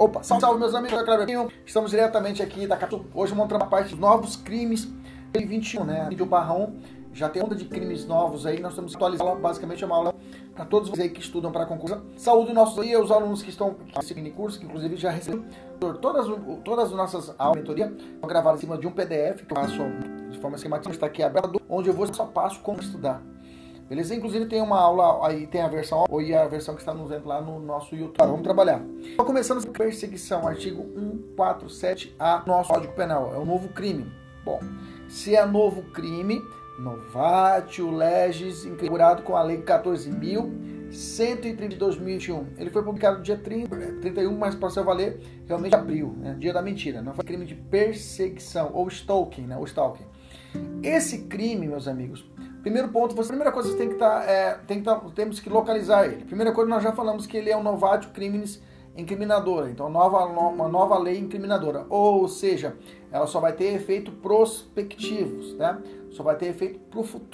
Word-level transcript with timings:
Opa, 0.00 0.22
salve, 0.22 0.40
salve 0.40 0.58
meus 0.58 0.74
amigos, 0.74 1.52
Estamos 1.66 1.90
diretamente 1.90 2.42
aqui 2.42 2.66
da 2.66 2.74
Capital. 2.74 3.04
Hoje 3.14 3.34
mostrando 3.34 3.64
a 3.64 3.66
parte 3.66 3.90
dos 3.90 3.98
novos 3.98 4.34
crimes 4.34 4.86
2021, 5.30 5.84
né? 5.84 6.06
Vídeo 6.08 6.24
barrão 6.24 6.72
já 7.12 7.28
tem 7.28 7.42
onda 7.42 7.54
de 7.54 7.66
crimes 7.66 8.06
novos 8.06 8.46
aí, 8.46 8.60
nós 8.60 8.72
estamos 8.72 8.96
atualizando 8.96 9.36
basicamente 9.36 9.84
é 9.84 9.86
uma 9.86 9.96
aula 9.96 10.14
para 10.54 10.64
todos 10.64 10.88
vocês 10.88 11.06
aí 11.06 11.12
que 11.12 11.20
estudam 11.20 11.52
para 11.52 11.66
concurso. 11.66 12.00
Saúde 12.16 12.54
nossos 12.54 12.78
aí, 12.78 12.96
os 12.96 13.10
alunos 13.10 13.42
que 13.42 13.50
estão 13.50 13.76
seguindo 14.00 14.30
curso, 14.34 14.58
que 14.58 14.64
inclusive 14.64 14.96
já 14.96 15.10
receberam 15.10 15.44
todas, 16.00 16.26
todas 16.64 16.86
as 16.86 16.92
nossas 16.92 17.34
aulas 17.38 17.56
de 17.56 17.60
mentoria 17.60 17.94
estão 18.14 18.26
gravadas 18.26 18.60
em 18.60 18.62
cima 18.62 18.78
de 18.78 18.86
um 18.86 18.92
PDF 18.92 19.44
que 19.46 19.52
eu 19.52 19.56
faço 19.56 19.82
de 20.30 20.38
forma 20.38 20.56
esquemática, 20.56 20.90
está 20.90 21.04
aqui 21.04 21.22
aberto, 21.22 21.60
onde 21.68 21.90
eu 21.90 21.94
vou 21.94 22.06
só 22.14 22.24
passo 22.24 22.58
como 22.60 22.80
estudar. 22.80 23.20
Beleza? 23.90 24.14
Inclusive 24.14 24.46
tem 24.46 24.62
uma 24.62 24.78
aula 24.78 25.26
aí, 25.26 25.48
tem 25.48 25.62
a 25.62 25.66
versão 25.66 26.04
ou 26.08 26.20
a 26.20 26.46
versão 26.46 26.76
que 26.76 26.80
está 26.80 26.94
nos 26.94 27.10
vendo 27.10 27.26
lá 27.26 27.42
no 27.42 27.58
nosso 27.58 27.96
YouTube. 27.96 28.18
vamos 28.18 28.42
trabalhar. 28.42 28.80
Estou 29.00 29.26
começando 29.26 29.66
com 29.66 29.72
perseguição, 29.72 30.46
artigo 30.46 30.86
147A, 31.36 32.46
nosso 32.46 32.72
Código 32.72 32.92
Penal. 32.92 33.34
É 33.34 33.38
um 33.38 33.44
novo 33.44 33.68
crime. 33.70 34.06
Bom, 34.44 34.60
se 35.08 35.34
é 35.34 35.44
novo 35.44 35.82
crime, 35.90 36.40
novatio 36.78 37.90
legis, 37.90 38.64
inaugurado 38.64 39.22
com 39.22 39.36
a 39.36 39.42
Lei 39.42 39.60
14.130 39.60 41.66
de 41.66 41.74
2021. 41.74 42.46
Ele 42.58 42.70
foi 42.70 42.84
publicado 42.84 43.20
dia 43.22 43.38
30, 43.38 43.76
31, 44.00 44.38
mas 44.38 44.54
para 44.54 44.70
seu 44.70 44.84
valer, 44.84 45.18
realmente 45.48 45.74
abril, 45.74 46.14
né? 46.16 46.36
dia 46.38 46.52
da 46.52 46.62
mentira. 46.62 47.02
Não 47.02 47.12
foi 47.12 47.24
crime 47.24 47.44
de 47.44 47.56
perseguição 47.56 48.70
ou 48.72 48.86
stalking, 48.86 49.48
né? 49.48 49.58
O 49.58 49.64
stalking. 49.64 50.06
Esse 50.80 51.22
crime, 51.22 51.66
meus 51.66 51.88
amigos, 51.88 52.24
Primeiro 52.62 52.88
ponto, 52.88 53.14
você, 53.14 53.28
primeira 53.28 53.52
coisa, 53.52 53.70
você 53.70 53.76
tem 53.76 53.88
que 53.88 53.94
tá, 53.94 54.24
é, 54.24 54.58
tem 54.66 54.78
que 54.78 54.84
tá, 54.84 55.00
temos 55.14 55.40
que 55.40 55.48
localizar 55.48 56.06
ele. 56.06 56.24
Primeira 56.24 56.52
coisa, 56.52 56.68
nós 56.68 56.82
já 56.82 56.92
falamos 56.92 57.26
que 57.26 57.36
ele 57.36 57.50
é 57.50 57.56
um 57.56 57.62
novatio 57.62 58.10
criminis 58.10 58.60
incriminadora, 58.96 59.70
então 59.70 59.88
nova, 59.88 60.24
uma 60.26 60.68
nova 60.68 60.98
lei 60.98 61.18
incriminadora, 61.18 61.86
ou 61.88 62.28
seja, 62.28 62.76
ela 63.12 63.26
só 63.26 63.40
vai 63.40 63.52
ter 63.52 63.74
efeito 63.74 64.12
prospectivos, 64.12 65.54
né? 65.56 65.78
Só 66.10 66.22
vai 66.22 66.36
ter 66.36 66.46
efeito 66.46 66.80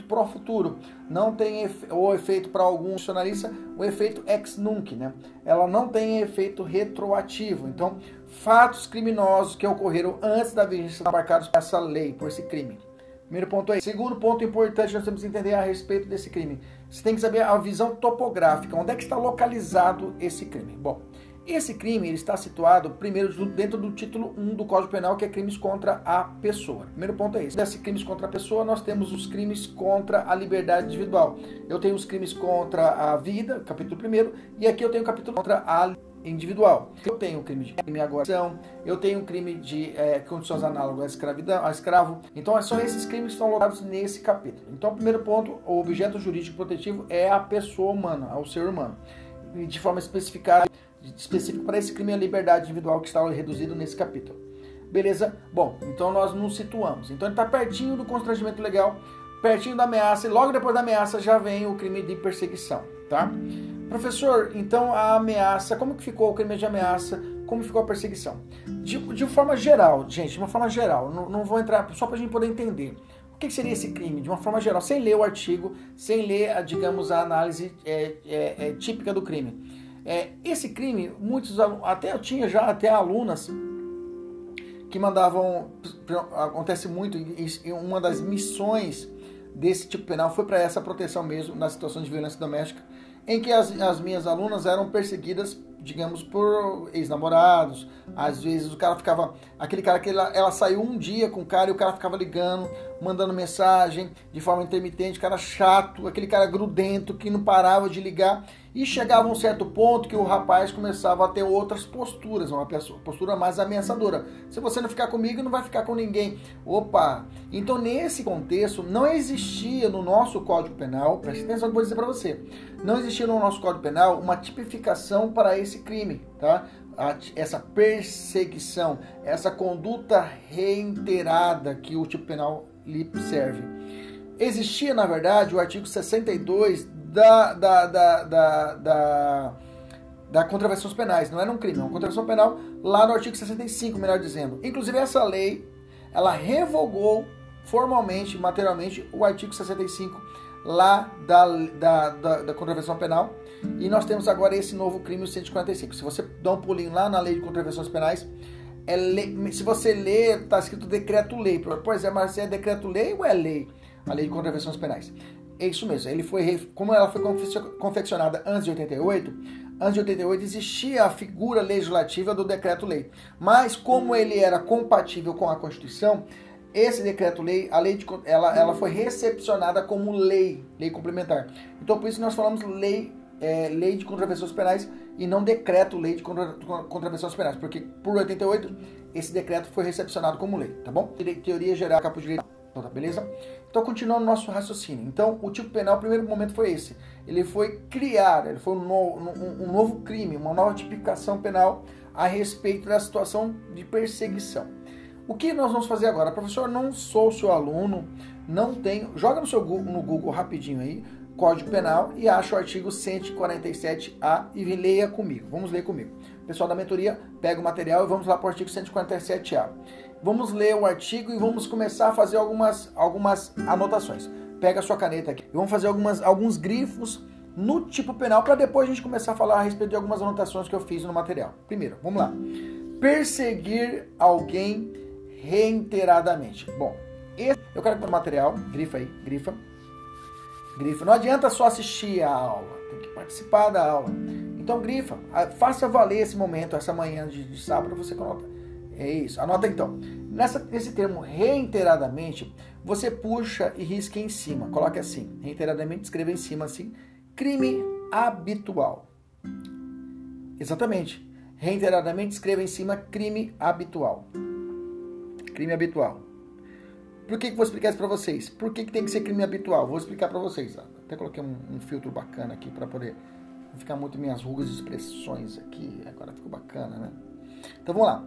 para 0.06 0.20
o 0.20 0.27
futuro. 0.27 0.78
Não 1.08 1.34
tem 1.34 1.64
efe, 1.64 1.86
ou 1.90 2.14
efeito 2.14 2.51
para 2.51 2.62
algum 2.62 2.92
funcionalista, 2.92 3.52
o 3.77 3.84
efeito 3.84 4.22
ex 4.27 4.56
nunc, 4.58 4.95
né? 4.95 5.12
Ela 5.45 5.67
não 5.67 5.89
tem 5.89 6.20
efeito 6.20 6.62
retroativo. 6.62 7.68
Então, 7.68 7.98
fatos 8.27 8.86
criminosos 8.86 9.56
que 9.56 9.67
ocorreram 9.67 10.18
antes 10.22 10.52
da 10.52 10.64
vigência 10.64 11.11
marcados 11.11 11.48
por 11.48 11.58
essa 11.58 11.78
lei, 11.78 12.12
por 12.12 12.28
esse 12.28 12.42
crime. 12.42 12.78
Primeiro 13.27 13.48
ponto 13.48 13.73
aí. 13.73 13.81
Segundo 13.81 14.17
ponto 14.17 14.45
importante, 14.45 14.95
nós 14.95 15.05
temos 15.05 15.20
que 15.20 15.27
entender 15.27 15.55
a 15.55 15.61
respeito 15.61 16.09
desse 16.09 16.31
crime. 16.31 16.61
Você 16.89 17.03
tem 17.03 17.14
que 17.14 17.20
saber 17.20 17.42
a 17.42 17.57
visão 17.59 17.95
topográfica, 17.97 18.77
onde 18.77 18.92
é 18.92 18.95
que 18.95 19.03
está 19.03 19.17
localizado 19.17 20.14
esse 20.20 20.47
crime. 20.47 20.77
Bom, 20.77 21.03
esse 21.47 21.75
crime 21.75 22.09
ele 22.09 22.17
está 22.17 22.37
situado 22.37 22.91
primeiro 22.91 23.33
dentro 23.47 23.79
do 23.79 23.92
título 23.92 24.35
1 24.37 24.55
do 24.55 24.64
Código 24.64 24.91
Penal, 24.91 25.17
que 25.17 25.25
é 25.25 25.29
crimes 25.29 25.57
contra 25.57 26.03
a 26.05 26.25
pessoa. 26.25 26.87
Primeiro 26.87 27.14
ponto 27.14 27.39
é 27.39 27.45
esse. 27.45 27.57
Desses 27.57 27.81
crimes 27.81 28.03
contra 28.03 28.27
a 28.27 28.31
pessoa, 28.31 28.64
nós 28.64 28.83
temos 28.83 29.13
os 29.13 29.27
crimes 29.27 29.67
contra 29.67 30.29
a 30.29 30.35
liberdade 30.35 30.87
individual. 30.87 31.37
Eu 31.69 31.79
tenho 31.81 31.95
os 31.95 32.05
crimes 32.05 32.33
contra 32.33 32.89
a 32.89 33.17
vida, 33.17 33.61
capítulo 33.61 34.01
1, 34.01 34.33
e 34.58 34.67
aqui 34.67 34.85
eu 34.85 34.91
tenho 34.91 35.03
o 35.03 35.07
capítulo 35.07 35.37
contra 35.37 35.58
a 35.67 35.95
individual. 36.27 36.92
Eu 37.05 37.17
tenho 37.17 37.42
crime 37.42 37.64
de 37.64 38.01
agora, 38.01 38.27
eu 38.85 38.97
tenho 38.97 39.23
crime 39.25 39.55
de 39.55 39.97
é, 39.97 40.19
condições 40.19 40.63
análogas 40.63 41.05
à 41.05 41.07
escravidão, 41.07 41.64
a 41.64 41.70
escravo. 41.70 42.20
Então 42.35 42.61
são 42.61 42.81
esses 42.81 43.07
crimes 43.07 43.29
que 43.29 43.33
estão 43.33 43.51
locados 43.51 43.81
nesse 43.81 44.20
capítulo. 44.20 44.67
Então, 44.73 44.95
primeiro 44.95 45.20
ponto, 45.20 45.59
o 45.64 45.81
objeto 45.81 46.19
jurídico 46.19 46.57
protetivo 46.57 47.07
é 47.09 47.31
a 47.31 47.39
pessoa 47.39 47.92
humana, 47.92 48.31
é 48.35 48.39
o 48.39 48.45
ser 48.45 48.67
humano. 48.69 48.97
De 49.55 49.81
forma 49.81 49.98
especificada, 49.98 50.67
específica 51.17 51.64
para 51.64 51.79
esse 51.79 51.92
crime 51.92 52.13
a 52.13 52.17
liberdade 52.17 52.64
individual 52.64 53.01
que 53.01 53.07
está 53.07 53.27
reduzido 53.29 53.75
nesse 53.75 53.97
capítulo. 53.97 54.39
Beleza? 54.91 55.37
Bom, 55.53 55.79
então 55.83 56.13
nós 56.13 56.35
nos 56.35 56.57
situamos. 56.57 57.11
Então 57.11 57.29
ele 57.29 57.33
está 57.33 57.45
pertinho 57.45 57.97
do 57.97 58.05
constrangimento 58.05 58.61
legal, 58.61 58.97
pertinho 59.41 59.77
da 59.77 59.85
ameaça, 59.85 60.27
e 60.27 60.31
logo 60.31 60.53
depois 60.53 60.75
da 60.75 60.81
ameaça 60.81 61.20
já 61.20 61.39
vem 61.39 61.67
o 61.67 61.75
crime 61.75 62.03
de 62.03 62.17
perseguição, 62.17 62.83
tá? 63.08 63.31
Professor, 63.89 64.51
então 64.55 64.92
a 64.92 65.14
ameaça, 65.14 65.77
como 65.77 65.95
que 65.95 66.02
ficou 66.02 66.30
o 66.30 66.35
crime 66.35 66.57
de 66.57 66.67
ameaça? 66.67 67.23
Como 67.47 67.63
ficou 67.63 67.83
a 67.83 67.86
perseguição? 67.86 68.41
De, 68.83 68.98
de 68.98 69.27
forma 69.27 69.57
geral, 69.57 70.05
gente, 70.08 70.33
de 70.33 70.39
uma 70.39 70.48
forma 70.48 70.69
geral, 70.69 71.13
não, 71.13 71.29
não 71.29 71.45
vou 71.45 71.61
entrar 71.61 71.89
só 71.95 72.07
para 72.07 72.17
a 72.17 72.19
gente 72.19 72.30
poder 72.30 72.48
entender. 72.48 72.96
O 73.33 73.39
que, 73.39 73.51
seria 73.51 73.73
esse 73.73 73.92
crime? 73.92 74.20
De 74.20 74.29
uma 74.29 74.39
forma 74.39 74.61
geral, 74.61 74.80
sem 74.80 75.01
ler 75.01 75.14
o 75.14 75.23
artigo, 75.23 75.75
sem 75.95 76.27
ler, 76.27 76.64
digamos, 76.64 77.13
a 77.13 77.20
análise 77.20 77.73
é, 77.85 78.14
é, 78.27 78.55
é, 78.58 78.73
típica 78.73 79.13
do 79.13 79.23
crime. 79.23 79.86
É, 80.05 80.30
esse 80.42 80.70
crime, 80.70 81.13
muitos 81.20 81.61
até 81.61 82.13
eu 82.13 82.19
tinha 82.19 82.48
já 82.48 82.63
até 82.63 82.89
alunas 82.89 83.51
que 84.91 84.98
mandavam, 84.98 85.70
acontece 86.33 86.89
muito, 86.89 87.19
e 87.19 87.73
uma 87.73 88.01
das 88.01 88.20
missões 88.20 89.08
desse 89.55 89.89
tipo 89.89 90.05
penal 90.05 90.35
foi 90.35 90.45
para 90.45 90.58
essa 90.58 90.80
proteção 90.80 91.23
mesmo 91.23 91.55
nas 91.55 91.73
situações 91.73 92.05
de 92.05 92.11
violência 92.11 92.39
doméstica 92.39 92.83
em 93.27 93.41
que 93.41 93.53
as, 93.53 93.79
as 93.81 94.01
minhas 94.01 94.27
alunas 94.27 94.67
eram 94.67 94.91
perseguidas, 94.91 95.59
digamos, 95.81 96.23
por 96.23 96.91
ex-namorados. 96.92 97.87
Às 98.14 98.42
vezes 98.42 98.73
o 98.73 98.77
cara 98.77 98.97
ficava. 98.97 99.35
Aquele 99.59 99.83
cara 99.83 99.98
que 99.98 100.11
ela, 100.11 100.31
ela 100.35 100.51
saiu 100.51 100.81
um 100.81 100.97
dia 100.97 101.29
com 101.29 101.42
o 101.42 101.47
cara 101.47 101.70
e 101.70 101.73
o 101.73 101.77
cara 101.77 101.92
ficava 101.92 102.17
ligando, 102.17 102.69
mandando 103.01 103.33
mensagem 103.33 104.11
de 104.33 104.40
forma 104.40 104.62
intermitente, 104.62 105.20
cara 105.20 105.36
chato, 105.36 106.07
aquele 106.07 106.27
cara 106.27 106.46
grudento 106.46 107.14
que 107.14 107.30
não 107.30 107.42
parava 107.42 107.89
de 107.89 108.01
ligar. 108.01 108.46
E 108.74 108.84
chegava 108.84 109.27
um 109.27 109.34
certo 109.34 109.64
ponto 109.64 110.07
que 110.07 110.14
o 110.14 110.23
rapaz 110.23 110.70
começava 110.70 111.24
a 111.24 111.29
ter 111.29 111.42
outras 111.42 111.86
posturas, 111.86 112.51
uma 112.51 112.67
postura 112.67 113.34
mais 113.34 113.58
ameaçadora. 113.58 114.27
Se 114.51 114.61
você 114.61 114.83
não 114.83 114.89
ficar 114.90 115.07
comigo, 115.07 115.42
não 115.42 115.51
vai 115.51 115.62
ficar 115.62 115.83
com 115.83 115.95
ninguém. 115.95 116.39
Opa! 116.62 117.24
Então, 117.51 117.79
nesse 117.79 118.23
contexto, 118.23 118.83
não 118.83 119.07
existia 119.07 119.89
no 119.89 120.02
nosso 120.02 120.42
Código 120.42 120.74
Penal, 120.74 121.18
preste 121.20 121.45
atenção 121.45 121.61
que 121.61 121.70
eu 121.70 121.73
vou 121.73 121.83
dizer 121.83 121.95
para 121.95 122.07
você, 122.07 122.45
não 122.84 122.98
existia 122.98 123.27
no 123.27 123.39
nosso 123.39 123.63
Código 123.63 123.83
Penal 123.83 124.20
uma 124.20 124.36
tipificação 124.36 125.33
para 125.33 125.58
esse 125.58 125.78
crime, 125.78 126.20
tá? 126.39 126.67
essa 127.34 127.58
perseguição, 127.58 128.99
essa 129.23 129.50
conduta 129.50 130.20
reiterada 130.48 131.75
que 131.75 131.94
o 131.94 132.06
tipo 132.06 132.25
penal 132.25 132.66
lhe 132.86 133.10
serve. 133.28 133.62
Existia, 134.38 134.94
na 134.94 135.06
verdade, 135.06 135.54
o 135.54 135.58
artigo 135.58 135.86
62 135.86 136.86
da, 136.94 137.54
da, 137.54 137.86
da, 137.86 138.22
da, 138.22 138.74
da, 138.74 139.52
da 140.30 140.44
contravenções 140.44 140.94
penais. 140.94 141.30
Não 141.30 141.40
era 141.40 141.50
um 141.50 141.56
crime, 141.56 141.78
uma 141.78 141.90
contravenção 141.90 142.26
penal 142.26 142.58
lá 142.82 143.06
no 143.06 143.14
artigo 143.14 143.36
65, 143.36 143.98
melhor 143.98 144.18
dizendo. 144.18 144.60
Inclusive, 144.62 144.98
essa 144.98 145.24
lei, 145.24 145.66
ela 146.12 146.30
revogou 146.30 147.26
formalmente, 147.64 148.38
materialmente, 148.38 149.08
o 149.12 149.24
artigo 149.24 149.52
65 149.52 150.20
lá 150.64 151.10
da, 151.26 151.46
da, 151.46 152.10
da, 152.10 152.42
da 152.42 152.54
contravenção 152.54 152.96
penal. 152.96 153.34
E 153.78 153.88
nós 153.88 154.04
temos 154.04 154.28
agora 154.28 154.54
esse 154.54 154.74
novo 154.74 155.00
crime, 155.00 155.22
o 155.22 155.26
145. 155.26 155.94
Se 155.94 156.02
você 156.02 156.22
dá 156.42 156.52
um 156.52 156.60
pulinho 156.60 156.92
lá 156.92 157.08
na 157.08 157.20
lei 157.20 157.34
de 157.34 157.40
contravenções 157.40 157.88
penais, 157.88 158.26
é 158.86 158.96
lei, 158.96 159.52
se 159.52 159.62
você 159.62 159.92
ler, 159.92 160.42
está 160.42 160.58
escrito 160.58 160.86
decreto-lei. 160.86 161.62
Pois 161.82 162.04
é, 162.04 162.10
mas 162.10 162.38
é 162.38 162.46
decreto-lei 162.46 163.14
ou 163.14 163.24
é 163.24 163.32
lei? 163.32 163.68
A 164.06 164.14
lei 164.14 164.26
de 164.26 164.30
contravenções 164.30 164.76
penais. 164.76 165.12
É 165.58 165.66
isso 165.66 165.86
mesmo. 165.86 166.10
Ele 166.10 166.22
foi, 166.22 166.70
como 166.74 166.94
ela 166.94 167.10
foi 167.10 167.20
confeccionada 167.78 168.42
antes 168.46 168.64
de 168.64 168.70
88, 168.70 169.34
antes 169.80 169.94
de 169.94 170.00
88 170.00 170.44
existia 170.44 171.04
a 171.04 171.10
figura 171.10 171.62
legislativa 171.62 172.34
do 172.34 172.44
decreto-lei. 172.44 173.10
Mas 173.40 173.74
como 173.74 174.14
ele 174.14 174.38
era 174.38 174.58
compatível 174.60 175.34
com 175.34 175.48
a 175.48 175.56
Constituição, 175.56 176.24
esse 176.72 177.02
decreto-lei, 177.02 177.68
a 177.72 177.80
lei 177.80 177.96
de, 177.96 178.06
ela, 178.24 178.56
ela 178.56 178.74
foi 178.74 178.90
recepcionada 178.90 179.82
como 179.82 180.12
lei, 180.12 180.62
lei 180.78 180.90
complementar. 180.90 181.48
Então 181.82 181.98
por 181.98 182.08
isso 182.08 182.20
nós 182.20 182.34
falamos 182.34 182.62
lei, 182.62 183.12
é, 183.40 183.68
lei 183.68 183.96
de 183.96 184.04
contravenções 184.04 184.52
penais 184.52 184.88
e 185.18 185.26
não 185.26 185.42
decreto-lei 185.42 186.16
de 186.16 186.22
contra, 186.22 186.54
contravenções 186.88 187.34
penais, 187.34 187.56
porque 187.56 187.80
por 187.80 188.16
88 188.16 188.76
esse 189.14 189.32
decreto 189.32 189.68
foi 189.68 189.84
recepcionado 189.84 190.38
como 190.38 190.56
lei, 190.56 190.68
tá 190.84 190.92
bom? 190.92 191.14
Teoria 191.42 191.74
geral, 191.74 192.00
capo 192.00 192.20
de 192.20 192.28
direito, 192.28 192.44
tá 192.74 192.82
beleza? 192.82 193.26
Então 193.70 193.82
continuando 193.82 194.22
o 194.22 194.26
nosso 194.26 194.50
raciocínio. 194.50 195.06
Então 195.06 195.38
o 195.42 195.50
tipo 195.50 195.70
penal, 195.70 195.96
o 195.96 196.00
primeiro 196.00 196.26
momento 196.28 196.54
foi 196.54 196.72
esse. 196.72 196.96
Ele 197.26 197.44
foi 197.44 197.78
criar, 197.90 198.46
ele 198.46 198.58
foi 198.58 198.74
um 198.74 198.84
novo, 198.84 199.18
um, 199.18 199.64
um 199.64 199.72
novo 199.72 200.00
crime, 200.00 200.36
uma 200.36 200.52
nova 200.52 200.74
tipificação 200.74 201.40
penal 201.40 201.84
a 202.14 202.26
respeito 202.26 202.88
da 202.88 202.98
situação 203.00 203.54
de 203.74 203.84
perseguição. 203.84 204.66
O 205.28 205.34
que 205.34 205.52
nós 205.52 205.72
vamos 205.72 205.86
fazer 205.86 206.06
agora? 206.06 206.30
Professor, 206.30 206.69
não 206.69 206.92
sou 206.92 207.32
seu 207.32 207.50
aluno, 207.50 208.08
não 208.48 208.74
tenho. 208.74 209.16
Joga 209.19 209.40
no 209.40 209.46
seu 209.46 209.64
no 209.64 210.02
Google 210.02 210.30
rapidinho 210.30 210.80
aí, 210.80 211.04
Código 211.36 211.70
Penal 211.70 212.12
e 212.16 212.28
acha 212.28 212.54
o 212.54 212.58
artigo 212.58 212.88
147A 212.88 214.46
e 214.54 214.64
leia 214.64 215.06
comigo. 215.08 215.46
Vamos 215.50 215.70
ler 215.70 215.82
comigo. 215.82 216.10
Pessoal 216.46 216.68
da 216.68 216.74
mentoria, 216.74 217.20
pega 217.40 217.60
o 217.60 217.64
material 217.64 218.04
e 218.04 218.08
vamos 218.08 218.26
lá 218.26 218.36
para 218.38 218.46
o 218.46 218.48
artigo 218.48 218.70
147A. 218.70 219.68
Vamos 220.22 220.52
ler 220.52 220.74
o 220.74 220.86
artigo 220.86 221.32
e 221.32 221.38
vamos 221.38 221.66
começar 221.66 222.08
a 222.08 222.12
fazer 222.12 222.36
algumas, 222.36 222.90
algumas 222.96 223.56
anotações. 223.58 224.30
Pega 224.60 224.80
a 224.80 224.82
sua 224.82 224.96
caneta 224.96 225.30
aqui. 225.30 225.44
Vamos 225.52 225.70
fazer 225.70 225.88
algumas, 225.88 226.22
alguns 226.22 226.56
grifos 226.56 227.22
no 227.54 227.82
tipo 227.82 228.14
penal 228.14 228.42
para 228.42 228.54
depois 228.54 228.88
a 228.88 228.92
gente 228.92 229.02
começar 229.02 229.32
a 229.32 229.36
falar 229.36 229.60
a 229.60 229.62
respeito 229.62 229.90
de 229.90 229.96
algumas 229.96 230.20
anotações 230.22 230.68
que 230.68 230.74
eu 230.74 230.80
fiz 230.80 231.04
no 231.04 231.12
material. 231.12 231.54
Primeiro, 231.66 231.96
vamos 232.02 232.20
lá. 232.20 232.32
Perseguir 233.00 234.08
alguém 234.18 234.92
reiteradamente. 235.42 236.70
Bom, 236.78 236.96
eu 237.36 237.82
quero 237.82 237.98
que 237.98 238.06
o 238.06 238.10
material, 238.10 238.54
grifa 238.72 238.96
aí, 238.96 239.04
grifa. 239.24 239.54
Grifa. 240.78 241.05
Não 241.05 241.12
adianta 241.12 241.49
só 241.50 241.67
assistir 241.67 242.23
a 242.23 242.31
aula, 242.31 242.76
tem 242.90 243.00
que 243.00 243.08
participar 243.08 243.70
da 243.70 243.90
aula. 243.90 244.11
Então 244.58 244.81
grifa, 244.81 245.19
faça 245.58 245.88
valer 245.88 246.20
esse 246.20 246.37
momento, 246.37 246.76
essa 246.76 246.93
manhã 246.93 247.26
de, 247.28 247.44
de 247.44 247.61
sábado, 247.61 247.94
você 247.94 248.14
anota. 248.14 248.44
É 248.99 249.11
isso, 249.11 249.40
anota 249.40 249.67
então. 249.67 249.99
Nessa, 250.31 250.58
nesse 250.58 250.93
termo 250.93 251.20
reiteradamente, 251.20 252.55
você 252.84 253.11
puxa 253.11 253.73
e 253.76 253.84
risca 253.84 254.19
em 254.19 254.28
cima. 254.28 254.69
Coloque 254.69 254.99
assim, 254.99 255.38
reiteradamente, 255.43 256.05
escreva 256.05 256.31
em 256.31 256.37
cima 256.37 256.64
assim, 256.64 256.94
crime 257.34 257.82
habitual. 258.11 259.11
Exatamente. 260.58 261.25
Reiteradamente, 261.56 262.34
escreva 262.34 262.62
em 262.62 262.67
cima 262.67 262.96
crime 262.96 263.55
habitual 263.58 264.29
crime 265.56 265.72
habitual. 265.72 266.20
Por 267.26 267.38
que, 267.38 267.50
que 267.50 267.56
vou 267.56 267.64
explicar 267.64 267.88
isso 267.88 267.99
para 267.99 268.06
vocês? 268.06 268.49
Por 268.49 268.73
que, 268.73 268.84
que 268.84 268.93
tem 268.93 269.05
que 269.05 269.11
ser 269.11 269.20
crime 269.23 269.43
habitual? 269.43 269.87
Vou 269.87 269.99
explicar 269.99 270.28
para 270.28 270.38
vocês. 270.38 270.78
Até 270.78 271.17
coloquei 271.17 271.43
um, 271.43 271.56
um 271.75 271.81
filtro 271.81 272.11
bacana 272.11 272.55
aqui 272.55 272.70
para 272.70 272.87
poder 272.87 273.17
ficar 273.76 273.96
muito 273.96 274.19
minhas 274.19 274.43
rugas 274.43 274.69
de 274.69 274.75
expressões 274.75 275.58
aqui. 275.58 276.02
Agora 276.06 276.32
ficou 276.32 276.50
bacana, 276.50 276.96
né? 276.96 277.11
Então 277.82 277.94
vamos 277.94 278.08
lá. 278.08 278.25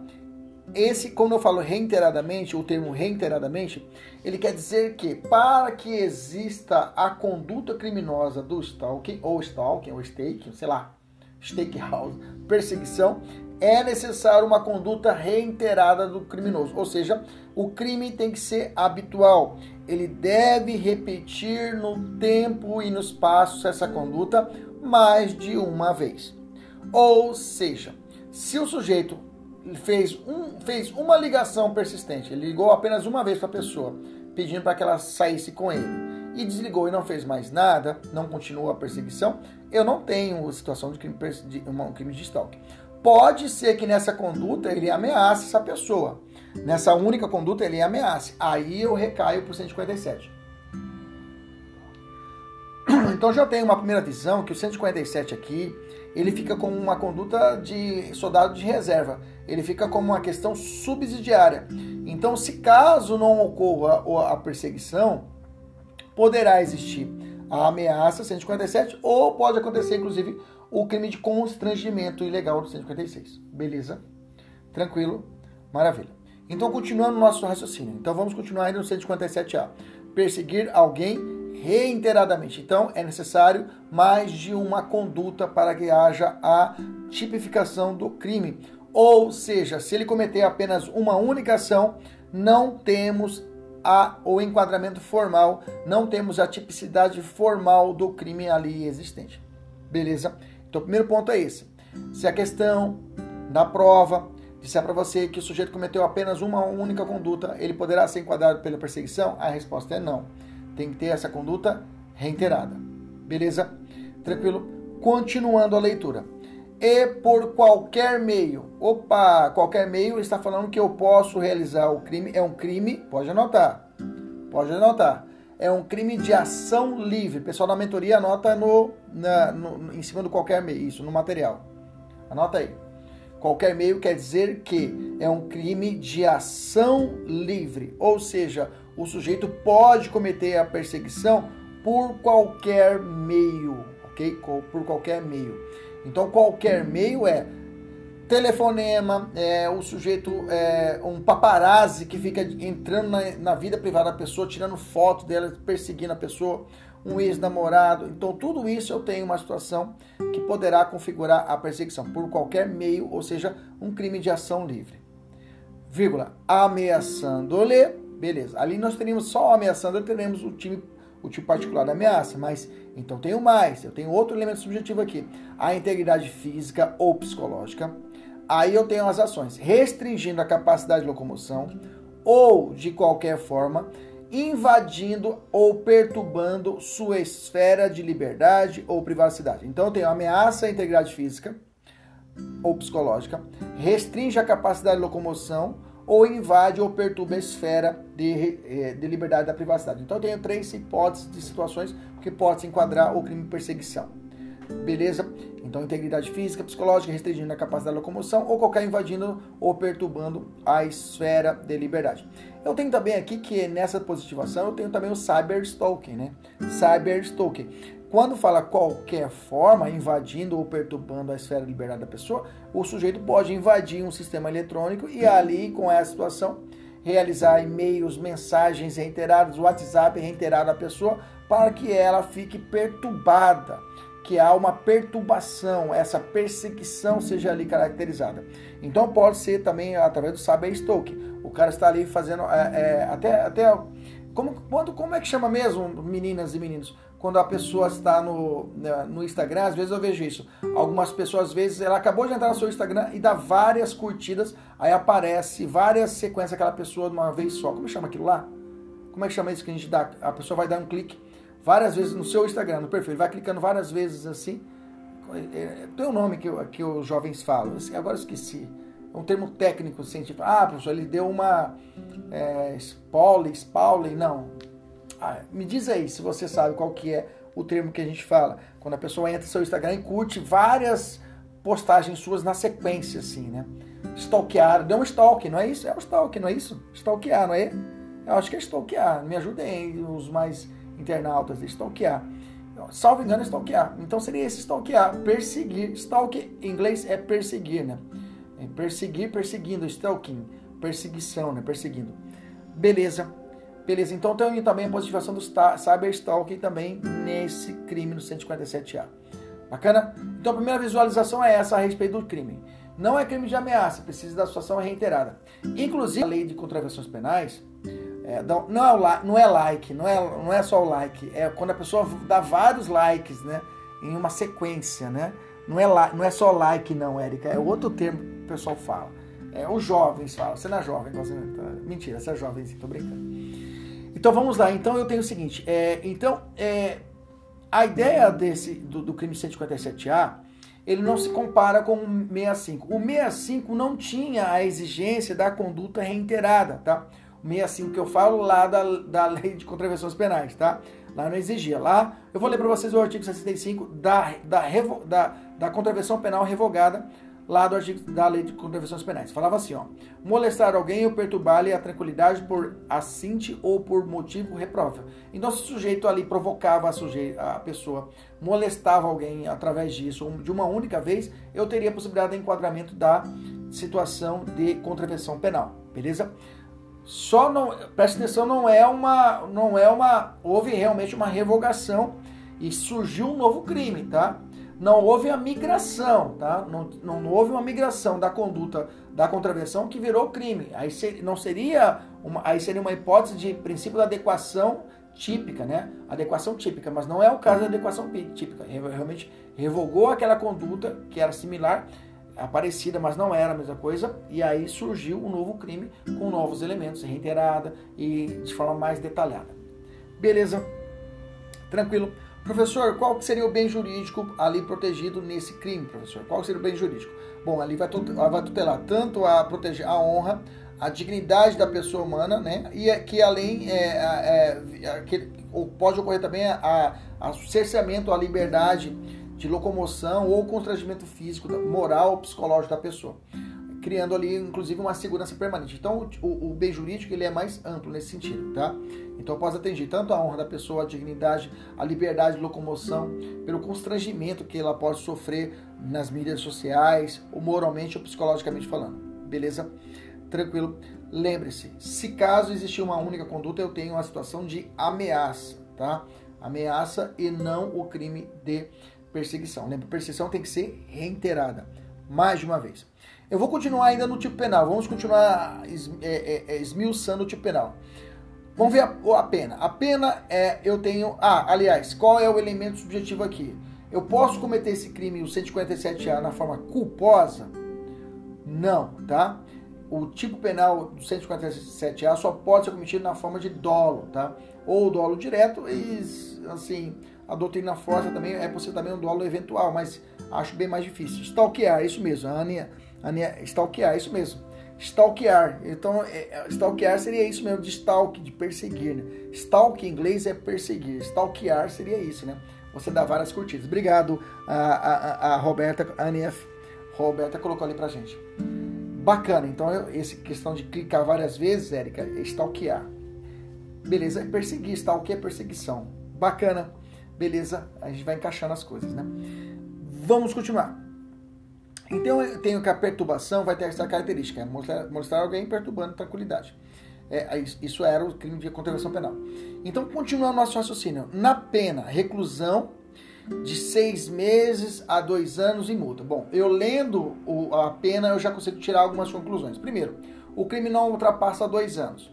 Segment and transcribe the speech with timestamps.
[0.74, 3.84] Esse, quando eu falo reiteradamente, o termo reiteradamente,
[4.24, 10.00] ele quer dizer que para que exista a conduta criminosa do stalking, ou stalking, ou
[10.00, 10.94] staking, sei lá,
[11.40, 13.20] stakehouse, perseguição,
[13.60, 17.22] é necessário uma conduta reiterada do criminoso, ou seja,
[17.54, 19.58] o crime tem que ser habitual.
[19.86, 24.50] Ele deve repetir no tempo e no espaço essa conduta
[24.82, 26.34] mais de uma vez.
[26.92, 27.94] Ou seja,
[28.30, 29.18] se o sujeito
[29.84, 33.94] fez, um, fez uma ligação persistente, ele ligou apenas uma vez para a pessoa,
[34.34, 38.28] pedindo para que ela saísse com ele, e desligou e não fez mais nada, não
[38.28, 39.40] continuou a perseguição,
[39.70, 41.16] eu não tenho situação de crime
[41.46, 42.58] de, um crime de stalking.
[43.02, 46.20] Pode ser que nessa conduta ele ameace essa pessoa.
[46.54, 48.34] Nessa única conduta ele ameace.
[48.38, 50.30] Aí eu recaio para o 157.
[53.14, 55.74] Então já tenho uma primeira visão que o 157 aqui,
[56.14, 59.20] ele fica como uma conduta de soldado de reserva.
[59.46, 61.66] Ele fica como uma questão subsidiária.
[62.06, 65.24] Então, se caso não ocorra a perseguição,
[66.14, 67.08] poderá existir
[67.50, 73.38] a ameaça 157 ou pode acontecer inclusive o crime de constrangimento ilegal do 156.
[73.52, 74.00] Beleza?
[74.72, 75.24] Tranquilo?
[75.72, 76.10] Maravilha.
[76.48, 77.94] Então, continuando o nosso raciocínio.
[77.98, 79.68] Então, vamos continuar ainda no 157A.
[80.14, 81.18] Perseguir alguém
[81.62, 82.60] reiteradamente.
[82.60, 86.74] Então, é necessário mais de uma conduta para que haja a
[87.08, 88.58] tipificação do crime.
[88.92, 91.98] Ou seja, se ele cometer apenas uma única ação,
[92.32, 93.44] não temos
[93.84, 99.40] a, o enquadramento formal, não temos a tipicidade formal do crime ali existente.
[99.90, 100.36] Beleza?
[100.70, 101.66] Então, o primeiro ponto é esse.
[102.12, 103.00] Se a questão
[103.50, 104.28] da prova
[104.60, 108.60] disser para você que o sujeito cometeu apenas uma única conduta, ele poderá ser enquadrado
[108.60, 109.36] pela perseguição?
[109.40, 110.26] A resposta é não.
[110.76, 111.82] Tem que ter essa conduta
[112.14, 112.76] reiterada.
[112.76, 113.72] Beleza?
[114.22, 114.68] Tranquilo?
[115.00, 116.24] Continuando a leitura.
[116.80, 118.66] E por qualquer meio.
[118.78, 122.30] Opa, qualquer meio está falando que eu posso realizar o crime.
[122.32, 123.90] É um crime, pode anotar.
[124.52, 125.26] Pode anotar
[125.60, 127.40] é um crime de ação livre.
[127.40, 131.60] Pessoal da mentoria anota no, na, no, em cima do qualquer meio, isso, no material.
[132.30, 132.74] Anota aí.
[133.38, 139.48] Qualquer meio quer dizer que é um crime de ação livre, ou seja, o sujeito
[139.48, 141.50] pode cometer a perseguição
[141.84, 144.36] por qualquer meio, ok?
[144.72, 145.58] Por qualquer meio.
[146.06, 147.46] Então, qualquer meio é
[148.30, 154.16] telefonema, é, o sujeito, é, um paparazzi que fica entrando na, na, vida privada da
[154.16, 156.64] pessoa, tirando foto dela, perseguindo a pessoa,
[157.04, 158.06] um ex-namorado.
[158.06, 159.96] Então, tudo isso eu tenho uma situação
[160.32, 165.00] que poderá configurar a perseguição por qualquer meio, ou seja, um crime de ação livre.
[165.90, 167.88] Vírgula, ameaçando-lhe,
[168.20, 168.60] beleza.
[168.60, 170.80] Ali nós teríamos só ameaçando, teremos o time
[171.22, 175.26] o tipo particular da ameaça, mas então tenho mais, eu tenho outro elemento subjetivo aqui,
[175.58, 177.94] a integridade física ou psicológica,
[178.50, 181.68] Aí eu tenho as ações restringindo a capacidade de locomoção
[182.24, 183.88] ou de qualquer forma
[184.28, 189.64] invadindo ou perturbando sua esfera de liberdade ou privacidade.
[189.68, 191.54] Então eu tenho ameaça à integridade física
[192.60, 193.40] ou psicológica,
[193.76, 199.46] restringe a capacidade de locomoção ou invade ou perturba a esfera de, eh, de liberdade
[199.46, 200.02] da privacidade.
[200.02, 204.19] Então eu tenho três hipóteses de situações que podem se enquadrar o crime de perseguição.
[204.84, 205.28] Beleza?
[205.62, 210.84] Então, integridade física, psicológica, restringindo a capacidade de locomoção ou qualquer invadindo ou perturbando a
[210.84, 212.26] esfera de liberdade.
[212.64, 216.32] Eu tenho também aqui que nessa positivação eu tenho também o cyber stalking, né?
[216.70, 217.68] Cyber stalking.
[218.10, 223.20] Quando fala qualquer forma, invadindo ou perturbando a esfera de liberdade da pessoa, o sujeito
[223.20, 226.58] pode invadir um sistema eletrônico e ali, com essa situação,
[227.04, 233.78] realizar e-mails, mensagens reiteradas, WhatsApp reiterado à pessoa, para que ela fique perturbada
[234.30, 238.46] que há uma perturbação, essa perseguição seja ali caracterizada.
[238.80, 241.40] Então pode ser também através do saber stalking.
[241.42, 243.76] O cara está ali fazendo é, é, até até
[244.32, 248.68] como quando como é que chama mesmo meninas e meninos quando a pessoa está no,
[248.76, 250.46] né, no Instagram, às vezes eu vejo isso.
[250.76, 254.54] Algumas pessoas, às vezes, ela acabou de entrar no seu Instagram e dá várias curtidas,
[254.78, 257.72] aí aparece várias sequências aquela pessoa de uma vez só.
[257.72, 258.48] Como chama aquilo lá?
[259.12, 260.12] Como é que chama isso que a gente dá?
[260.22, 261.18] A pessoa vai dar um clique
[261.62, 263.12] várias vezes no seu Instagram, no perfil.
[263.12, 264.60] Ele vai clicando várias vezes assim.
[265.54, 268.68] É, tem um nome que, que os jovens falam, assim, agora eu esqueci.
[269.12, 270.42] É um termo técnico científico.
[270.42, 271.74] Ah, professor, ele deu uma
[272.30, 274.48] é, spoiler, não.
[275.20, 278.24] Ah, me diz aí se você sabe qual que é o termo que a gente
[278.24, 278.58] fala.
[278.78, 281.20] Quando a pessoa entra no seu Instagram e curte várias
[281.62, 283.66] postagens suas na sequência, assim, né?
[284.16, 285.86] Stalkear, deu um stalk, não é isso?
[285.86, 286.82] É um stalk, não é isso?
[286.94, 287.72] Stalkear, não é?
[288.26, 289.24] Eu acho que é stalkear.
[289.24, 290.68] Me ajudem os mais
[291.00, 292.24] internautas stalkear.
[292.90, 293.96] Salvo engano, stalkear.
[293.98, 295.90] Então seria esse stalkear, perseguir.
[295.92, 297.98] Stalk em inglês é perseguir, né?
[298.58, 300.46] É perseguir, perseguindo, stalking,
[300.80, 301.60] perseguição, né?
[301.60, 302.12] Perseguindo.
[302.74, 303.34] Beleza.
[303.86, 309.06] Beleza, então tem também a positivação do cyber stalking também nesse crime no 157A.
[309.68, 310.14] Bacana?
[310.40, 312.62] Então a primeira visualização é essa a respeito do crime.
[312.96, 315.40] Não é crime de ameaça, precisa da situação reiterada.
[315.76, 317.62] Inclusive, a lei de contravenções penais
[318.30, 321.48] é, não, é o, não é like, não é, não é só o like, é
[321.48, 323.60] quando a pessoa dá vários likes, né?
[324.04, 325.32] Em uma sequência, né?
[325.66, 329.10] Não é, não é só like, não, Érica, é outro termo que o pessoal fala.
[329.52, 330.56] É, os jovens falam.
[330.56, 331.62] Você não é jovem, você não, tá?
[331.82, 333.20] mentira, você é jovem, tô brincando.
[334.14, 334.70] Então vamos lá.
[334.70, 335.64] Então eu tenho o seguinte.
[335.66, 336.98] É, então, é,
[337.70, 340.34] a ideia desse do, do crime 157A,
[340.86, 342.94] ele não se compara com o 65.
[342.94, 347.06] O 65 não tinha a exigência da conduta reiterada, tá?
[347.42, 350.80] 65 que eu falo lá da, da lei de contravenções penais, tá?
[351.16, 351.78] Lá não exigia.
[351.78, 354.62] Lá, eu vou ler para vocês o artigo 65 da, da,
[355.06, 357.06] da, da contravenção penal revogada,
[357.48, 359.32] lá do artigo da lei de contravenções penais.
[359.32, 359.86] Falava assim, ó.
[360.22, 365.04] Molestar alguém ou perturbar-lhe a tranquilidade por assinte ou por motivo reprovável.
[365.32, 370.52] Então, se o sujeito ali provocava a, sujeito, a pessoa, molestava alguém através disso, de
[370.52, 373.24] uma única vez, eu teria a possibilidade de enquadramento da
[373.70, 375.74] situação de contravenção penal.
[375.92, 376.32] Beleza?
[377.04, 382.16] Só não, presta atenção, não é uma, não é uma, houve realmente uma revogação
[382.60, 384.38] e surgiu um novo crime, tá?
[384.78, 386.66] Não houve a migração, tá?
[386.70, 390.68] Não, não, houve uma migração da conduta da contravenção que virou crime.
[390.72, 395.90] Aí ser, não seria uma, aí seria uma hipótese de princípio da adequação típica, né?
[396.08, 398.64] Adequação típica, mas não é o caso da adequação típica.
[398.64, 401.86] Realmente revogou aquela conduta que era similar
[402.46, 406.62] parecida, mas não era a mesma coisa, e aí surgiu um novo crime com novos
[406.62, 409.48] elementos, reiterada e de forma mais detalhada.
[410.18, 410.64] Beleza?
[411.70, 412.12] Tranquilo.
[412.44, 416.24] Professor, qual seria o bem jurídico ali protegido nesse crime, professor?
[416.24, 417.12] Qual seria o bem jurídico?
[417.44, 420.42] Bom, ali vai tutelar tanto a proteger a honra,
[420.80, 422.70] a dignidade da pessoa humana, né?
[422.72, 425.28] E que além é, é, é, que,
[425.78, 428.96] pode ocorrer também a, a cerceamento à liberdade
[429.40, 433.16] de locomoção ou constrangimento físico, moral ou psicológico da pessoa,
[433.80, 435.74] criando ali inclusive uma segurança permanente.
[435.76, 438.74] Então o, o bem jurídico ele é mais amplo nesse sentido, tá?
[439.18, 443.10] Então pode atingir tanto a honra da pessoa, a dignidade, a liberdade de locomoção,
[443.46, 448.98] pelo constrangimento que ela pode sofrer nas mídias sociais, ou moralmente ou psicologicamente falando.
[449.26, 449.70] Beleza?
[450.28, 450.78] Tranquilo.
[451.10, 456.04] Lembre-se, se caso existir uma única conduta, eu tenho uma situação de ameaça, tá?
[456.40, 458.68] Ameaça e não o crime de
[459.12, 459.68] perseguição.
[459.68, 461.66] Lembra, perseguição tem que ser reiterada,
[462.08, 462.86] mais de uma vez.
[463.30, 467.26] Eu vou continuar ainda no tipo penal, vamos continuar es, é, é, é, esmiuçando o
[467.26, 467.76] tipo penal.
[468.56, 469.56] Vamos ver a, a, pena.
[469.56, 471.16] A pena é, eu tenho...
[471.20, 473.56] Ah, aliás, qual é o elemento subjetivo aqui?
[473.90, 477.48] Eu posso cometer esse crime, o 157A, na forma culposa?
[478.44, 479.40] Não, tá?
[479.90, 484.36] o tipo penal do 157A só pode ser cometido na forma de dolo, tá?
[484.64, 486.00] Ou dolo direto e,
[486.48, 486.94] assim,
[487.30, 491.22] a doutrina força também é possível também um dolo eventual, mas acho bem mais difícil.
[491.22, 492.28] Stalkear, é isso mesmo.
[492.28, 492.68] A Ania,
[493.02, 494.40] Ania, stalkear, é isso mesmo.
[494.76, 495.60] Stalkear.
[495.64, 499.04] Então, é, é, stalkear seria isso mesmo, de stalk, de perseguir, né?
[499.32, 501.00] Stalk em inglês é perseguir.
[501.02, 502.36] Stalkear seria isso, né?
[502.74, 503.66] Você dá várias curtidas.
[503.66, 506.48] Obrigado, a, a, a Roberta, a NF
[506.94, 508.18] Roberta colocou ali pra gente.
[509.04, 512.84] Bacana, então essa questão de clicar várias vezes, Érica, stalkear.
[513.86, 515.86] Beleza, é perseguir, stalk é perseguição.
[516.18, 516.72] Bacana,
[517.20, 519.04] beleza, a gente vai encaixando as coisas, né?
[520.06, 520.74] Vamos continuar.
[521.90, 525.92] Então eu tenho que a perturbação vai ter essa característica, é mostrar, mostrar alguém perturbando
[525.92, 526.56] tranquilidade.
[527.10, 529.14] É, isso era o crime de contravenção penal.
[529.64, 531.10] Então, continuando nosso raciocínio.
[531.12, 532.70] Na pena, reclusão
[533.44, 536.02] de seis meses a dois anos e multa.
[536.02, 539.58] Bom, eu lendo o, a pena, eu já consigo tirar algumas conclusões.
[539.58, 539.96] Primeiro,
[540.34, 542.10] o crime não ultrapassa dois anos.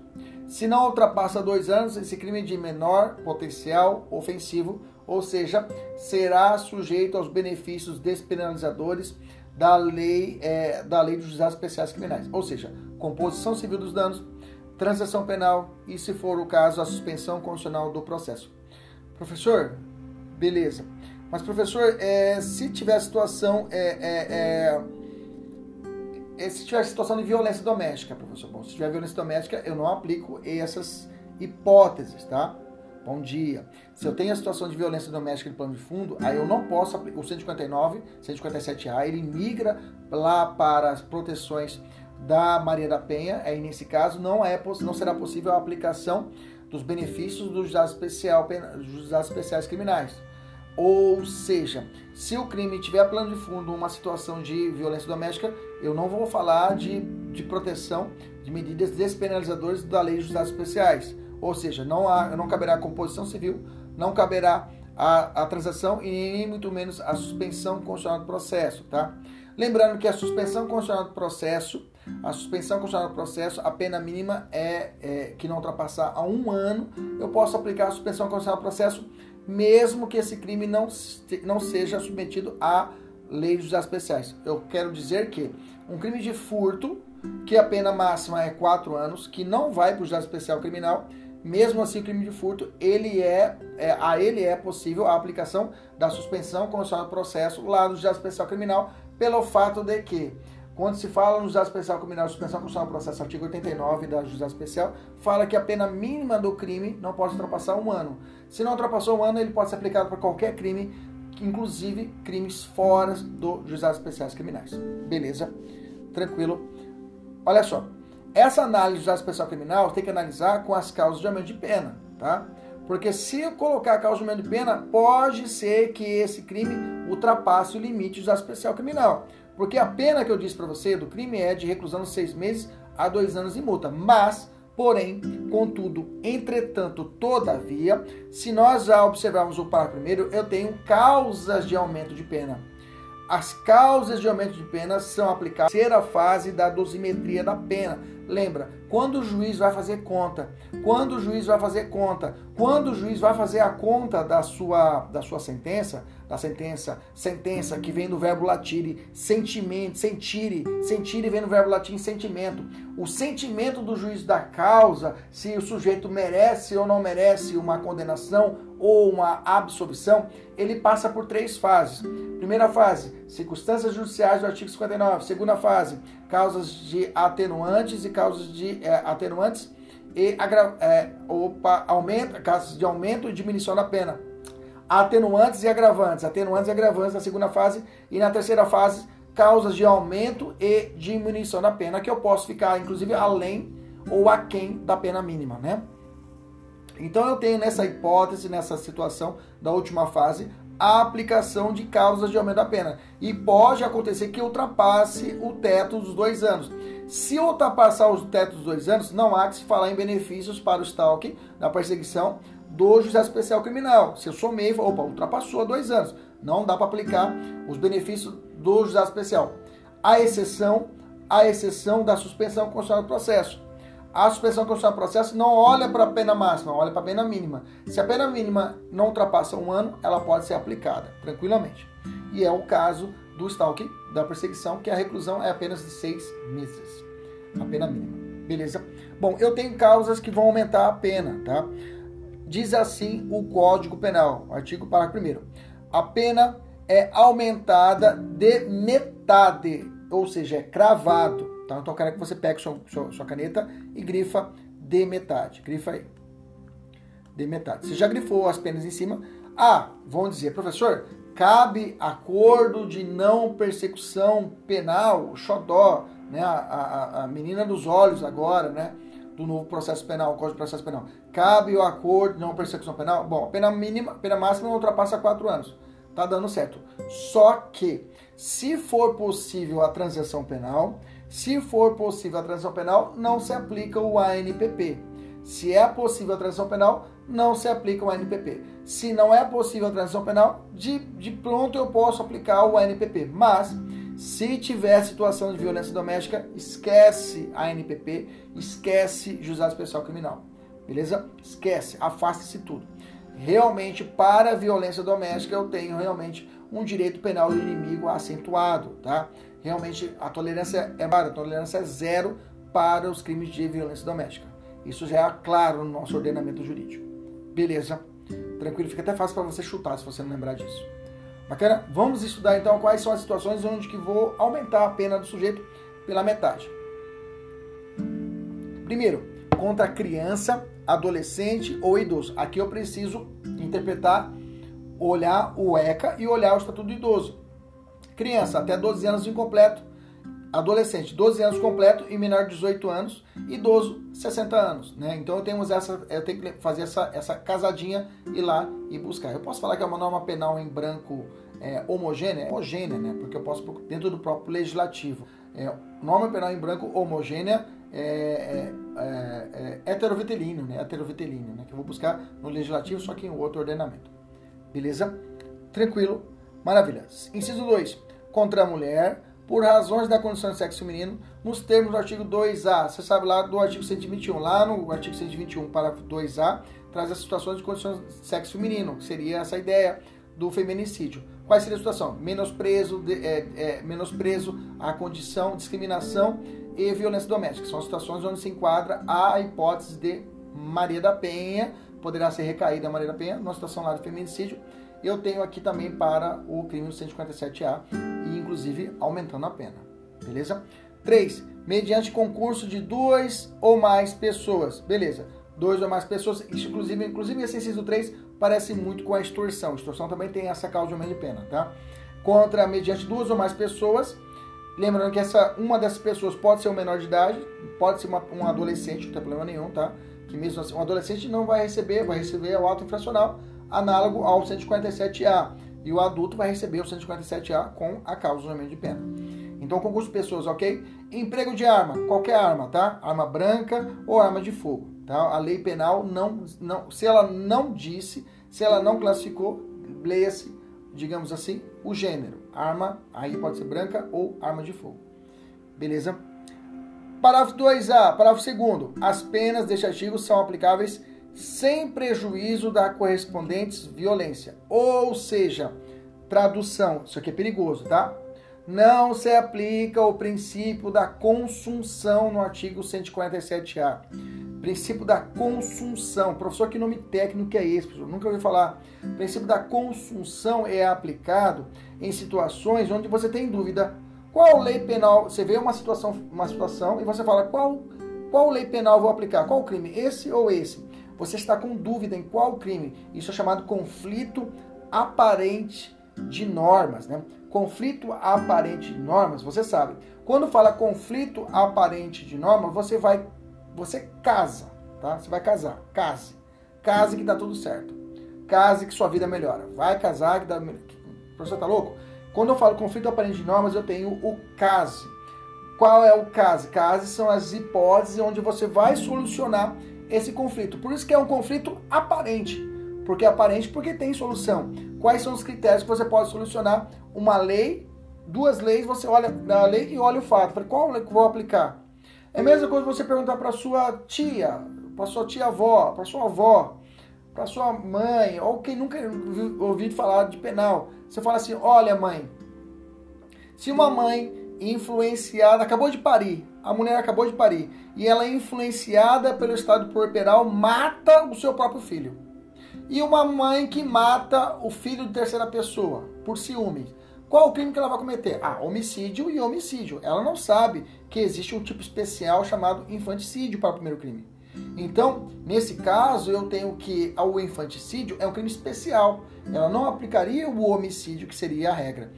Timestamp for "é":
2.39-2.43, 10.43-10.83, 21.99-22.39, 23.71-23.79, 23.79-24.27, 24.29-24.83, 26.37-26.49, 44.43-44.61, 74.51-74.91, 75.01-75.35, 88.43-88.49, 93.21-93.57, 93.77-93.97, 94.43-94.55, 131.41-131.55, 178.83-179.01, 180.79-181.11, 232.43-232.49, 235.43-235.51, 246.87-247.11, 250.57-250.63, 285.73-285.87, 289.33-289.43, 310.97-311.03, 311.79-311.83, 315.27-315.35, 349.83-349.85, 351.61-351.83, 352.45-352.47, 355.53-355.71, 357.91-358.01, 358.01-358.73, 358.97-359.81, 359.85-359.91, 383.25-383.47, 383.55-383.81, 457.29-457.33, 467.55-467.65, 470.65-470.85, 483.31-483.33, 506.03-506.13, 511.13-511.17, 513.25-513.27, 522.33-522.41, 538.25-538.29, 558.19-558.25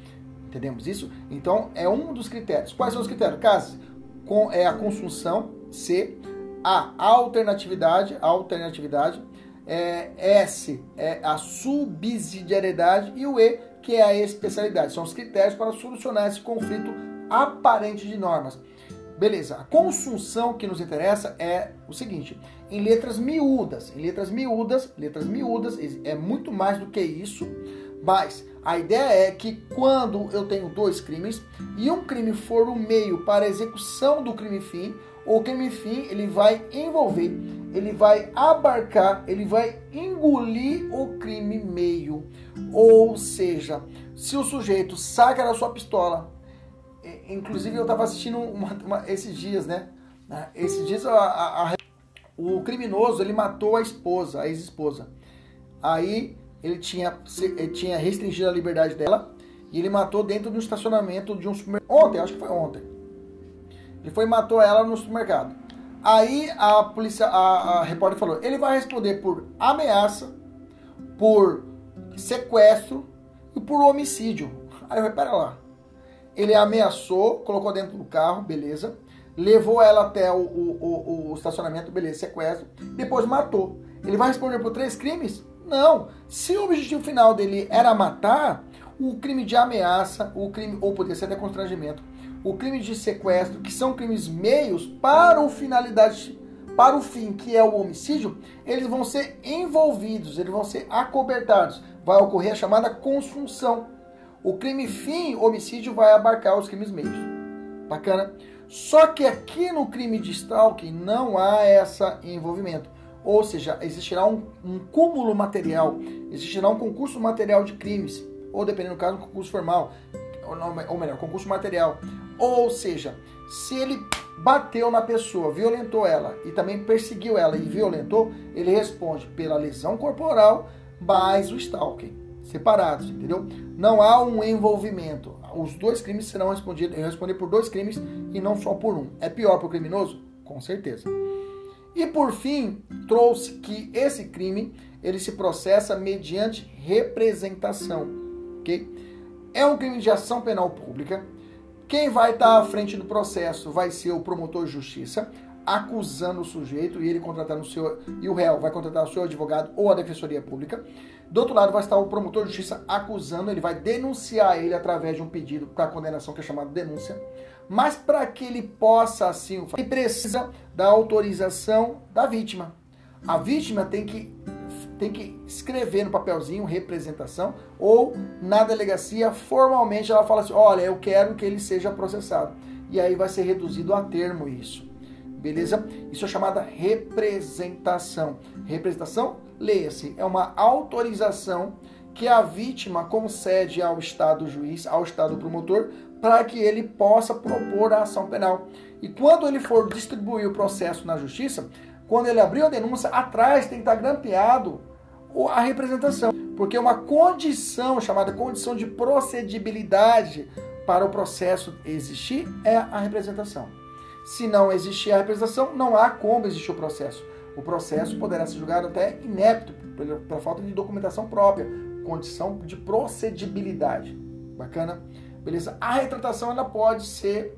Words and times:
Entendemos 0.49 0.87
isso? 0.87 1.11
Então, 1.29 1.69
é 1.75 1.87
um 1.87 2.11
dos 2.11 2.27
critérios. 2.27 2.73
Quais 2.73 2.91
são 2.91 3.01
os 3.03 3.07
critérios? 3.07 3.39
Caso 3.39 3.79
com, 4.25 4.51
é 4.51 4.65
a 4.65 4.73
consunção, 4.73 5.51
C. 5.71 6.17
A, 6.63 6.91
alternatividade, 6.97 8.17
alternatividade. 8.19 9.23
É, 9.67 10.11
S 10.41 10.83
é 10.97 11.19
a 11.21 11.37
subsidiariedade 11.37 13.13
e 13.15 13.27
o 13.27 13.39
E, 13.39 13.59
que 13.83 13.95
é 13.95 14.01
a 14.01 14.15
especialidade. 14.15 14.91
São 14.91 15.03
os 15.03 15.13
critérios 15.13 15.53
para 15.53 15.71
solucionar 15.71 16.27
esse 16.27 16.41
conflito 16.41 16.91
aparente 17.29 18.07
de 18.07 18.17
normas. 18.17 18.59
Beleza, 19.19 19.57
a 19.57 19.63
consunção 19.65 20.53
que 20.53 20.65
nos 20.65 20.81
interessa 20.81 21.35
é 21.37 21.73
o 21.87 21.93
seguinte, 21.93 22.39
em 22.71 22.81
letras 22.81 23.19
miúdas, 23.19 23.93
em 23.95 24.01
letras 24.01 24.31
miúdas, 24.31 24.91
letras 24.97 25.27
miúdas, 25.27 25.77
é 26.03 26.15
muito 26.15 26.51
mais 26.51 26.79
do 26.79 26.87
que 26.87 27.01
isso, 27.01 27.47
mas 28.01 28.47
a 28.63 28.77
ideia 28.77 29.27
é 29.27 29.31
que 29.31 29.55
quando 29.73 30.29
eu 30.31 30.45
tenho 30.45 30.69
dois 30.69 30.99
crimes 30.99 31.41
e 31.77 31.89
um 31.89 32.03
crime 32.03 32.33
for 32.33 32.67
o 32.67 32.75
meio 32.75 33.23
para 33.23 33.45
a 33.45 33.47
execução 33.47 34.21
do 34.21 34.33
crime 34.33 34.59
fim, 34.59 34.93
o 35.25 35.41
crime 35.41 35.69
fim 35.69 36.07
ele 36.09 36.27
vai 36.27 36.65
envolver, 36.71 37.31
ele 37.73 37.91
vai 37.93 38.31
abarcar, 38.35 39.23
ele 39.27 39.45
vai 39.45 39.81
engolir 39.93 40.93
o 40.93 41.17
crime 41.19 41.59
meio. 41.59 42.27
Ou 42.73 43.17
seja, 43.17 43.81
se 44.15 44.35
o 44.35 44.43
sujeito 44.43 44.97
saca 44.97 45.43
da 45.43 45.53
sua 45.53 45.71
pistola, 45.71 46.31
inclusive 47.27 47.75
eu 47.75 47.83
estava 47.83 48.03
assistindo 48.03 48.37
uma, 48.37 48.73
uma, 48.73 49.03
esses 49.09 49.37
dias, 49.37 49.65
né? 49.65 49.89
Esses 50.53 50.87
dias 50.87 51.05
a, 51.05 51.13
a, 51.13 51.73
a, 51.73 51.75
o 52.37 52.61
criminoso 52.61 53.21
ele 53.21 53.33
matou 53.33 53.75
a 53.75 53.81
esposa, 53.81 54.41
a 54.41 54.47
ex-esposa. 54.47 55.09
Aí 55.81 56.37
ele 56.63 56.77
tinha, 56.77 57.17
ele 57.57 57.69
tinha 57.69 57.97
restringido 57.97 58.49
a 58.49 58.51
liberdade 58.51 58.95
dela 58.95 59.33
e 59.71 59.79
ele 59.79 59.89
matou 59.89 60.23
dentro 60.23 60.49
de 60.49 60.57
um 60.57 60.59
estacionamento 60.59 61.35
de 61.35 61.47
um 61.47 61.53
supermercado. 61.53 61.89
Ontem, 61.89 62.19
acho 62.19 62.33
que 62.33 62.39
foi 62.39 62.49
ontem. 62.49 62.81
Ele 64.01 64.11
foi 64.11 64.25
e 64.25 64.27
matou 64.27 64.61
ela 64.61 64.83
no 64.83 64.95
supermercado. 64.97 65.55
Aí 66.03 66.49
a 66.57 66.83
polícia, 66.83 67.27
a, 67.27 67.79
a 67.79 67.83
repórter 67.83 68.17
falou: 68.17 68.39
ele 68.41 68.57
vai 68.57 68.75
responder 68.77 69.15
por 69.15 69.45
ameaça, 69.59 70.33
por 71.17 71.63
sequestro 72.17 73.05
e 73.55 73.59
por 73.59 73.81
homicídio. 73.81 74.49
Aí 74.89 74.97
eu 74.97 75.03
falei: 75.03 75.11
pera 75.11 75.31
lá. 75.31 75.57
Ele 76.35 76.53
ameaçou, 76.53 77.39
colocou 77.39 77.73
dentro 77.73 77.97
do 77.97 78.05
carro, 78.05 78.41
beleza. 78.41 78.97
Levou 79.35 79.81
ela 79.81 80.05
até 80.05 80.31
o, 80.31 80.37
o, 80.37 80.77
o, 80.81 81.31
o 81.31 81.35
estacionamento, 81.35 81.91
beleza, 81.91 82.19
sequestro. 82.19 82.67
Depois 82.95 83.25
matou. 83.25 83.79
Ele 84.05 84.17
vai 84.17 84.29
responder 84.29 84.59
por 84.59 84.71
três 84.71 84.95
crimes? 84.95 85.45
Não. 85.69 86.07
Se 86.27 86.57
o 86.57 86.65
objetivo 86.65 87.03
final 87.03 87.33
dele 87.33 87.67
era 87.69 87.93
matar, 87.93 88.63
o 88.99 89.15
crime 89.15 89.45
de 89.45 89.55
ameaça, 89.55 90.31
o 90.35 90.49
crime, 90.49 90.77
ou 90.81 90.93
poderia 90.93 91.15
ser 91.15 91.25
até 91.25 91.35
constrangimento, 91.35 92.03
o 92.43 92.55
crime 92.55 92.79
de 92.79 92.95
sequestro, 92.95 93.61
que 93.61 93.71
são 93.71 93.93
crimes 93.93 94.27
meios 94.27 94.85
para 94.85 95.39
o 95.39 95.49
finalidade, 95.49 96.37
para 96.75 96.95
o 96.95 97.01
fim, 97.01 97.33
que 97.33 97.55
é 97.55 97.63
o 97.63 97.75
homicídio, 97.75 98.37
eles 98.65 98.87
vão 98.87 99.03
ser 99.03 99.39
envolvidos, 99.43 100.39
eles 100.39 100.51
vão 100.51 100.63
ser 100.63 100.87
acobertados. 100.89 101.83
Vai 102.05 102.17
ocorrer 102.17 102.53
a 102.53 102.55
chamada 102.55 102.89
consunção. 102.89 103.87
O 104.41 104.57
crime 104.57 104.87
fim, 104.87 105.35
homicídio, 105.35 105.93
vai 105.93 106.13
abarcar 106.13 106.57
os 106.57 106.67
crimes 106.67 106.89
meios. 106.89 107.13
Bacana? 107.89 108.33
Só 108.67 109.07
que 109.07 109.25
aqui 109.25 109.71
no 109.71 109.87
crime 109.87 110.19
de 110.19 110.31
stalking 110.31 110.91
não 110.91 111.37
há 111.37 111.65
esse 111.65 112.03
envolvimento. 112.23 112.89
Ou 113.29 113.43
seja, 113.43 113.77
existirá 113.83 114.25
um, 114.25 114.41
um 114.65 114.79
cúmulo 114.79 115.35
material, 115.35 115.99
existirá 116.31 116.67
um 116.67 116.79
concurso 116.79 117.19
material 117.19 117.63
de 117.63 117.73
crimes, 117.73 118.27
ou 118.51 118.65
dependendo 118.65 118.95
do 118.95 118.97
caso, 118.97 119.17
um 119.17 119.19
concurso 119.19 119.51
formal, 119.51 119.93
ou, 120.47 120.55
não, 120.55 120.75
ou 120.87 120.97
melhor, 120.97 121.15
concurso 121.19 121.47
material. 121.47 121.99
Ou 122.39 122.71
seja, 122.71 123.15
se 123.47 123.77
ele 123.77 123.99
bateu 124.39 124.89
na 124.89 125.03
pessoa, 125.03 125.53
violentou 125.53 126.07
ela 126.07 126.35
e 126.43 126.49
também 126.49 126.83
perseguiu 126.83 127.37
ela 127.37 127.55
e 127.55 127.61
violentou, 127.61 128.31
ele 128.55 128.71
responde 128.71 129.27
pela 129.27 129.57
lesão 129.57 129.95
corporal 129.95 130.67
mais 130.99 131.51
o 131.51 131.55
stalking, 131.57 132.17
separados, 132.41 133.11
entendeu? 133.11 133.45
Não 133.77 134.01
há 134.01 134.23
um 134.23 134.43
envolvimento. 134.43 135.35
Os 135.55 135.75
dois 135.75 136.01
crimes 136.01 136.25
serão 136.25 136.49
respondidos, 136.49 136.97
responder 136.97 137.35
por 137.35 137.47
dois 137.47 137.69
crimes 137.69 138.01
e 138.33 138.41
não 138.41 138.57
só 138.57 138.73
por 138.73 138.95
um. 138.95 139.09
É 139.21 139.29
pior 139.29 139.59
para 139.59 139.67
o 139.67 139.69
criminoso? 139.69 140.19
Com 140.43 140.59
certeza. 140.59 141.07
E 141.95 142.05
por 142.07 142.31
fim, 142.31 142.83
trouxe 143.07 143.53
que 143.53 143.89
esse 143.93 144.25
crime 144.25 144.73
ele 145.03 145.19
se 145.19 145.33
processa 145.33 145.95
mediante 145.95 146.69
representação, 146.77 148.07
ok? 148.59 149.49
É 149.53 149.65
um 149.65 149.77
crime 149.77 149.99
de 149.99 150.09
ação 150.09 150.41
penal 150.41 150.69
pública. 150.69 151.25
Quem 151.87 152.09
vai 152.09 152.31
estar 152.31 152.59
à 152.59 152.65
frente 152.65 152.95
do 152.95 153.05
processo 153.05 153.71
vai 153.71 153.89
ser 153.89 154.11
o 154.11 154.19
promotor 154.19 154.65
de 154.65 154.71
justiça, 154.71 155.31
acusando 155.65 156.41
o 156.41 156.45
sujeito 156.45 157.01
e 157.01 157.09
ele 157.09 157.19
contratando 157.19 157.61
o 157.61 157.65
seu 157.65 157.99
e 158.21 158.29
o 158.29 158.33
réu 158.33 158.59
vai 158.59 158.71
contratar 158.71 159.03
o 159.03 159.11
seu 159.11 159.23
advogado 159.23 159.71
ou 159.75 159.91
a 159.91 159.95
defensoria 159.95 160.41
pública. 160.41 160.83
Do 161.29 161.41
outro 161.41 161.55
lado 161.55 161.71
vai 161.71 161.81
estar 161.81 161.97
o 161.97 162.07
promotor 162.07 162.43
de 162.43 162.49
justiça 162.49 162.83
acusando, 162.87 163.51
ele 163.51 163.61
vai 163.61 163.75
denunciar 163.75 164.57
ele 164.57 164.73
através 164.73 165.15
de 165.15 165.21
um 165.21 165.29
pedido 165.29 165.67
para 165.67 165.87
condenação 165.87 166.33
que 166.33 166.41
é 166.41 166.43
chamado 166.43 166.69
denúncia. 166.69 167.19
Mas 167.69 167.95
para 167.95 168.25
que 168.25 168.43
ele 168.43 168.63
possa 168.63 169.29
assim, 169.29 169.65
ele 169.77 169.87
precisa 169.87 170.49
da 170.75 170.87
autorização 170.87 172.01
da 172.11 172.25
vítima. 172.25 172.73
A 173.27 173.37
vítima 173.37 173.85
tem 173.85 174.05
que 174.05 174.37
tem 174.97 175.11
que 175.11 175.39
escrever 175.47 176.03
no 176.03 176.11
papelzinho 176.11 176.65
representação 176.65 177.53
ou 177.77 178.13
na 178.41 178.63
delegacia 178.63 179.31
formalmente 179.31 180.11
ela 180.11 180.25
fala 180.25 180.41
assim: 180.41 180.53
"Olha, 180.53 180.81
eu 180.81 180.97
quero 180.97 181.35
que 181.35 181.45
ele 181.45 181.59
seja 181.59 181.91
processado". 181.91 182.53
E 182.89 182.99
aí 182.99 183.15
vai 183.15 183.29
ser 183.29 183.43
reduzido 183.43 183.93
a 183.93 184.01
termo 184.01 184.47
isso. 184.47 184.89
Beleza? 185.39 185.87
Isso 186.11 186.25
é 186.25 186.27
chamada 186.27 186.61
representação. 186.61 188.39
Representação, 188.65 189.37
leia-se, 189.59 190.13
é 190.17 190.25
uma 190.25 190.53
autorização 190.55 191.75
que 192.13 192.27
a 192.27 192.41
vítima 192.41 193.05
concede 193.05 193.81
ao 193.81 193.97
Estado 193.97 194.49
juiz, 194.49 194.85
ao 194.85 195.03
Estado 195.03 195.37
promotor, 195.37 195.89
para 196.21 196.43
que 196.43 196.59
ele 196.59 196.83
possa 196.83 197.33
propor 197.33 197.93
a 197.93 198.03
ação 198.03 198.27
penal. 198.27 198.67
E 199.01 199.07
quando 199.07 199.47
ele 199.47 199.59
for 199.59 199.87
distribuir 199.87 200.47
o 200.47 200.53
processo 200.53 201.05
na 201.07 201.17
justiça, 201.17 201.69
quando 202.07 202.27
ele 202.27 202.39
abrir 202.39 202.63
a 202.63 202.69
denúncia, 202.69 203.09
atrás 203.09 203.67
tem 203.67 203.79
que 203.79 203.89
estar 203.89 203.95
grampeado 203.95 204.81
a 205.49 205.61
representação, 205.61 206.33
porque 206.57 206.77
uma 206.77 206.95
condição 206.95 208.01
chamada 208.01 208.33
condição 208.33 208.75
de 208.75 208.85
procedibilidade 208.85 210.49
para 210.87 211.05
o 211.05 211.09
processo 211.09 211.75
existir 211.85 212.47
é 212.63 212.75
a 212.77 212.99
representação. 212.99 213.69
Se 214.25 214.47
não 214.47 214.71
existir 214.71 215.11
a 215.11 215.17
representação, 215.17 215.75
não 215.75 215.95
há 215.95 216.09
como 216.09 216.47
existir 216.47 216.71
o 216.71 216.75
processo. 216.75 217.23
O 217.55 217.61
processo 217.61 218.17
poderá 218.17 218.45
ser 218.45 218.57
julgado 218.57 218.87
até 218.87 219.19
inepto 219.23 219.73
pela 220.27 220.41
falta 220.41 220.61
de 220.61 220.71
documentação 220.71 221.27
própria, 221.27 221.67
condição 222.03 222.57
de 222.59 222.75
procedibilidade. 222.75 224.13
Bacana? 224.57 225.01
Beleza? 225.43 225.77
A 225.79 225.93
retratação 225.93 226.51
ela 226.51 226.65
pode 226.65 227.05
ser 227.05 227.57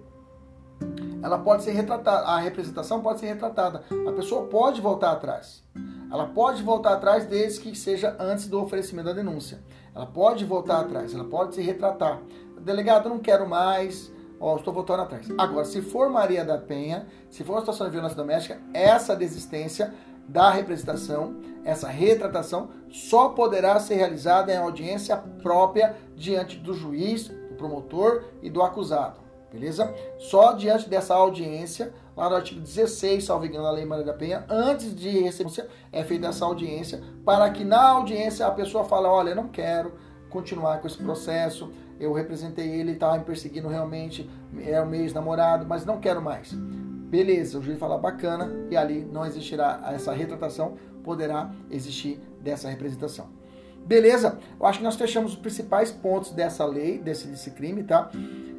ela 1.21 1.37
pode 1.37 1.63
ser 1.63 1.71
retratada, 1.71 2.25
a 2.25 2.39
representação 2.39 3.01
pode 3.01 3.19
ser 3.19 3.27
retratada. 3.27 3.83
A 4.07 4.11
pessoa 4.11 4.47
pode 4.47 4.81
voltar 4.81 5.11
atrás. 5.11 5.63
Ela 6.11 6.25
pode 6.27 6.63
voltar 6.63 6.93
atrás 6.93 7.25
desde 7.25 7.61
que 7.61 7.75
seja 7.77 8.15
antes 8.19 8.47
do 8.47 8.61
oferecimento 8.61 9.05
da 9.05 9.13
denúncia. 9.13 9.59
Ela 9.95 10.05
pode 10.05 10.43
voltar 10.43 10.79
atrás, 10.79 11.13
ela 11.13 11.23
pode 11.23 11.55
se 11.55 11.61
retratar. 11.61 12.19
Delegado, 12.59 13.07
não 13.07 13.19
quero 13.19 13.47
mais, 13.47 14.11
ó, 14.39 14.55
estou 14.55 14.73
voltando 14.73 15.03
atrás. 15.03 15.27
Agora, 15.37 15.63
se 15.63 15.81
for 15.81 16.09
Maria 16.09 16.43
da 16.43 16.57
Penha, 16.57 17.07
se 17.29 17.43
for 17.43 17.53
uma 17.53 17.59
situação 17.61 17.87
de 17.87 17.93
violência 17.93 18.17
doméstica, 18.17 18.59
essa 18.73 19.15
desistência 19.15 19.93
da 20.27 20.49
representação, 20.49 21.35
essa 21.63 21.87
retratação, 21.87 22.69
só 22.89 23.29
poderá 23.29 23.79
ser 23.79 23.95
realizada 23.95 24.53
em 24.53 24.57
audiência 24.57 25.17
própria 25.17 25.95
diante 26.15 26.57
do 26.57 26.73
juiz, 26.73 27.31
promotor 27.61 28.23
e 28.41 28.49
do 28.49 28.61
acusado. 28.61 29.19
Beleza? 29.51 29.93
Só 30.17 30.53
diante 30.53 30.89
dessa 30.89 31.13
audiência, 31.13 31.93
lá 32.15 32.29
no 32.29 32.37
artigo 32.37 32.61
16, 32.61 33.23
salvo 33.23 33.45
engano, 33.45 33.65
da 33.65 33.71
Lei 33.71 33.85
Maria 33.85 34.05
da 34.05 34.13
Penha, 34.13 34.45
antes 34.49 34.95
de 34.95 35.09
receber, 35.09 35.67
é 35.91 36.03
feita 36.03 36.27
essa 36.27 36.45
audiência, 36.45 37.01
para 37.25 37.49
que 37.49 37.65
na 37.65 37.89
audiência 37.89 38.47
a 38.47 38.51
pessoa 38.51 38.85
fale, 38.85 39.07
olha, 39.07 39.35
não 39.35 39.49
quero 39.49 39.93
continuar 40.29 40.79
com 40.79 40.87
esse 40.87 40.97
processo, 40.97 41.69
eu 41.99 42.13
representei 42.13 42.67
ele, 42.67 42.93
estava 42.93 43.17
me 43.17 43.25
perseguindo 43.25 43.67
realmente, 43.67 44.29
é 44.65 44.81
o 44.81 44.87
mês 44.87 45.13
namorado, 45.13 45.65
mas 45.67 45.85
não 45.85 45.99
quero 45.99 46.21
mais. 46.21 46.53
Beleza, 46.53 47.59
o 47.59 47.61
juiz 47.61 47.77
fala 47.77 47.97
bacana 47.97 48.49
e 48.69 48.77
ali 48.77 49.03
não 49.03 49.25
existirá 49.25 49.81
essa 49.93 50.13
retratação, 50.13 50.77
poderá 51.03 51.51
existir 51.69 52.21
dessa 52.39 52.69
representação. 52.69 53.40
Beleza? 53.85 54.37
Eu 54.59 54.65
acho 54.65 54.79
que 54.79 54.83
nós 54.83 54.95
fechamos 54.95 55.33
os 55.33 55.37
principais 55.37 55.91
pontos 55.91 56.31
dessa 56.31 56.65
lei, 56.65 56.97
desse, 56.97 57.27
desse 57.27 57.51
crime, 57.51 57.83
tá? 57.83 58.09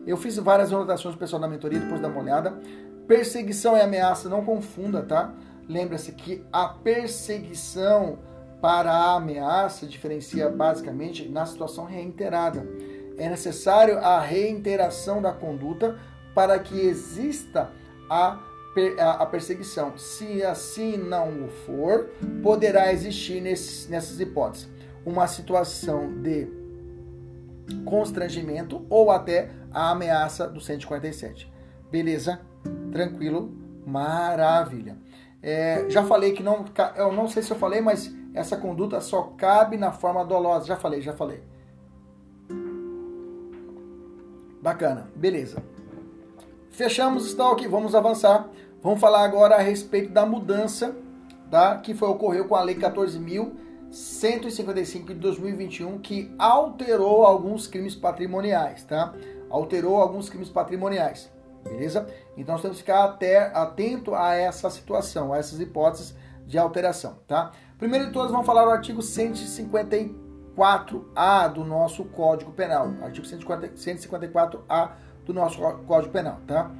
Eu 0.06 0.16
fiz 0.16 0.36
várias 0.36 0.72
anotações 0.72 1.14
pessoal 1.14 1.40
da 1.40 1.48
mentoria, 1.48 1.78
depois 1.78 2.00
dá 2.00 2.08
uma 2.08 2.20
olhada. 2.20 2.58
Perseguição 3.06 3.76
e 3.76 3.80
ameaça, 3.80 4.28
não 4.28 4.44
confunda, 4.44 5.02
tá? 5.02 5.32
Lembra-se 5.68 6.12
que 6.12 6.44
a 6.52 6.68
perseguição 6.68 8.18
para 8.60 8.92
a 8.92 9.14
ameaça 9.14 9.86
diferencia 9.86 10.48
basicamente 10.48 11.28
na 11.28 11.46
situação 11.46 11.84
reiterada. 11.84 12.66
É 13.16 13.28
necessário 13.28 13.98
a 13.98 14.20
reiteração 14.20 15.20
da 15.20 15.32
conduta 15.32 15.98
para 16.34 16.58
que 16.58 16.80
exista 16.80 17.70
a, 18.08 18.38
a 19.18 19.26
perseguição. 19.26 19.96
Se 19.96 20.42
assim 20.42 20.96
não 20.96 21.48
for, 21.66 22.10
poderá 22.42 22.92
existir 22.92 23.40
nesses, 23.40 23.88
nessas 23.88 24.18
hipóteses 24.20 24.71
uma 25.04 25.26
situação 25.26 26.20
de 26.20 26.48
constrangimento 27.84 28.84
ou 28.88 29.10
até 29.10 29.50
a 29.72 29.90
ameaça 29.90 30.48
do 30.48 30.60
147. 30.60 31.50
Beleza? 31.90 32.40
Tranquilo? 32.90 33.52
Maravilha. 33.86 34.96
É, 35.42 35.86
já 35.88 36.04
falei 36.04 36.32
que 36.32 36.42
não. 36.42 36.64
Eu 36.96 37.12
não 37.12 37.28
sei 37.28 37.42
se 37.42 37.50
eu 37.50 37.56
falei, 37.56 37.80
mas 37.80 38.14
essa 38.34 38.56
conduta 38.56 39.00
só 39.00 39.22
cabe 39.36 39.76
na 39.76 39.92
forma 39.92 40.24
dolosa. 40.24 40.66
Já 40.66 40.76
falei, 40.76 41.00
já 41.02 41.12
falei. 41.12 41.42
Bacana, 44.62 45.08
beleza. 45.16 45.62
Fechamos 46.70 47.24
o 47.24 47.26
stalk, 47.26 47.66
vamos 47.66 47.94
avançar. 47.94 48.48
Vamos 48.80 49.00
falar 49.00 49.24
agora 49.24 49.56
a 49.56 49.60
respeito 49.60 50.12
da 50.12 50.24
mudança 50.24 50.94
tá, 51.52 51.76
que 51.76 51.92
foi 51.92 52.08
ocorreu 52.08 52.46
com 52.46 52.56
a 52.56 52.62
Lei 52.62 52.74
14.155 53.92 55.08
de 55.08 55.14
2021, 55.14 55.98
que 55.98 56.32
alterou 56.38 57.26
alguns 57.26 57.66
crimes 57.66 57.94
patrimoniais, 57.94 58.84
tá? 58.84 59.12
Alterou 59.50 59.96
alguns 59.96 60.30
crimes 60.30 60.48
patrimoniais. 60.48 61.30
Beleza? 61.62 62.08
Então 62.36 62.54
nós 62.54 62.62
temos 62.62 62.78
que 62.78 62.82
ficar 62.82 63.04
até 63.04 63.52
atento 63.54 64.14
a 64.14 64.34
essa 64.34 64.70
situação, 64.70 65.30
a 65.32 65.38
essas 65.38 65.60
hipóteses 65.60 66.12
de 66.46 66.58
alteração, 66.58 67.18
tá? 67.28 67.52
Primeiro 67.78 68.06
de 68.06 68.12
todas, 68.12 68.32
vamos 68.32 68.46
falar 68.46 68.64
do 68.64 68.70
artigo 68.70 69.02
154A 69.02 71.52
do 71.52 71.62
nosso 71.62 72.04
Código 72.06 72.50
Penal. 72.52 72.94
Artigo 73.02 73.26
154A 73.26 74.90
do 75.26 75.34
nosso 75.34 75.60
Código 75.86 76.12
Penal, 76.12 76.40
tá? 76.46 76.70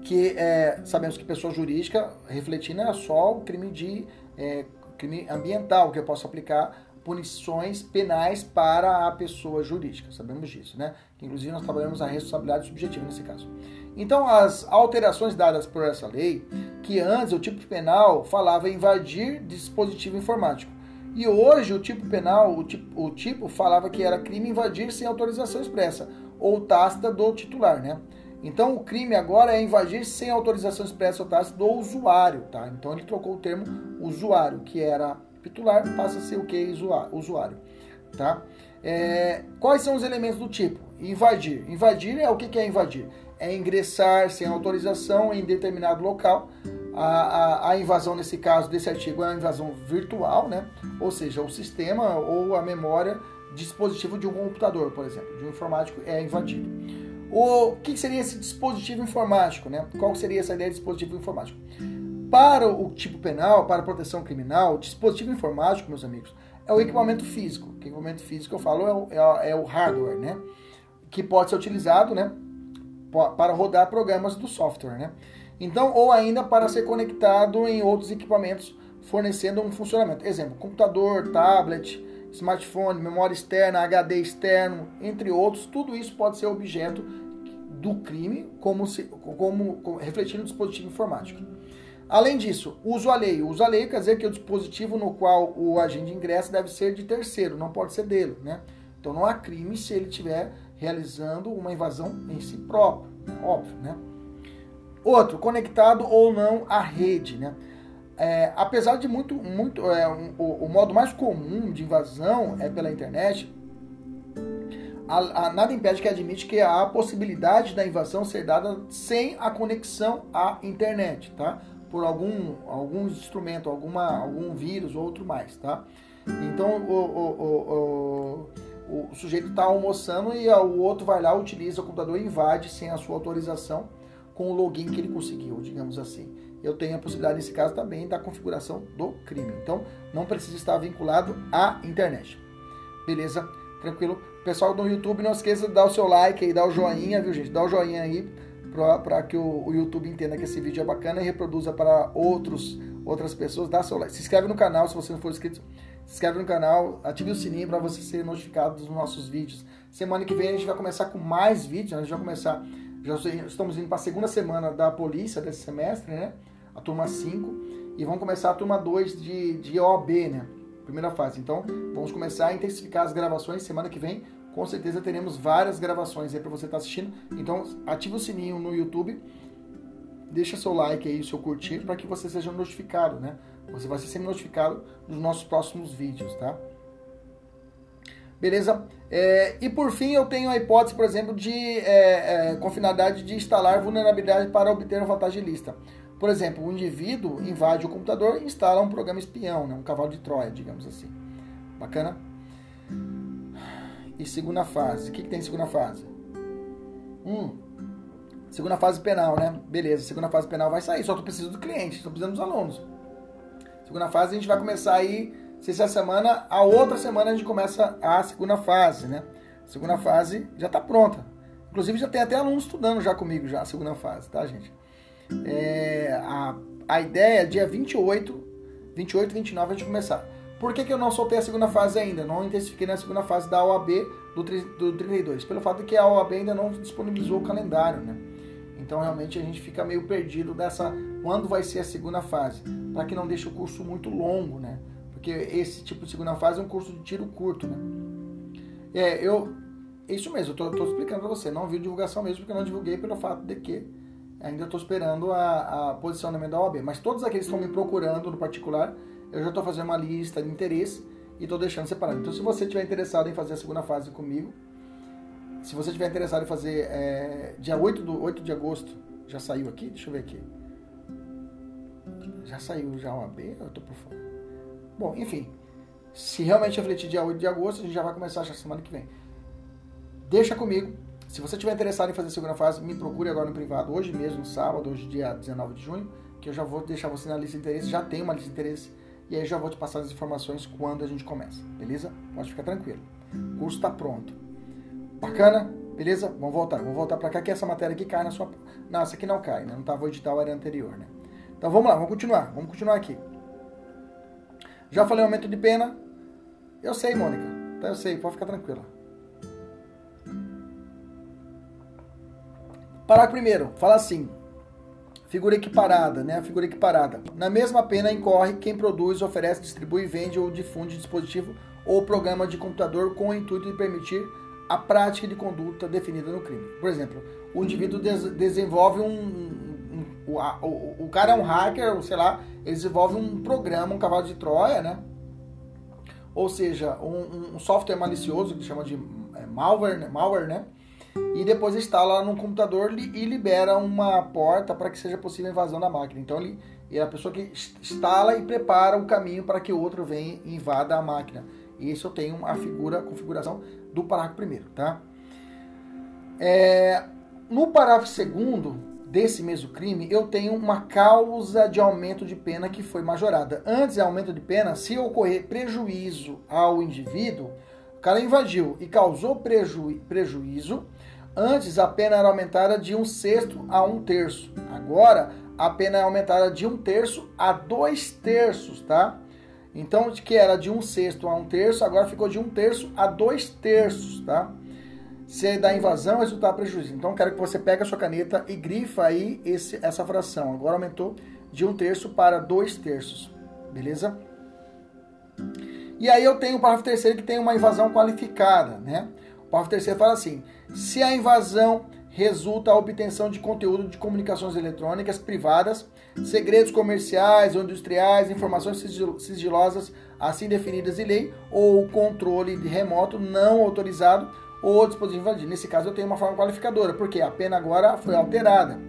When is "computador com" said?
322.56-323.28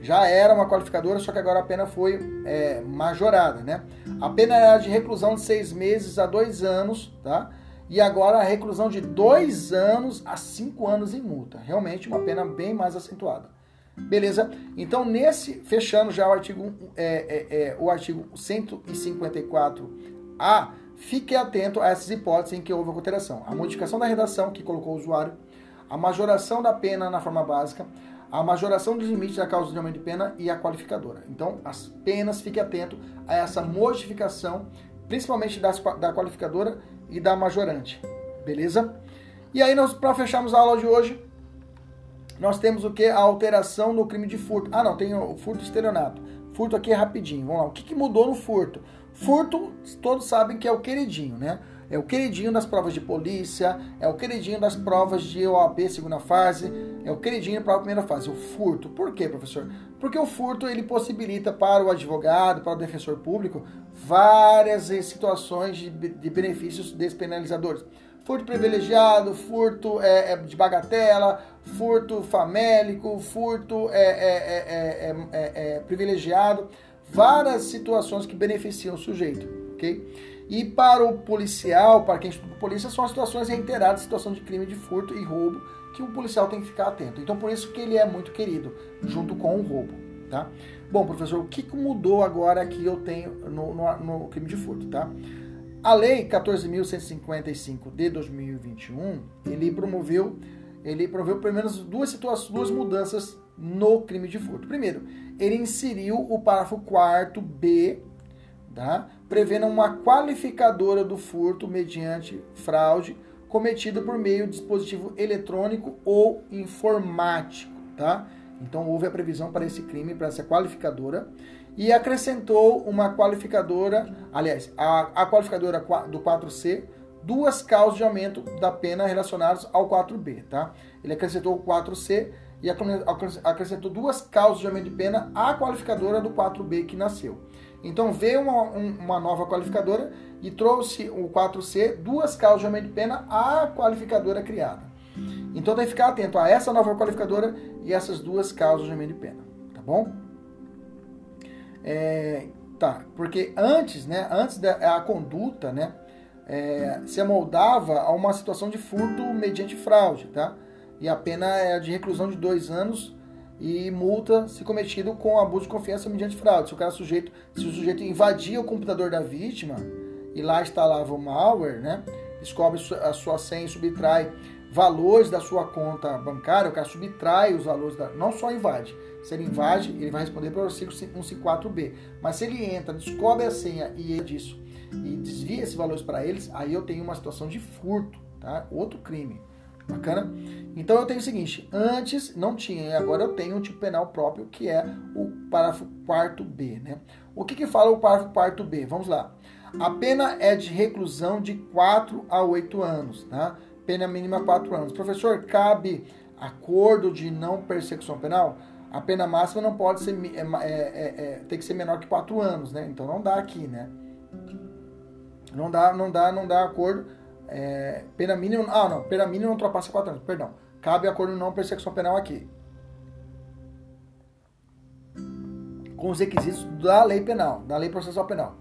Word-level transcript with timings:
Já 0.00 0.26
era 0.26 0.54
uma 0.54 0.68
qualificadora, 0.68 1.20
só 1.20 1.30
que 1.30 1.38
agora 1.38 1.60
a 1.60 1.62
pena 1.62 1.86
foi 1.86 2.42
é, 2.44 2.80
majorada, 2.80 3.62
né? 3.62 3.82
A 4.20 4.30
pena 4.30 4.56
era 4.56 4.78
de 4.78 4.88
reclusão 4.88 5.34
de 5.34 5.42
seis 5.42 5.72
meses 5.72 6.18
a 6.18 6.26
dois 6.26 6.64
anos, 6.64 7.12
tá? 7.22 7.50
E 7.92 8.00
agora 8.00 8.38
a 8.38 8.42
reclusão 8.42 8.88
de 8.88 9.02
dois 9.02 9.70
anos 9.70 10.22
a 10.24 10.34
cinco 10.34 10.88
anos 10.88 11.12
em 11.12 11.20
multa. 11.20 11.58
Realmente 11.58 12.08
uma 12.08 12.20
pena 12.20 12.42
bem 12.42 12.72
mais 12.72 12.96
acentuada. 12.96 13.50
Beleza? 13.94 14.50
Então, 14.78 15.04
nesse, 15.04 15.60
fechando 15.60 16.10
já 16.10 16.26
o 16.26 16.32
artigo, 16.32 16.72
é, 16.96 17.46
é, 17.50 17.68
é 17.68 17.76
o 17.78 17.90
artigo 17.90 18.24
154A, 18.34 20.70
Fique 21.02 21.34
atento 21.34 21.80
a 21.80 21.88
essas 21.88 22.08
hipóteses 22.10 22.58
em 22.58 22.62
que 22.62 22.72
houve 22.72 22.88
alteração. 22.88 23.42
A 23.46 23.54
modificação 23.54 23.98
da 23.98 24.06
redação 24.06 24.52
que 24.52 24.62
colocou 24.62 24.94
o 24.94 24.96
usuário, 24.96 25.32
a 25.90 25.98
majoração 25.98 26.62
da 26.62 26.72
pena 26.72 27.10
na 27.10 27.20
forma 27.20 27.42
básica, 27.42 27.84
a 28.30 28.42
majoração 28.42 28.96
dos 28.96 29.08
limites 29.08 29.36
da 29.36 29.46
causa 29.46 29.72
de 29.72 29.76
aumento 29.76 29.94
de 29.94 30.00
pena 30.00 30.32
e 30.38 30.48
a 30.48 30.56
qualificadora. 30.56 31.24
Então, 31.28 31.60
as 31.64 31.88
penas, 32.04 32.40
fique 32.40 32.60
atento 32.60 32.96
a 33.26 33.34
essa 33.34 33.60
modificação, 33.60 34.68
principalmente 35.08 35.58
das, 35.58 35.80
da 35.98 36.14
qualificadora 36.14 36.78
e 37.12 37.20
da 37.20 37.36
majorante. 37.36 38.00
Beleza? 38.44 38.94
E 39.54 39.62
aí, 39.62 39.76
para 40.00 40.14
fecharmos 40.14 40.54
a 40.54 40.58
aula 40.58 40.78
de 40.78 40.86
hoje, 40.86 41.22
nós 42.40 42.58
temos 42.58 42.84
o 42.84 42.90
que? 42.90 43.04
A 43.04 43.18
alteração 43.18 43.92
no 43.92 44.06
crime 44.06 44.26
de 44.26 44.38
furto. 44.38 44.70
Ah, 44.72 44.82
não, 44.82 44.96
tem 44.96 45.14
o 45.14 45.36
furto 45.36 45.62
estelionato. 45.62 46.20
Furto 46.54 46.74
aqui 46.74 46.90
é 46.90 46.94
rapidinho. 46.94 47.46
Vamos 47.46 47.62
lá. 47.62 47.68
O 47.68 47.70
que, 47.70 47.82
que 47.84 47.94
mudou 47.94 48.26
no 48.26 48.34
furto? 48.34 48.80
Furto, 49.12 49.72
todos 50.00 50.26
sabem 50.26 50.58
que 50.58 50.66
é 50.66 50.72
o 50.72 50.80
queridinho, 50.80 51.36
né? 51.36 51.60
É 51.90 51.98
o 51.98 52.02
queridinho 52.02 52.50
das 52.50 52.64
provas 52.64 52.94
de 52.94 53.02
polícia, 53.02 53.78
é 54.00 54.08
o 54.08 54.14
queridinho 54.14 54.58
das 54.58 54.74
provas 54.74 55.22
de 55.22 55.46
OAB 55.46 55.78
segunda 55.90 56.18
fase, 56.18 56.72
é 57.04 57.12
o 57.12 57.18
queridinho 57.18 57.60
para 57.62 57.74
a 57.74 57.78
primeira 57.78 58.02
fase, 58.02 58.30
o 58.30 58.34
furto. 58.34 58.88
Por 58.88 59.12
quê, 59.12 59.28
professor? 59.28 59.70
Porque 60.02 60.18
o 60.18 60.26
furto 60.26 60.66
ele 60.66 60.82
possibilita 60.82 61.52
para 61.52 61.84
o 61.84 61.88
advogado, 61.88 62.60
para 62.60 62.72
o 62.72 62.76
defensor 62.76 63.18
público, 63.18 63.64
várias 63.94 64.86
situações 65.06 65.76
de, 65.76 65.90
de 65.90 66.28
benefícios 66.28 66.90
despenalizadores. 66.90 67.84
Furto 68.24 68.44
privilegiado, 68.44 69.32
furto 69.32 70.02
é, 70.02 70.32
é 70.32 70.36
de 70.38 70.56
bagatela, 70.56 71.40
furto 71.78 72.20
famélico, 72.20 73.20
furto 73.20 73.88
é, 73.92 75.80
privilegiado, 75.86 76.68
várias 77.08 77.62
situações 77.62 78.26
que 78.26 78.34
beneficiam 78.34 78.96
o 78.96 78.98
sujeito, 78.98 79.48
ok? 79.74 80.44
E 80.48 80.64
para 80.64 81.04
o 81.04 81.18
policial, 81.18 82.02
para 82.04 82.18
quem 82.18 82.30
estuda 82.30 82.52
polícia, 82.56 82.90
são 82.90 83.04
as 83.04 83.12
situações 83.12 83.48
reiteradas, 83.48 84.00
situação 84.00 84.32
de 84.32 84.40
crime 84.40 84.66
de 84.66 84.74
furto 84.74 85.14
e 85.14 85.22
roubo, 85.22 85.62
que 85.92 86.02
o 86.02 86.08
policial 86.08 86.48
tem 86.48 86.60
que 86.60 86.66
ficar 86.66 86.88
atento. 86.88 87.20
Então, 87.20 87.36
por 87.36 87.50
isso 87.50 87.72
que 87.72 87.80
ele 87.80 87.96
é 87.96 88.04
muito 88.04 88.32
querido, 88.32 88.74
junto 89.02 89.34
com 89.34 89.58
o 89.58 89.62
roubo, 89.62 89.92
tá? 90.30 90.48
Bom, 90.90 91.06
professor, 91.06 91.40
o 91.40 91.48
que 91.48 91.64
mudou 91.74 92.22
agora 92.22 92.66
que 92.66 92.84
eu 92.84 92.96
tenho 93.00 93.32
no, 93.50 93.74
no, 93.74 93.98
no 93.98 94.28
crime 94.28 94.46
de 94.46 94.56
furto, 94.56 94.86
tá? 94.86 95.10
A 95.82 95.94
lei 95.94 96.28
14.155 96.28 97.90
de 97.94 98.10
2021, 98.10 99.22
ele 99.46 99.72
promoveu, 99.72 100.38
ele 100.84 101.08
promoveu 101.08 101.40
pelo 101.40 101.54
menos 101.54 101.78
duas 101.78 102.10
situações, 102.10 102.50
duas 102.52 102.70
mudanças 102.70 103.36
no 103.58 104.02
crime 104.02 104.28
de 104.28 104.38
furto. 104.38 104.68
Primeiro, 104.68 105.02
ele 105.40 105.56
inseriu 105.56 106.16
o 106.16 106.40
parágrafo 106.40 106.78
4 106.78 107.40
B 107.40 108.00
tá? 108.74 109.08
prevendo 109.28 109.66
uma 109.66 109.98
qualificadora 109.98 111.04
do 111.04 111.16
furto 111.16 111.68
mediante 111.68 112.42
fraude 112.54 113.16
cometido 113.52 114.00
por 114.00 114.16
meio 114.16 114.46
de 114.46 114.52
dispositivo 114.52 115.12
eletrônico 115.14 115.98
ou 116.06 116.42
informático. 116.50 117.70
Tá? 117.98 118.26
Então 118.62 118.88
houve 118.88 119.06
a 119.06 119.10
previsão 119.10 119.52
para 119.52 119.66
esse 119.66 119.82
crime, 119.82 120.14
para 120.14 120.28
essa 120.28 120.42
qualificadora, 120.42 121.28
e 121.76 121.92
acrescentou 121.92 122.78
uma 122.78 123.14
qualificadora, 123.14 124.10
aliás, 124.32 124.72
a, 124.74 125.22
a 125.22 125.26
qualificadora 125.26 125.80
do 126.08 126.20
4C, 126.20 126.84
duas 127.22 127.62
causas 127.62 127.98
de 127.98 128.04
aumento 128.04 128.40
da 128.58 128.72
pena 128.72 129.06
relacionadas 129.06 129.68
ao 129.70 129.86
4B. 129.86 130.44
Tá? 130.48 130.72
Ele 131.04 131.12
acrescentou 131.12 131.54
o 131.54 131.62
4C 131.62 132.32
e 132.62 132.70
acrescentou 132.70 133.90
duas 133.90 134.22
causas 134.22 134.60
de 134.60 134.66
aumento 134.66 134.84
de 134.84 134.96
pena 134.96 135.30
à 135.34 135.52
qualificadora 135.52 136.22
do 136.22 136.30
4B 136.30 136.86
que 136.86 136.96
nasceu. 136.96 137.38
Então 137.82 138.12
veio 138.12 138.40
uma, 138.40 138.62
uma 138.62 139.20
nova 139.20 139.46
qualificadora 139.46 140.12
e 140.40 140.50
trouxe 140.50 141.08
o 141.10 141.28
4C, 141.28 141.96
duas 141.96 142.36
causas 142.36 142.60
de 142.60 142.66
aumento 142.66 142.86
de 142.86 142.92
pena 142.92 143.26
à 143.28 143.66
qualificadora 143.66 144.42
criada. 144.42 144.82
Então 145.54 145.74
tem 145.74 145.84
que 145.84 145.90
ficar 145.90 146.08
atento 146.08 146.38
a 146.38 146.48
essa 146.48 146.72
nova 146.72 146.94
qualificadora 146.94 147.54
e 147.82 147.92
essas 147.92 148.20
duas 148.20 148.52
causas 148.52 148.86
de 148.86 148.92
aumento 148.92 149.14
de 149.14 149.20
pena, 149.20 149.42
tá 149.74 149.80
bom? 149.82 150.10
É, 151.84 152.46
tá, 152.78 153.04
porque 153.16 153.52
antes, 153.56 154.06
né, 154.06 154.28
antes 154.30 154.58
da 154.58 154.96
a 154.96 155.00
conduta, 155.00 155.72
né, 155.72 155.92
é, 156.46 157.00
se 157.06 157.20
amoldava 157.20 158.00
a 158.00 158.12
uma 158.12 158.32
situação 158.32 158.70
de 158.70 158.78
furto 158.78 159.22
mediante 159.34 159.76
fraude, 159.76 160.28
tá? 160.28 160.54
E 161.00 161.08
a 161.08 161.16
pena 161.16 161.46
é 161.46 161.78
de 161.80 161.90
reclusão 161.90 162.30
de 162.30 162.36
dois 162.36 162.70
anos 162.70 163.14
e 163.62 163.92
multa 163.92 164.48
se 164.48 164.64
cometido 164.64 165.14
com 165.14 165.38
abuso 165.38 165.62
de 165.62 165.68
confiança 165.68 166.08
mediante 166.10 166.34
fraude. 166.34 166.68
Se 166.68 166.74
o 166.74 166.76
cara 166.76 166.90
sujeito, 166.90 167.30
se 167.54 167.64
o 167.64 167.70
sujeito 167.70 168.02
invadia 168.02 168.60
o 168.60 168.64
computador 168.64 169.08
da 169.08 169.20
vítima 169.20 169.76
e 170.34 170.42
lá 170.42 170.60
instalava 170.62 171.14
o 171.14 171.18
malware, 171.18 171.80
né? 171.80 172.02
Descobre 172.40 172.80
a 173.00 173.12
sua 173.12 173.38
senha 173.38 173.66
e 173.66 173.68
subtrai 173.68 174.32
valores 174.72 175.30
da 175.30 175.38
sua 175.38 175.68
conta 175.68 176.18
bancária, 176.18 176.68
o 176.68 176.74
cara 176.74 176.88
subtrai 176.88 177.54
os 177.54 177.64
valores 177.64 177.96
da, 177.96 178.08
não 178.08 178.32
só 178.32 178.50
invade. 178.50 178.96
Se 179.22 179.32
ele 179.32 179.44
invade, 179.44 179.90
ele 179.90 180.10
vai 180.10 180.22
responder 180.22 180.50
para 180.50 180.62
o 180.62 180.64
artigo 180.64 180.90
154B. 180.90 181.94
Mas 182.20 182.36
se 182.36 182.46
ele 182.46 182.64
entra, 182.64 182.92
descobre 182.92 183.46
a 183.46 183.50
senha 183.52 183.94
e 183.96 184.12
ele 184.12 184.24
disso 184.24 184.60
e 184.92 185.16
desvia 185.16 185.62
esses 185.62 185.74
valores 185.74 186.02
para 186.02 186.26
eles, 186.26 186.50
aí 186.52 186.74
eu 186.74 186.82
tenho 186.82 187.04
uma 187.04 187.14
situação 187.14 187.46
de 187.46 187.60
furto, 187.60 188.18
tá? 188.40 188.66
Outro 188.72 188.98
crime. 188.98 189.40
Bacana? 189.88 190.30
Então 190.74 190.96
eu 190.96 191.06
tenho 191.06 191.20
o 191.20 191.22
seguinte, 191.22 191.68
antes 191.72 192.34
não 192.34 192.56
tinha, 192.56 192.90
e 192.90 192.92
agora 192.94 193.24
eu 193.24 193.34
tenho 193.34 193.56
um 193.56 193.60
tipo 193.60 193.78
penal 193.78 194.06
próprio 194.06 194.46
que 194.46 194.68
é 194.68 194.84
o 195.14 195.30
parágrafo 195.50 195.86
4 196.06 196.44
B, 196.44 196.80
né? 196.82 196.98
O 197.34 197.44
que 197.44 197.54
que 197.54 197.66
fala 197.66 197.90
o 197.90 197.98
parágrafo 197.98 198.32
4 198.32 198.64
B? 198.64 198.86
Vamos 198.86 199.06
lá. 199.06 199.34
A 199.78 199.90
pena 199.90 200.36
é 200.40 200.56
de 200.56 200.72
reclusão 200.72 201.40
de 201.40 201.54
4 201.54 202.24
a 202.28 202.42
8 202.42 202.82
anos, 202.82 203.24
tá? 203.24 203.56
Pena 203.86 204.08
mínima 204.08 204.42
4 204.42 204.74
anos. 204.74 204.92
Professor, 204.92 205.44
cabe 205.44 206.04
acordo 206.38 207.10
de 207.10 207.30
não 207.30 207.62
persecução 207.62 208.18
penal? 208.18 208.56
A 208.90 209.00
pena 209.00 209.26
máxima 209.26 209.62
não 209.62 209.76
pode 209.76 210.02
ser, 210.02 210.14
é, 210.34 210.40
é, 210.40 210.44
é, 210.44 211.24
é, 211.24 211.40
tem 211.48 211.58
que 211.58 211.64
ser 211.64 211.74
menor 211.74 211.98
que 211.98 212.06
4 212.06 212.40
anos, 212.40 212.72
né? 212.72 212.86
Então 212.90 213.06
não 213.06 213.20
dá 213.20 213.36
aqui, 213.36 213.66
né? 213.66 213.88
Não 215.54 215.70
dá, 215.70 215.92
não 215.92 216.10
dá, 216.10 216.32
não 216.32 216.46
dá 216.46 216.64
acordo 216.64 217.06
é, 217.54 218.04
pena 218.16 218.34
mínima. 218.34 218.64
Ah, 218.68 218.88
não. 218.88 219.02
Pena 219.02 219.26
mínima 219.26 219.46
não 219.46 219.52
ultrapassa 219.52 219.92
4 219.92 220.10
anos. 220.10 220.22
Perdão. 220.24 220.54
Cabe 220.80 221.06
acordo 221.06 221.36
não 221.36 221.52
persecução 221.52 221.92
penal 221.92 222.16
aqui. 222.16 222.48
Com 225.96 226.10
os 226.10 226.18
requisitos 226.18 226.64
da 226.82 227.04
lei 227.04 227.20
penal, 227.20 227.60
da 227.60 227.76
lei 227.76 227.90
processual 227.90 228.26
penal. 228.26 228.56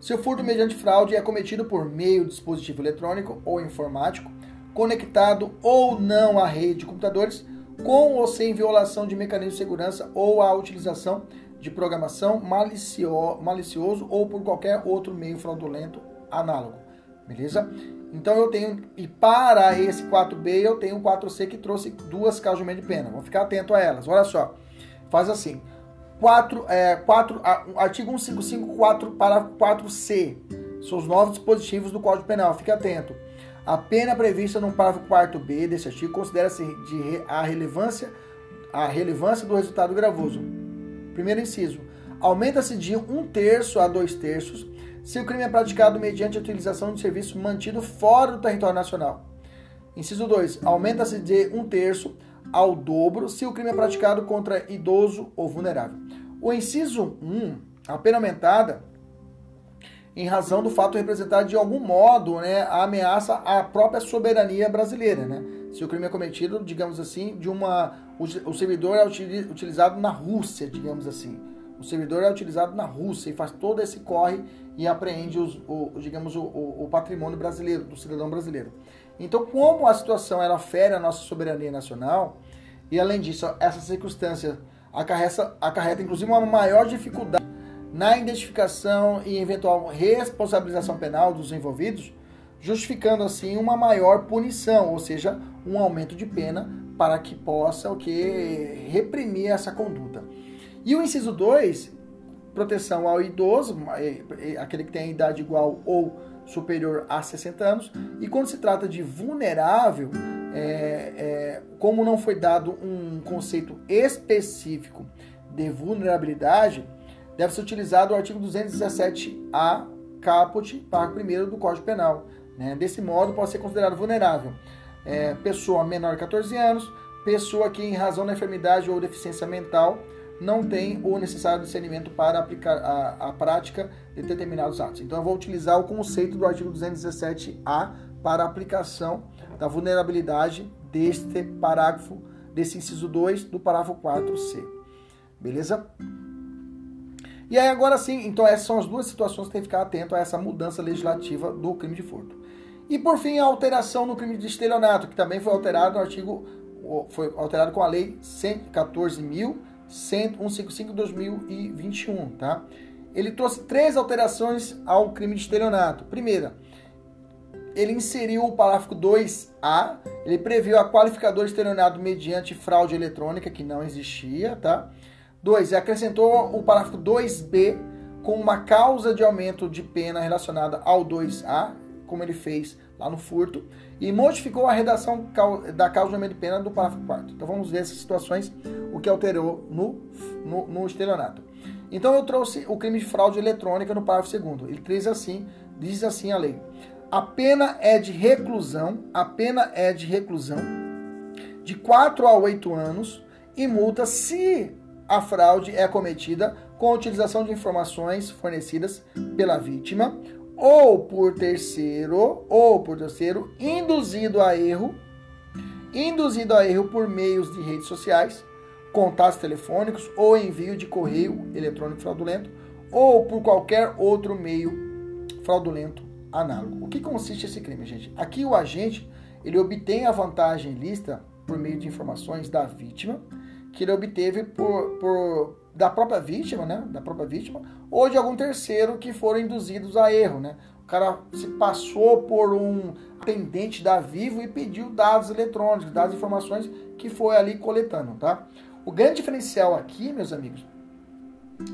Se 0.00 0.14
o 0.14 0.18
furto 0.18 0.42
mediante 0.42 0.74
fraude 0.74 1.14
é 1.14 1.20
cometido 1.20 1.64
por 1.64 1.84
meio 1.84 2.22
de 2.24 2.30
dispositivo 2.30 2.80
eletrônico 2.80 3.42
ou 3.44 3.60
informático, 3.60 4.30
conectado 4.72 5.52
ou 5.62 6.00
não 6.00 6.38
à 6.38 6.46
rede 6.46 6.80
de 6.80 6.86
computadores, 6.86 7.44
com 7.84 8.14
ou 8.14 8.26
sem 8.26 8.54
violação 8.54 9.06
de 9.06 9.14
mecanismo 9.14 9.52
de 9.52 9.58
segurança 9.58 10.10
ou 10.14 10.40
a 10.40 10.54
utilização 10.54 11.24
de 11.60 11.70
programação 11.70 12.40
malicio, 12.40 13.38
malicioso 13.42 14.06
ou 14.08 14.26
por 14.26 14.42
qualquer 14.42 14.82
outro 14.84 15.12
meio 15.12 15.38
fraudulento 15.38 16.00
análogo. 16.30 16.81
Beleza? 17.26 17.68
Então 18.12 18.36
eu 18.36 18.48
tenho, 18.48 18.82
e 18.96 19.08
para 19.08 19.78
esse 19.78 20.02
4B 20.04 20.48
eu 20.48 20.76
tenho 20.76 20.96
um 20.96 21.02
4C 21.02 21.46
que 21.46 21.56
trouxe 21.56 21.90
duas 21.90 22.38
causas 22.38 22.66
de 22.66 22.82
pena. 22.82 23.08
Vamos 23.08 23.24
ficar 23.24 23.42
atento 23.42 23.74
a 23.74 23.80
elas. 23.80 24.06
Olha 24.06 24.24
só. 24.24 24.54
Faz 25.10 25.30
assim. 25.30 25.60
4, 26.20 26.66
é, 26.68 26.94
4, 26.96 27.40
artigo 27.74 28.10
1554 28.10 29.12
para 29.12 29.42
4C. 29.42 30.36
São 30.82 30.98
os 30.98 31.06
novos 31.06 31.34
dispositivos 31.34 31.90
do 31.90 32.00
Código 32.00 32.26
Penal. 32.26 32.54
Fique 32.54 32.70
atento. 32.70 33.14
A 33.64 33.78
pena 33.78 34.14
prevista 34.14 34.60
no 34.60 34.72
parágrafo 34.72 35.08
4B 35.08 35.68
desse 35.68 35.88
artigo 35.88 36.12
considera-se 36.12 36.64
de 36.64 37.22
a 37.28 37.42
relevância, 37.42 38.10
a 38.72 38.86
relevância 38.86 39.46
do 39.46 39.54
resultado 39.54 39.94
gravoso. 39.94 40.40
Primeiro 41.14 41.40
inciso. 41.40 41.80
Aumenta-se 42.20 42.76
de 42.76 42.96
um 42.96 43.26
terço 43.26 43.80
a 43.80 43.88
dois 43.88 44.14
terços 44.14 44.66
se 45.02 45.18
o 45.18 45.26
crime 45.26 45.42
é 45.42 45.48
praticado 45.48 45.98
mediante 45.98 46.38
a 46.38 46.40
utilização 46.40 46.94
de 46.94 47.00
serviço 47.00 47.38
mantido 47.38 47.82
fora 47.82 48.32
do 48.32 48.40
território 48.40 48.74
nacional. 48.74 49.24
Inciso 49.96 50.26
2. 50.26 50.60
Aumenta-se 50.64 51.18
de 51.18 51.48
um 51.52 51.68
terço 51.68 52.16
ao 52.52 52.74
dobro 52.74 53.28
se 53.28 53.44
o 53.44 53.52
crime 53.52 53.70
é 53.70 53.74
praticado 53.74 54.22
contra 54.22 54.70
idoso 54.72 55.32
ou 55.36 55.48
vulnerável. 55.48 55.98
O 56.40 56.52
inciso 56.52 57.16
1, 57.22 57.56
a 57.88 57.98
pena 57.98 58.18
aumentada 58.18 58.82
em 60.14 60.26
razão 60.26 60.62
do 60.62 60.70
fato 60.70 60.92
de 60.92 60.98
representar 60.98 61.42
de 61.42 61.56
algum 61.56 61.80
modo 61.80 62.40
né, 62.40 62.62
a 62.62 62.82
ameaça 62.84 63.34
à 63.34 63.62
própria 63.62 64.00
soberania 64.00 64.68
brasileira. 64.68 65.24
Né? 65.26 65.42
Se 65.72 65.84
o 65.84 65.88
crime 65.88 66.04
é 66.04 66.08
cometido, 66.08 66.62
digamos 66.62 67.00
assim, 67.00 67.36
de 67.36 67.48
uma. 67.48 67.96
O 68.44 68.52
servidor 68.52 68.96
é 68.96 69.06
utilizado 69.06 69.98
na 69.98 70.10
Rússia, 70.10 70.68
digamos 70.68 71.08
assim. 71.08 71.40
O 71.80 71.84
servidor 71.84 72.22
é 72.22 72.30
utilizado 72.30 72.76
na 72.76 72.84
Rússia 72.84 73.30
e 73.30 73.32
faz 73.32 73.50
todo 73.50 73.80
esse 73.82 74.00
corre 74.00 74.44
e 74.76 74.86
apreende 74.86 75.38
os, 75.38 75.60
o, 75.68 75.92
digamos, 75.98 76.34
o, 76.34 76.42
o, 76.42 76.88
patrimônio 76.90 77.38
brasileiro, 77.38 77.84
do 77.84 77.96
cidadão 77.96 78.30
brasileiro. 78.30 78.72
Então, 79.20 79.44
como 79.46 79.86
a 79.86 79.94
situação 79.94 80.42
ela 80.42 80.58
fere 80.58 80.94
a 80.94 81.00
nossa 81.00 81.22
soberania 81.24 81.70
nacional, 81.70 82.38
e 82.90 82.98
além 82.98 83.20
disso, 83.20 83.46
essa 83.60 83.80
circunstância 83.80 84.58
acarreta, 84.92 85.56
acarreta 85.60 86.02
inclusive 86.02 86.30
uma 86.30 86.40
maior 86.40 86.86
dificuldade 86.86 87.44
na 87.92 88.16
identificação 88.16 89.22
e 89.24 89.38
eventual 89.38 89.86
responsabilização 89.86 90.96
penal 90.96 91.34
dos 91.34 91.52
envolvidos, 91.52 92.12
justificando 92.60 93.22
assim 93.22 93.56
uma 93.56 93.76
maior 93.76 94.24
punição, 94.24 94.90
ou 94.90 94.98
seja, 94.98 95.38
um 95.66 95.78
aumento 95.78 96.16
de 96.16 96.24
pena 96.24 96.70
para 96.96 97.18
que 97.18 97.34
possa 97.34 97.90
o 97.90 97.96
que 97.96 98.86
reprimir 98.88 99.50
essa 99.50 99.72
conduta. 99.72 100.22
E 100.84 100.94
o 100.96 101.02
inciso 101.02 101.32
2 101.32 101.92
proteção 102.54 103.08
ao 103.08 103.20
idoso, 103.20 103.78
aquele 104.58 104.84
que 104.84 104.92
tem 104.92 105.02
a 105.04 105.06
idade 105.06 105.42
igual 105.42 105.80
ou 105.84 106.20
superior 106.44 107.06
a 107.08 107.22
60 107.22 107.64
anos, 107.64 107.92
e 108.20 108.28
quando 108.28 108.46
se 108.46 108.58
trata 108.58 108.88
de 108.88 109.02
vulnerável, 109.02 110.10
é, 110.54 111.12
é, 111.16 111.62
como 111.78 112.04
não 112.04 112.18
foi 112.18 112.34
dado 112.34 112.72
um 112.82 113.20
conceito 113.20 113.78
específico 113.88 115.06
de 115.50 115.70
vulnerabilidade, 115.70 116.86
deve 117.36 117.54
ser 117.54 117.62
utilizado 117.62 118.12
o 118.12 118.16
artigo 118.16 118.38
217A 118.40 119.86
caput, 120.20 120.78
parágrafo 120.90 121.24
1 121.24 121.50
do 121.50 121.56
Código 121.56 121.84
Penal. 121.84 122.26
Né? 122.58 122.76
Desse 122.76 123.00
modo, 123.00 123.32
pode 123.32 123.50
ser 123.50 123.58
considerado 123.58 123.96
vulnerável 123.96 124.52
é, 125.04 125.34
pessoa 125.34 125.84
menor 125.84 126.12
de 126.12 126.18
14 126.18 126.56
anos, 126.56 126.92
pessoa 127.24 127.70
que, 127.70 127.82
em 127.82 127.94
razão 127.94 128.26
da 128.26 128.32
enfermidade 128.32 128.90
ou 128.90 129.00
deficiência 129.00 129.46
mental, 129.46 129.98
não 130.42 130.62
tem 130.62 131.00
o 131.02 131.18
necessário 131.18 131.62
discernimento 131.62 132.10
para 132.10 132.38
aplicar 132.38 132.76
a, 132.78 133.28
a 133.28 133.32
prática 133.32 133.90
de 134.14 134.22
determinados 134.22 134.80
atos. 134.80 135.00
Então, 135.00 135.18
eu 135.18 135.24
vou 135.24 135.34
utilizar 135.34 135.78
o 135.78 135.84
conceito 135.84 136.36
do 136.36 136.44
artigo 136.44 136.72
217A 136.72 137.92
para 138.22 138.44
aplicação 138.44 139.24
da 139.58 139.68
vulnerabilidade 139.68 140.70
deste 140.90 141.42
parágrafo, 141.42 142.20
desse 142.52 142.76
inciso 142.76 143.08
2 143.08 143.44
do 143.44 143.58
parágrafo 143.58 143.94
4C. 143.94 144.64
Beleza? 145.40 145.86
E 147.50 147.58
aí, 147.58 147.68
agora 147.68 147.98
sim, 147.98 148.26
então 148.26 148.46
essas 148.46 148.66
são 148.66 148.78
as 148.78 148.86
duas 148.86 149.06
situações 149.06 149.46
que 149.46 149.52
tem 149.52 149.62
que 149.62 149.68
ficar 149.68 149.82
atento 149.82 150.14
a 150.14 150.18
essa 150.18 150.38
mudança 150.38 150.82
legislativa 150.82 151.52
do 151.52 151.74
crime 151.74 151.94
de 151.94 152.02
furto. 152.02 152.40
E 152.88 152.98
por 152.98 153.18
fim, 153.18 153.38
a 153.38 153.44
alteração 153.44 154.06
no 154.06 154.16
crime 154.16 154.36
de 154.36 154.46
estelionato, 154.46 155.08
que 155.08 155.16
também 155.16 155.40
foi 155.40 155.52
alterado 155.52 155.94
no 155.94 156.00
artigo 156.00 156.46
foi 157.10 157.32
alterado 157.36 157.72
com 157.72 157.82
a 157.82 157.86
lei 157.86 158.18
114.155/2021, 159.92 162.30
tá? 162.38 162.62
Ele 163.14 163.30
trouxe 163.30 163.64
três 163.64 163.94
alterações 163.96 164.80
ao 164.86 165.12
crime 165.12 165.34
de 165.34 165.42
estelionato. 165.42 166.04
Primeira, 166.04 166.54
ele 167.74 167.92
inseriu 167.92 168.44
o 168.44 168.52
parágrafo 168.52 168.94
2A, 168.94 169.98
ele 170.24 170.38
previu 170.38 170.78
a 170.78 170.90
qualificador 170.90 171.44
estelionato 171.44 172.00
mediante 172.00 172.54
fraude 172.54 172.94
eletrônica, 172.94 173.50
que 173.50 173.62
não 173.62 173.82
existia, 173.82 174.56
tá? 174.56 174.88
2. 175.42 175.74
Acrescentou 175.74 176.56
o 176.56 176.62
parágrafo 176.62 176.96
2B 176.96 177.76
com 178.22 178.34
uma 178.34 178.60
causa 178.60 179.14
de 179.14 179.22
aumento 179.22 179.68
de 179.68 179.82
pena 179.82 180.20
relacionada 180.20 180.80
ao 180.84 181.04
2A, 181.04 181.72
como 182.06 182.22
ele 182.22 182.32
fez 182.32 182.78
lá 183.02 183.10
no 183.10 183.18
furto, 183.18 183.64
e 184.00 184.10
modificou 184.12 184.66
a 184.66 184.72
redação 184.72 185.26
da 185.74 185.90
causa 185.90 186.16
de 186.16 186.28
de 186.28 186.34
pena 186.34 186.60
do 186.60 186.70
parágrafo 186.70 187.04
4. 187.04 187.34
Então 187.34 187.46
vamos 187.46 187.70
ver 187.70 187.78
essas 187.78 187.98
situações, 187.98 188.52
o 188.92 189.00
que 189.00 189.08
alterou 189.08 189.66
no, 189.70 190.00
no, 190.44 190.66
no 190.66 190.86
estelionato. 190.86 191.42
Então 191.90 192.14
eu 192.14 192.22
trouxe 192.24 192.64
o 192.68 192.76
crime 192.76 192.98
de 192.98 193.04
fraude 193.04 193.38
eletrônica 193.38 193.92
no 193.94 194.02
parágrafo 194.02 194.38
2 194.38 194.70
Ele 194.70 194.80
diz 194.80 195.06
assim, 195.06 195.46
diz 195.78 196.02
assim 196.04 196.32
a 196.32 196.38
lei. 196.38 196.60
A 197.10 197.20
pena 197.20 197.76
é 197.80 197.98
de 197.98 198.12
reclusão, 198.12 199.04
a 199.12 199.24
pena 199.24 199.70
é 199.74 199.92
de 199.92 200.06
reclusão 200.06 200.82
de 201.64 201.74
4 201.74 202.26
a 202.26 202.36
8 202.36 202.74
anos 202.74 203.22
e 203.56 203.66
multa 203.66 204.06
se 204.06 204.74
a 205.08 205.20
fraude 205.20 205.76
é 205.76 205.86
cometida 205.86 206.56
com 206.78 206.88
a 206.88 206.94
utilização 206.94 207.44
de 207.44 207.52
informações 207.52 208.30
fornecidas 208.30 209.04
pela 209.36 209.58
vítima 209.58 210.16
ou 210.56 211.00
por 211.06 211.34
terceiro, 211.34 212.44
ou 212.48 212.82
por 212.82 212.96
terceiro, 212.96 213.52
induzido 213.58 214.40
a 214.40 214.56
erro, 214.56 214.94
induzido 215.92 216.54
a 216.54 216.66
erro 216.66 216.88
por 216.88 217.08
meios 217.08 217.52
de 217.52 217.62
redes 217.62 217.86
sociais, 217.86 218.44
contatos 218.92 219.38
telefônicos 219.38 220.10
ou 220.16 220.36
envio 220.36 220.76
de 220.76 220.86
correio 220.86 221.50
eletrônico 221.54 222.00
fraudulento, 222.00 222.50
ou 222.90 223.24
por 223.24 223.42
qualquer 223.42 223.94
outro 223.96 224.34
meio 224.34 225.26
fraudulento 225.42 226.02
análogo. 226.30 226.84
O 226.84 226.88
que 226.88 227.00
consiste 227.00 227.46
esse 227.46 227.60
crime, 227.60 227.86
gente? 227.86 228.12
Aqui 228.16 228.44
o 228.44 228.54
agente 228.54 229.10
ele 229.44 229.58
obtém 229.58 230.06
a 230.06 230.12
vantagem 230.12 230.72
lista 230.72 231.24
por 231.46 231.58
meio 231.58 231.78
de 231.78 231.88
informações 231.88 232.48
da 232.48 232.64
vítima 232.64 233.20
que 233.72 233.84
ele 233.84 233.92
obteve 233.92 234.44
por, 234.44 234.98
por 234.98 235.56
da 235.74 235.88
própria 235.88 236.20
vítima, 236.20 236.66
né? 236.66 236.82
Da 236.88 237.00
própria 237.00 237.26
vítima, 237.26 237.62
ou 237.90 238.08
de 238.08 238.16
algum 238.16 238.36
terceiro 238.36 238.98
que 238.98 239.12
foram 239.12 239.40
induzidos 239.40 239.96
a 239.96 240.12
erro, 240.12 240.40
né? 240.40 240.56
O 240.82 240.86
cara 240.86 241.18
se 241.32 241.46
passou 241.48 242.22
por 242.22 242.52
um 242.52 242.92
atendente 243.20 243.82
da 243.82 244.00
Vivo 244.00 244.42
e 244.42 244.48
pediu 244.48 244.90
dados 244.90 245.30
eletrônicos, 245.30 245.92
dados 245.92 246.14
informações 246.14 246.68
que 246.98 247.08
foi 247.08 247.36
ali 247.36 247.56
coletando, 247.56 248.14
tá? 248.16 248.46
O 248.84 248.92
grande 248.92 249.16
diferencial 249.16 249.74
aqui, 249.74 250.12
meus 250.12 250.32
amigos, 250.32 250.66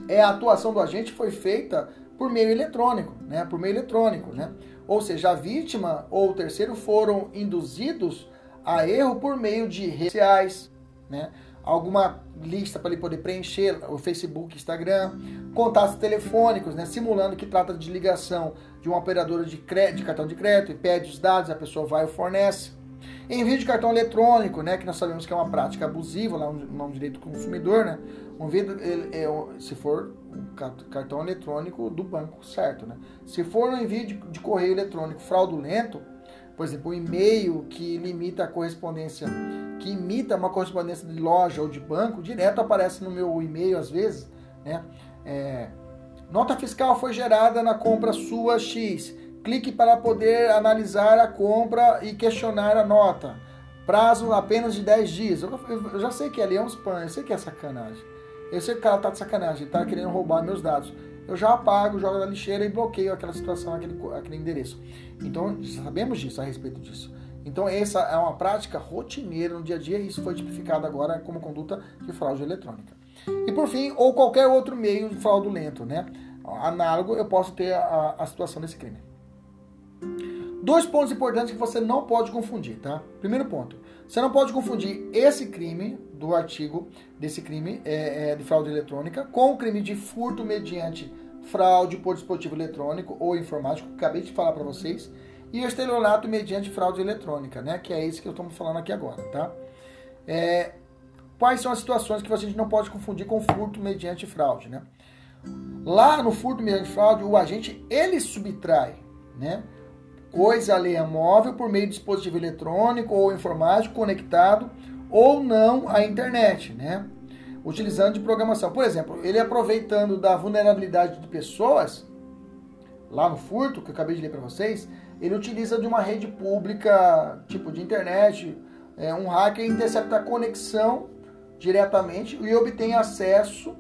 é 0.07 0.21
a 0.21 0.31
atuação 0.31 0.73
do 0.73 0.81
agente 0.81 1.13
foi 1.13 1.31
feita 1.31 1.89
por 2.17 2.31
meio 2.31 2.51
eletrônico, 2.51 3.15
né? 3.27 3.45
Por 3.45 3.59
meio 3.59 3.73
eletrônico, 3.73 4.33
né? 4.33 4.53
Ou 4.87 5.01
seja, 5.01 5.31
a 5.31 5.35
vítima 5.35 6.07
ou 6.11 6.31
o 6.31 6.35
terceiro 6.35 6.75
foram 6.75 7.29
induzidos 7.35 8.29
a 8.65 8.87
erro 8.87 9.17
por 9.17 9.37
meio 9.37 9.69
de 9.69 9.87
redes 9.87 10.13
sociais, 10.13 10.71
né? 11.09 11.31
Alguma 11.69 12.21
lista 12.43 12.79
para 12.79 12.93
ele 12.93 13.01
poder 13.01 13.19
preencher, 13.19 13.79
o 13.89 13.99
Facebook, 13.99 14.57
Instagram, 14.57 15.13
contatos 15.55 15.97
telefônicos, 15.97 16.75
né, 16.75 16.87
simulando 16.87 17.37
que 17.37 17.45
trata 17.45 17.75
de 17.75 17.91
ligação 17.91 18.55
de 18.81 18.89
uma 18.89 18.97
operadora 18.97 19.45
de, 19.45 19.59
crédito, 19.59 19.97
de 19.99 20.05
cartão 20.05 20.27
de 20.27 20.35
crédito 20.35 20.73
e 20.73 20.75
pede 20.75 21.11
os 21.11 21.19
dados, 21.19 21.51
a 21.51 21.55
pessoa 21.55 21.85
vai 21.85 22.07
e 22.07 22.09
fornece. 22.09 22.73
Envio 23.29 23.59
de 23.59 23.67
cartão 23.67 23.91
eletrônico, 23.91 24.63
né, 24.63 24.79
que 24.79 24.87
nós 24.87 24.97
sabemos 24.97 25.27
que 25.27 25.33
é 25.33 25.37
uma 25.37 25.51
prática 25.51 25.85
abusiva 25.85 26.39
lá 26.39 26.51
no 26.51 26.91
direito 26.91 27.21
do 27.21 27.21
consumidor, 27.21 27.85
né? 27.85 27.99
Um 28.41 28.47
envio, 28.47 28.79
é, 29.13 29.61
se 29.61 29.75
for 29.75 30.15
cartão 30.91 31.21
eletrônico 31.21 31.91
do 31.91 32.03
banco, 32.03 32.45
certo, 32.45 32.87
né? 32.87 32.97
Se 33.27 33.45
for 33.45 33.71
um 33.71 33.77
envio 33.77 34.07
de, 34.07 34.15
de 34.15 34.41
correio 34.41 34.73
eletrônico 34.73 35.21
fraudulento, 35.21 36.01
por 36.59 36.67
exemplo, 36.67 36.91
um 36.91 36.95
e-mail 36.95 37.67
que 37.71 37.97
limita 37.99 38.43
a 38.43 38.49
correspondência, 38.49 39.29
que 39.79 39.93
imita 39.93 40.35
uma 40.35 40.51
correspondência 40.51 41.07
de 41.07 41.21
loja 41.21 41.63
ou 41.63 41.69
de 41.69 41.79
banco, 41.79 42.21
direto 42.21 42.61
aparece 42.61 43.05
no 43.05 43.13
meu 43.13 43.41
e-mail 43.41 43.79
às 43.79 43.89
vezes, 43.89 44.29
né? 44.65 44.85
É, 45.25 45.69
nota 46.33 46.57
fiscal 46.57 46.99
foi 46.99 47.13
gerada 47.13 47.63
na 47.63 47.75
compra 47.75 48.13
sua 48.13 48.59
X. 48.59 49.15
Clique 49.45 49.71
para 49.71 49.99
poder 49.99 50.51
analisar 50.51 51.21
a 51.21 51.29
compra 51.29 52.01
e 52.03 52.13
questionar 52.15 52.77
a 52.77 52.85
nota. 52.85 53.37
Prazo 53.87 54.33
apenas 54.33 54.75
de 54.75 54.83
10 54.83 55.11
dias. 55.11 55.43
Eu, 55.43 55.61
eu 55.93 56.01
já 56.01 56.11
sei 56.11 56.29
que 56.29 56.43
ali 56.43 56.57
é 56.57 56.61
um 56.61 56.67
spam, 56.67 57.03
eu 57.03 57.09
sei 57.09 57.23
que 57.23 57.33
é 57.33 57.39
sacanagem. 57.39 58.03
Eu 58.51 58.61
sei 58.61 58.75
que 58.75 58.81
o 58.81 58.83
cara 58.83 58.99
tá 58.99 59.11
de 59.11 59.19
sacanagem, 59.19 59.69
tá 59.69 59.87
querendo 59.87 60.09
roubar 60.09 60.43
meus 60.43 60.61
dados 60.61 60.93
eu 61.29 61.37
já 61.37 61.51
apago, 61.51 62.01
jogo 62.01 62.19
na 62.19 62.25
lixeira 62.25 62.65
e 62.65 62.71
bloqueio 62.71 63.13
aquela 63.13 63.35
situação, 63.35 63.75
aquele, 63.75 63.95
aquele 64.17 64.37
endereço. 64.37 64.81
Então, 65.23 65.63
sabemos 65.63 66.19
disso, 66.19 66.41
a 66.41 66.45
respeito 66.45 66.81
disso. 66.81 67.15
Então, 67.45 67.69
essa 67.69 68.01
é 68.01 68.17
uma 68.17 68.33
prática 68.33 68.79
rotineira 68.79 69.55
no 69.55 69.63
dia 69.63 69.77
a 69.77 69.79
dia 69.79 69.99
e 69.99 70.07
isso 70.07 70.23
foi 70.23 70.35
tipificado 70.35 70.87
agora 70.87 71.19
como 71.21 71.39
conduta 71.39 71.83
de 72.01 72.13
fraude 72.13 72.43
eletrônica. 72.43 72.97
E 73.47 73.53
por 73.53 73.69
fim, 73.69 73.93
ou 73.97 74.15
qualquer 74.15 74.47
outro 74.47 74.75
meio 74.75 75.11
fraudulento, 75.21 75.85
né? 75.85 76.07
Análogo, 76.45 77.15
eu 77.15 77.27
posso 77.27 77.53
ter 77.53 77.75
a, 77.75 78.17
a 78.19 78.27
situação 78.27 78.63
desse 78.63 78.77
crime. 78.77 78.99
Dois 80.63 80.87
pontos 80.87 81.13
importantes 81.13 81.53
que 81.53 81.59
você 81.59 81.79
não 81.79 82.05
pode 82.05 82.31
confundir, 82.31 82.79
tá? 82.79 83.03
Primeiro 83.21 83.45
ponto, 83.45 83.77
você 84.09 84.21
não 84.21 84.31
pode 84.31 84.53
confundir 84.53 85.09
esse 85.13 85.49
crime 85.49 85.99
do 86.19 86.35
artigo 86.35 86.89
desse 87.19 87.41
crime 87.43 87.81
é, 87.85 88.31
é, 88.31 88.37
de 88.37 88.45
fraude 88.45 88.69
eletrônica 88.69 89.25
com 89.25 89.53
o 89.53 89.57
crime 89.57 89.81
de 89.81 89.95
furto 89.95 90.45
mediante 90.45 91.13
fraude 91.45 91.97
por 91.97 92.15
dispositivo 92.15 92.55
eletrônico 92.55 93.17
ou 93.19 93.37
informático, 93.37 93.89
que 93.89 93.95
acabei 93.95 94.23
de 94.23 94.33
falar 94.33 94.53
para 94.53 94.63
vocês, 94.63 95.11
e 95.53 95.63
estelionato 95.65 96.29
mediante 96.29 96.71
fraude 96.71 97.01
eletrônica, 97.01 97.63
né? 97.63 97.79
Que 97.79 97.93
é 97.93 98.05
esse 98.05 98.21
que 98.21 98.29
eu 98.29 98.33
estou 98.33 98.49
falando 98.51 98.79
aqui 98.79 98.93
agora, 98.93 99.23
tá? 99.31 99.51
É, 100.27 100.73
quais 101.39 101.61
são 101.61 101.73
as 101.73 101.79
situações 101.79 102.21
que 102.21 102.33
a 102.33 102.37
gente 102.37 102.57
não 102.57 102.69
pode 102.69 102.91
confundir 102.91 103.27
com 103.27 103.41
furto 103.41 103.81
mediante 103.81 104.27
fraude, 104.27 104.69
né? 104.69 104.83
Lá 105.85 106.23
no 106.23 106.33
furto 106.33 106.63
mediante 106.63 106.91
fraude, 106.91 107.25
o 107.25 107.37
agente 107.37 107.83
ele 107.89 108.21
subtrai, 108.21 108.97
né? 109.39 109.63
Coisa 110.31 110.75
alheia 110.75 111.05
móvel 111.05 111.55
por 111.55 111.71
meio 111.71 111.87
de 111.87 111.95
dispositivo 111.95 112.37
eletrônico 112.37 113.15
ou 113.15 113.33
informático 113.33 113.95
conectado 113.95 114.71
ou 115.11 115.43
não 115.43 115.89
à 115.89 116.05
internet, 116.05 116.73
né? 116.73 117.07
Utilizando 117.65 118.15
de 118.15 118.21
programação. 118.21 118.73
Por 118.73 118.85
exemplo, 118.85 119.21
ele 119.25 119.39
aproveitando 119.39 120.17
da 120.17 120.37
vulnerabilidade 120.37 121.21
de 121.21 121.27
pessoas, 121.29 122.07
lá 123.11 123.29
no 123.29 123.37
furto, 123.37 123.83
que 123.83 123.91
eu 123.91 123.95
acabei 123.95 124.17
de 124.17 124.23
ler 124.23 124.31
para 124.31 124.41
vocês, 124.41 124.89
ele 125.21 125.35
utiliza 125.35 125.79
de 125.81 125.87
uma 125.87 126.01
rede 126.01 126.27
pública, 126.27 127.43
tipo 127.49 127.73
de 127.73 127.83
internet, 127.83 128.57
é, 128.97 129.13
um 129.15 129.29
hacker 129.29 129.65
intercepta 129.65 130.17
a 130.17 130.23
conexão 130.23 131.09
diretamente 131.59 132.39
e 132.41 132.55
obtém 132.55 132.95
acesso 132.95 133.77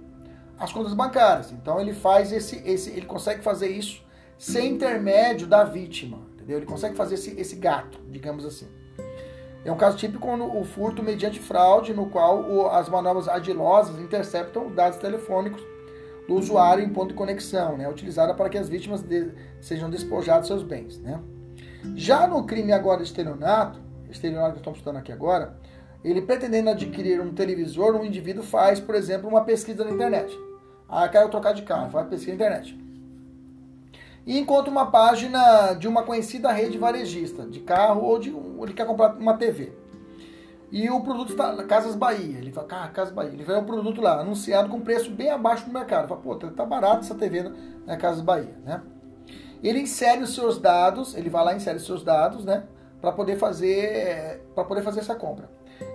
às 0.59 0.72
contas 0.72 0.95
bancárias. 0.95 1.53
Então 1.53 1.81
ele 1.81 1.93
faz 1.93 2.33
esse, 2.33 2.62
esse 2.68 2.91
ele 2.91 3.07
consegue 3.07 3.43
fazer 3.43 3.68
isso 3.68 4.05
sem 4.37 4.74
intermédio 4.74 5.47
da 5.47 5.64
vítima, 5.64 6.18
entendeu? 6.35 6.59
Ele 6.59 6.66
consegue 6.66 6.97
fazer 6.97 7.14
esse, 7.14 7.39
esse 7.39 7.57
gato, 7.57 7.99
digamos 8.09 8.45
assim. 8.45 8.68
É 9.68 9.72
um 9.72 9.76
caso 9.76 9.98
típico 9.98 10.26
quando 10.26 10.44
o 10.44 10.64
furto 10.64 11.02
mediante 11.02 11.38
fraude, 11.38 11.92
no 11.92 12.06
qual 12.06 12.40
o, 12.40 12.68
as 12.68 12.88
manobras 12.88 13.28
adilosas 13.28 14.00
interceptam 14.00 14.72
dados 14.72 14.96
telefônicos 14.96 15.60
do 16.26 16.36
usuário 16.36 16.82
em 16.82 16.88
ponto 16.88 17.08
de 17.08 17.14
conexão, 17.14 17.76
né, 17.76 17.86
utilizada 17.86 18.32
para 18.32 18.48
que 18.48 18.56
as 18.56 18.66
vítimas 18.66 19.02
de, 19.02 19.30
sejam 19.60 19.90
despojadas 19.90 20.44
de 20.44 20.48
seus 20.48 20.62
bens. 20.62 20.98
Né. 20.98 21.20
Já 21.94 22.26
no 22.26 22.44
crime 22.44 22.72
agora 22.72 23.02
de 23.02 23.08
estelionato, 23.08 23.78
estelionato 24.10 24.52
que 24.52 24.60
estamos 24.60 24.78
estudando 24.78 25.00
aqui 25.00 25.12
agora, 25.12 25.58
ele 26.02 26.22
pretendendo 26.22 26.70
adquirir 26.70 27.20
um 27.20 27.34
televisor, 27.34 27.94
um 27.94 28.06
indivíduo 28.06 28.42
faz, 28.42 28.80
por 28.80 28.94
exemplo, 28.94 29.28
uma 29.28 29.44
pesquisa 29.44 29.84
na 29.84 29.90
internet. 29.90 30.34
Ah, 30.88 31.06
quero 31.08 31.28
trocar 31.28 31.52
de 31.52 31.60
carro, 31.60 31.90
faz 31.90 32.08
pesquisa 32.08 32.30
na 32.30 32.34
internet. 32.36 32.88
E 34.29 34.39
encontra 34.39 34.70
uma 34.70 34.91
página 34.91 35.72
de 35.72 35.89
uma 35.89 36.03
conhecida 36.03 36.53
rede 36.53 36.76
varejista 36.76 37.47
de 37.47 37.61
carro 37.61 38.03
ou 38.03 38.18
de 38.18 38.29
ele 38.29 38.74
quer 38.74 38.87
comprar 38.87 39.14
uma 39.14 39.39
TV. 39.39 39.72
E 40.70 40.91
o 40.91 41.01
produto 41.01 41.31
está 41.31 41.64
Casas 41.64 41.95
Bahia. 41.95 42.37
Ele 42.37 42.53
fala, 42.53 42.68
ah, 42.72 42.89
Casas 42.89 43.14
Bahia. 43.14 43.31
Ele 43.33 43.43
vê 43.43 43.55
o 43.55 43.62
produto 43.62 44.03
lá, 44.03 44.20
anunciado 44.20 44.68
com 44.68 44.83
preço 44.83 45.11
bem 45.11 45.31
abaixo 45.31 45.64
do 45.64 45.72
mercado. 45.72 46.01
Ele 46.01 46.09
fala, 46.09 46.20
pô, 46.20 46.37
tá 46.37 46.66
barato 46.66 46.99
essa 46.99 47.14
TV 47.14 47.43
na, 47.43 47.53
na 47.87 47.97
Casas 47.97 48.20
Bahia, 48.20 48.55
né? 48.66 48.83
Ele 49.62 49.81
insere 49.81 50.22
os 50.22 50.35
seus 50.35 50.59
dados, 50.59 51.16
ele 51.16 51.31
vai 51.31 51.43
lá 51.43 51.55
e 51.55 51.57
insere 51.57 51.79
os 51.79 51.87
seus 51.87 52.05
dados, 52.05 52.45
né? 52.45 52.64
Para 53.01 53.12
poder 53.12 53.39
fazer 53.39 54.43
para 54.55 54.62
poder 54.62 54.83
fazer 54.83 55.01
essa 55.01 55.14
compra. 55.14 55.49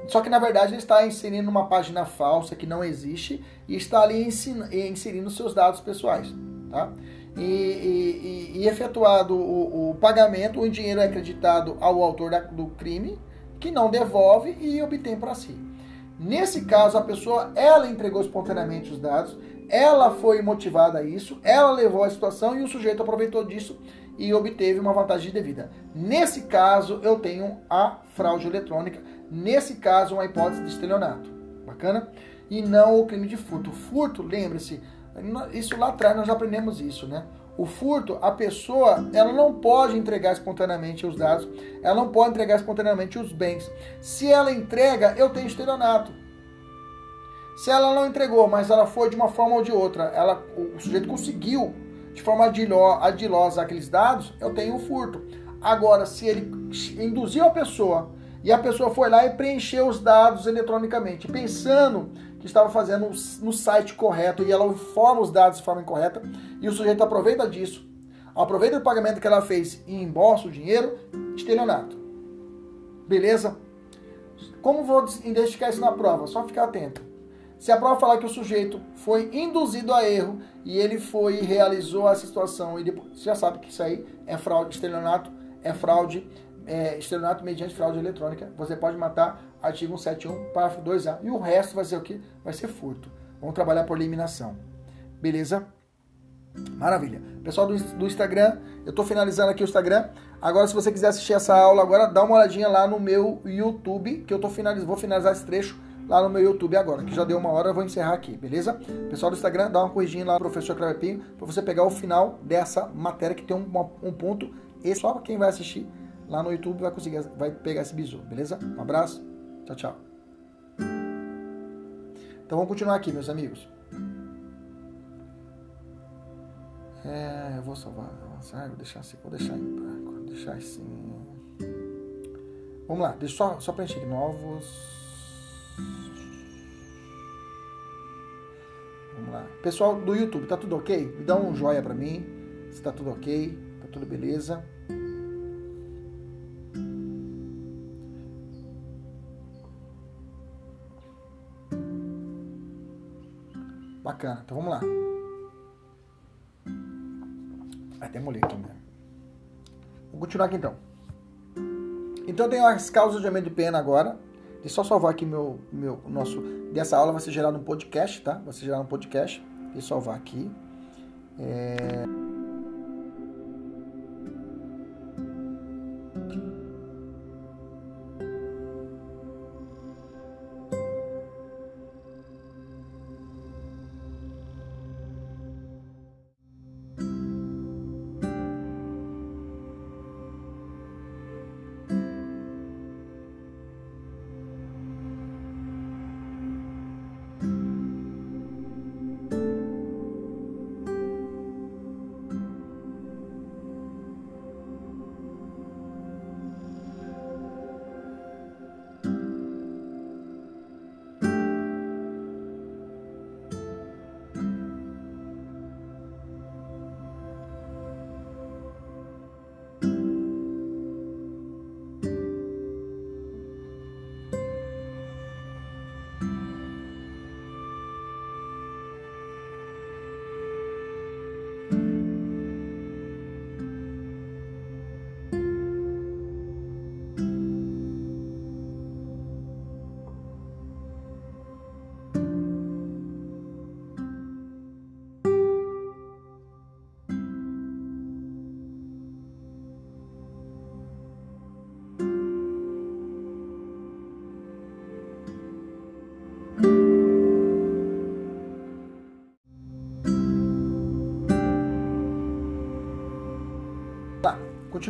Só 0.07 0.21
que 0.21 0.29
na 0.29 0.39
verdade 0.39 0.71
ele 0.71 0.77
está 0.77 1.05
inserindo 1.05 1.51
uma 1.51 1.67
página 1.67 2.03
falsa 2.03 2.55
que 2.55 2.65
não 2.65 2.83
existe 2.83 3.45
e 3.67 3.75
está 3.75 4.01
ali 4.01 4.27
inserindo 4.27 5.29
seus 5.29 5.53
dados 5.53 5.81
pessoais, 5.81 6.33
tá? 6.71 6.91
E, 7.35 7.41
e, 7.41 8.51
e, 8.59 8.67
efetuado 8.67 9.35
o, 9.35 9.91
o, 9.91 9.95
pagamento, 9.95 10.61
o 10.61 10.69
dinheiro 10.69 10.99
é 10.99 11.05
acreditado 11.05 11.77
ao 11.79 12.03
autor 12.03 12.29
da, 12.29 12.39
do 12.41 12.67
crime, 12.67 13.19
que 13.59 13.71
não 13.71 13.89
devolve 13.89 14.55
e 14.59 14.81
obtém 14.81 15.19
para 15.19 15.33
si. 15.33 15.57
Nesse 16.19 16.65
caso, 16.65 16.97
a 16.97 17.01
pessoa, 17.01 17.51
ela 17.55 17.87
entregou 17.87 18.21
espontaneamente 18.21 18.91
os 18.91 18.99
dados, 18.99 19.35
ela 19.67 20.11
foi 20.11 20.41
motivada 20.41 20.99
a 20.99 21.03
isso, 21.03 21.39
ela 21.43 21.71
levou 21.71 22.03
a 22.03 22.09
situação 22.09 22.57
e 22.57 22.63
o 22.63 22.67
sujeito 22.67 23.01
aproveitou 23.01 23.43
disso 23.43 23.79
e 24.17 24.33
obteve 24.33 24.79
uma 24.79 24.93
vantagem 24.93 25.31
devida. 25.31 25.71
Nesse 25.95 26.43
caso, 26.43 26.99
eu 27.01 27.19
tenho 27.19 27.61
a 27.69 27.99
fraude 28.13 28.47
eletrônica, 28.47 29.01
nesse 29.31 29.75
caso, 29.75 30.15
uma 30.15 30.25
hipótese 30.25 30.61
de 30.61 30.69
estelionato. 30.69 31.29
Bacana? 31.65 32.09
E 32.49 32.61
não 32.61 32.99
o 32.99 33.05
crime 33.07 33.27
de 33.27 33.37
furto. 33.37 33.71
Furto, 33.71 34.21
lembre-se, 34.21 34.79
isso 35.51 35.77
lá 35.77 35.89
atrás 35.89 36.15
nós 36.15 36.29
aprendemos 36.29 36.81
isso, 36.81 37.07
né? 37.07 37.25
O 37.55 37.67
furto, 37.67 38.17
a 38.19 38.31
pessoa, 38.31 39.07
ela 39.13 39.31
não 39.31 39.53
pode 39.53 39.95
entregar 39.95 40.33
espontaneamente 40.33 41.05
os 41.05 41.15
dados, 41.15 41.47
ela 41.83 41.93
não 41.93 42.09
pode 42.09 42.31
entregar 42.31 42.55
espontaneamente 42.55 43.19
os 43.19 43.31
bens. 43.31 43.69
Se 44.01 44.31
ela 44.31 44.51
entrega, 44.51 45.13
eu 45.17 45.29
tenho 45.29 45.45
estelionato. 45.45 46.11
Se 47.55 47.69
ela 47.69 47.93
não 47.93 48.07
entregou, 48.07 48.47
mas 48.47 48.71
ela 48.71 48.87
foi 48.87 49.09
de 49.11 49.15
uma 49.15 49.27
forma 49.27 49.57
ou 49.57 49.63
de 49.63 49.71
outra, 49.71 50.05
ela, 50.05 50.43
o 50.57 50.79
sujeito 50.79 51.07
conseguiu 51.07 51.75
de 52.11 52.21
forma 52.21 52.45
adilosa 52.45 53.61
aqueles 53.61 53.87
dados, 53.87 54.33
eu 54.39 54.53
tenho 54.53 54.75
o 54.75 54.79
furto. 54.79 55.21
Agora, 55.61 56.05
se 56.05 56.27
ele 56.27 56.51
induziu 56.99 57.45
a 57.45 57.51
pessoa 57.51 58.11
e 58.43 58.51
a 58.51 58.57
pessoa 58.57 58.89
foi 58.89 59.09
lá 59.09 59.25
e 59.25 59.31
preencheu 59.31 59.87
os 59.87 59.99
dados 59.99 60.47
eletronicamente, 60.47 61.27
pensando 61.27 62.11
que 62.43 62.47
estava 62.47 62.69
fazendo 62.69 63.09
no 63.41 63.53
site 63.53 63.93
correto 63.93 64.43
e 64.43 64.51
ela 64.51 64.65
informa 64.65 65.21
os 65.21 65.31
dados 65.31 65.59
de 65.59 65.63
forma 65.63 65.81
incorreta 65.81 66.21
e 66.59 66.67
o 66.67 66.73
sujeito 66.73 67.01
aproveita 67.01 67.47
disso, 67.47 67.87
aproveita 68.35 68.79
o 68.79 68.81
pagamento 68.81 69.21
que 69.21 69.25
ela 69.25 69.41
fez 69.41 69.81
e 69.87 69.95
embolsa 69.95 70.49
o 70.49 70.51
dinheiro, 70.51 70.99
estelionato. 71.37 71.97
Beleza? 73.07 73.55
Como 74.61 74.83
vou 74.83 75.05
identificar 75.23 75.69
isso 75.69 75.79
na 75.79 75.93
prova? 75.93 76.27
Só 76.27 76.45
ficar 76.45 76.65
atento. 76.65 77.01
Se 77.57 77.71
a 77.71 77.77
prova 77.77 77.97
falar 77.97 78.17
que 78.17 78.25
o 78.25 78.29
sujeito 78.29 78.81
foi 78.97 79.29
induzido 79.31 79.93
a 79.93 80.03
erro 80.03 80.41
e 80.65 80.77
ele 80.77 80.99
foi 80.99 81.37
e 81.37 81.45
realizou 81.45 82.09
essa 82.09 82.27
situação 82.27 82.77
e 82.77 82.83
depois, 82.83 83.07
você 83.17 83.23
já 83.23 83.35
sabe 83.35 83.59
que 83.59 83.69
isso 83.69 83.81
aí 83.81 84.05
é 84.27 84.37
fraude, 84.37 84.75
estelionato 84.75 85.31
é 85.63 85.73
fraude, 85.73 86.27
é, 86.67 86.97
estelionato 86.97 87.41
mediante 87.41 87.73
fraude 87.73 87.99
eletrônica. 87.99 88.51
Você 88.57 88.75
pode 88.75 88.97
matar 88.97 89.41
artigo 89.63 89.97
171, 89.97 90.51
parágrafo 90.51 90.81
2A. 90.81 91.19
E 91.23 91.31
o 91.31 91.39
resto 91.39 91.73
vai 91.73 91.85
ser 91.85 91.95
o 91.95 92.01
que? 92.01 92.21
Vai 92.43 92.53
ser 92.53 92.67
furto. 92.67 93.09
Vamos 93.39 93.55
trabalhar 93.55 93.85
por 93.85 93.97
eliminação. 93.97 94.55
Beleza? 95.21 95.65
Maravilha. 96.77 97.21
Pessoal 97.43 97.65
do, 97.65 97.75
do 97.75 98.05
Instagram, 98.05 98.59
eu 98.85 98.91
estou 98.91 99.05
finalizando 99.05 99.49
aqui 99.49 99.63
o 99.63 99.65
Instagram. 99.65 100.09
Agora, 100.41 100.67
se 100.67 100.73
você 100.73 100.91
quiser 100.91 101.07
assistir 101.07 101.33
essa 101.33 101.55
aula 101.55 101.81
agora, 101.81 102.05
dá 102.05 102.23
uma 102.23 102.35
olhadinha 102.35 102.67
lá 102.67 102.85
no 102.85 102.99
meu 102.99 103.41
YouTube, 103.45 104.19
que 104.27 104.33
eu 104.33 104.39
tô 104.39 104.49
finaliz... 104.49 104.83
vou 104.83 104.97
finalizar 104.97 105.31
esse 105.31 105.45
trecho 105.45 105.79
lá 106.07 106.21
no 106.21 106.29
meu 106.29 106.43
YouTube 106.43 106.75
agora, 106.75 107.03
que 107.03 107.15
já 107.15 107.23
deu 107.23 107.37
uma 107.37 107.49
hora, 107.49 107.69
eu 107.69 107.73
vou 107.73 107.81
encerrar 107.81 108.13
aqui, 108.13 108.35
beleza? 108.35 108.73
Pessoal 109.09 109.31
do 109.31 109.35
Instagram, 109.35 109.71
dá 109.71 109.79
uma 109.79 109.89
corridinha 109.89 110.25
lá 110.25 110.37
professor 110.37 110.75
Cleverpinho, 110.75 111.23
para 111.37 111.45
você 111.45 111.61
pegar 111.61 111.85
o 111.85 111.89
final 111.89 112.39
dessa 112.43 112.87
matéria 112.93 113.33
que 113.33 113.43
tem 113.43 113.55
um, 113.55 113.65
um 114.03 114.11
ponto, 114.11 114.53
e 114.83 114.93
só 114.93 115.13
quem 115.19 115.37
vai 115.37 115.47
assistir 115.47 115.87
lá 116.27 116.43
no 116.43 116.51
YouTube 116.51 116.81
vai 116.81 116.91
conseguir, 116.91 117.21
vai 117.37 117.51
pegar 117.51 117.81
esse 117.81 117.95
bizu, 117.95 118.17
beleza? 118.17 118.59
Um 118.77 118.81
abraço. 118.81 119.32
Tchau, 119.65 119.75
tchau. 119.75 119.97
Então 122.45 122.57
vamos 122.57 122.67
continuar 122.67 122.95
aqui, 122.95 123.11
meus 123.11 123.29
amigos. 123.29 123.67
É, 127.05 127.57
eu 127.57 127.61
vou 127.63 127.75
salvar. 127.75 128.09
Vou 128.09 128.75
deixar 128.77 128.99
assim, 128.99 129.17
vou 129.21 129.31
deixar 129.31 129.57
em 129.57 129.75
branco. 129.75 130.11
Deixar 130.27 130.53
assim. 130.53 130.83
Vamos 132.87 133.01
lá, 133.01 133.13
deixa 133.13 133.37
só, 133.37 133.59
só 133.59 133.71
preencher 133.71 133.99
aqui. 133.99 134.05
Novos. 134.05 134.65
Vamos 139.15 139.31
lá. 139.31 139.47
Pessoal 139.61 139.99
do 140.01 140.13
YouTube, 140.13 140.45
tá 140.47 140.57
tudo 140.57 140.75
ok? 140.75 141.07
Me 141.17 141.23
dá 141.23 141.35
um 141.35 141.55
joia 141.55 141.81
pra 141.81 141.93
mim. 141.93 142.25
Se 142.71 142.81
tá 142.81 142.91
tudo 142.91 143.11
ok, 143.11 143.57
tá 143.81 143.87
tudo 143.87 144.05
beleza. 144.05 144.63
Bacana, 154.03 154.41
então 154.43 154.57
vamos 154.57 154.71
lá. 154.71 154.81
Até 158.01 158.19
molhei 158.19 158.41
aqui 158.43 158.55
mesmo. 158.55 158.75
Vou 160.11 160.19
continuar 160.19 160.47
aqui 160.47 160.57
então. 160.57 160.75
Então 162.27 162.49
tem 162.49 162.59
as 162.59 162.89
causas 162.89 163.21
de 163.21 163.27
aumento 163.27 163.45
de 163.45 163.51
pena 163.51 163.79
agora. 163.79 164.17
Deixa 164.55 164.67
eu 164.67 164.69
só 164.69 164.83
salvar 164.83 165.11
aqui 165.11 165.25
meu, 165.25 165.59
meu 165.71 166.01
nosso. 166.07 166.41
Dessa 166.73 166.97
aula 166.97 167.11
vai 167.11 167.21
ser 167.21 167.31
gerado 167.31 167.57
um 167.57 167.63
podcast, 167.63 168.21
tá? 168.21 168.35
Vai 168.43 168.53
ser 168.53 168.65
gerado 168.65 168.83
um 168.83 168.87
podcast. 168.87 169.43
Eu 169.73 169.81
salvar 169.81 170.15
aqui. 170.15 170.51
É... 171.39 172.22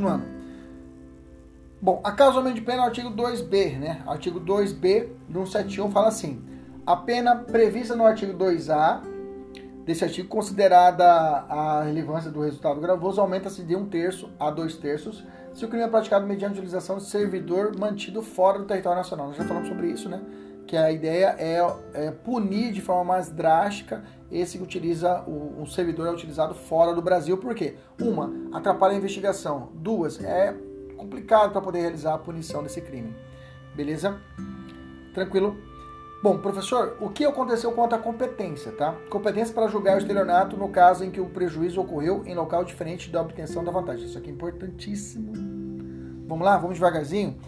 Continuando. 0.04 0.26
Bom, 1.82 2.02
a 2.04 2.12
causalmente 2.12 2.56
de 2.56 2.62
pena 2.62 2.80
é 2.80 2.82
o 2.82 2.86
artigo 2.86 3.10
2B, 3.10 3.78
né? 3.78 4.02
Artigo 4.06 4.40
2B 4.40 5.08
do 5.28 5.46
171 5.46 5.92
fala 5.92 6.10
assim: 6.10 6.44
a 6.86 6.96
pena 6.96 7.36
prevista 7.36 7.96
no 7.96 8.06
artigo 8.06 8.38
2A 8.38 9.02
desse 9.86 10.04
artigo, 10.04 10.30
considerada 10.30 11.06
a 11.06 11.84
relevância 11.84 12.32
do 12.32 12.42
resultado 12.42 12.80
gravoso, 12.80 13.20
aumenta-se 13.20 13.64
de 13.64 13.76
um 13.76 13.86
terço 13.86 14.30
a 14.40 14.50
dois 14.50 14.78
terços 14.78 15.26
se 15.54 15.66
o 15.66 15.68
crime 15.68 15.84
é 15.84 15.88
praticado 15.88 16.26
mediante 16.26 16.54
utilização 16.54 16.98
de 16.98 17.04
servidor 17.04 17.78
mantido 17.78 18.24
fora 18.24 18.60
do 18.60 18.66
território 18.66 18.98
nacional. 18.98 19.28
Nós 19.28 19.38
já 19.38 19.44
falamos 19.44 19.68
sobre 19.68 19.88
isso, 19.88 20.10
né? 20.10 20.22
Que 20.74 20.78
a 20.78 20.92
ideia 20.92 21.36
é, 21.38 21.60
é 21.94 22.10
punir 22.10 22.74
de 22.74 22.82
forma 22.82 23.04
mais 23.04 23.30
drástica 23.30 24.04
esse 24.32 24.58
que 24.58 24.64
utiliza, 24.64 25.22
o, 25.28 25.68
servidor 25.68 26.08
é 26.08 26.12
utilizado 26.12 26.56
fora 26.56 26.96
do 26.96 27.00
Brasil. 27.00 27.38
Por 27.38 27.54
quê? 27.54 27.76
Uma, 28.02 28.34
atrapalha 28.52 28.96
a 28.96 28.98
investigação. 28.98 29.70
Duas, 29.76 30.20
é 30.20 30.52
complicado 30.98 31.52
para 31.52 31.62
poder 31.62 31.82
realizar 31.82 32.16
a 32.16 32.18
punição 32.18 32.64
desse 32.64 32.82
crime. 32.82 33.16
Beleza? 33.76 34.20
Tranquilo? 35.14 35.56
Bom, 36.24 36.40
professor, 36.40 36.98
o 37.00 37.08
que 37.12 37.24
aconteceu 37.24 37.72
quanto 37.74 37.94
à 37.94 38.00
competência, 38.00 38.72
tá? 38.72 38.96
Competência 39.12 39.54
para 39.54 39.68
julgar 39.68 39.98
o 39.98 40.00
estelionato 40.00 40.58
no 40.58 40.70
caso 40.70 41.04
em 41.04 41.12
que 41.12 41.22
o 41.22 41.30
prejuízo 41.30 41.82
ocorreu 41.82 42.24
em 42.26 42.34
local 42.34 42.64
diferente 42.64 43.12
da 43.12 43.22
obtenção 43.22 43.64
da 43.64 43.72
vantagem. 43.72 44.08
Isso 44.08 44.18
aqui 44.18 44.32
é 44.32 44.34
importantíssimo. 44.34 45.34
Vamos 46.28 46.44
lá, 46.44 46.58
vamos 46.58 46.78
devagarzinho. 46.78 47.40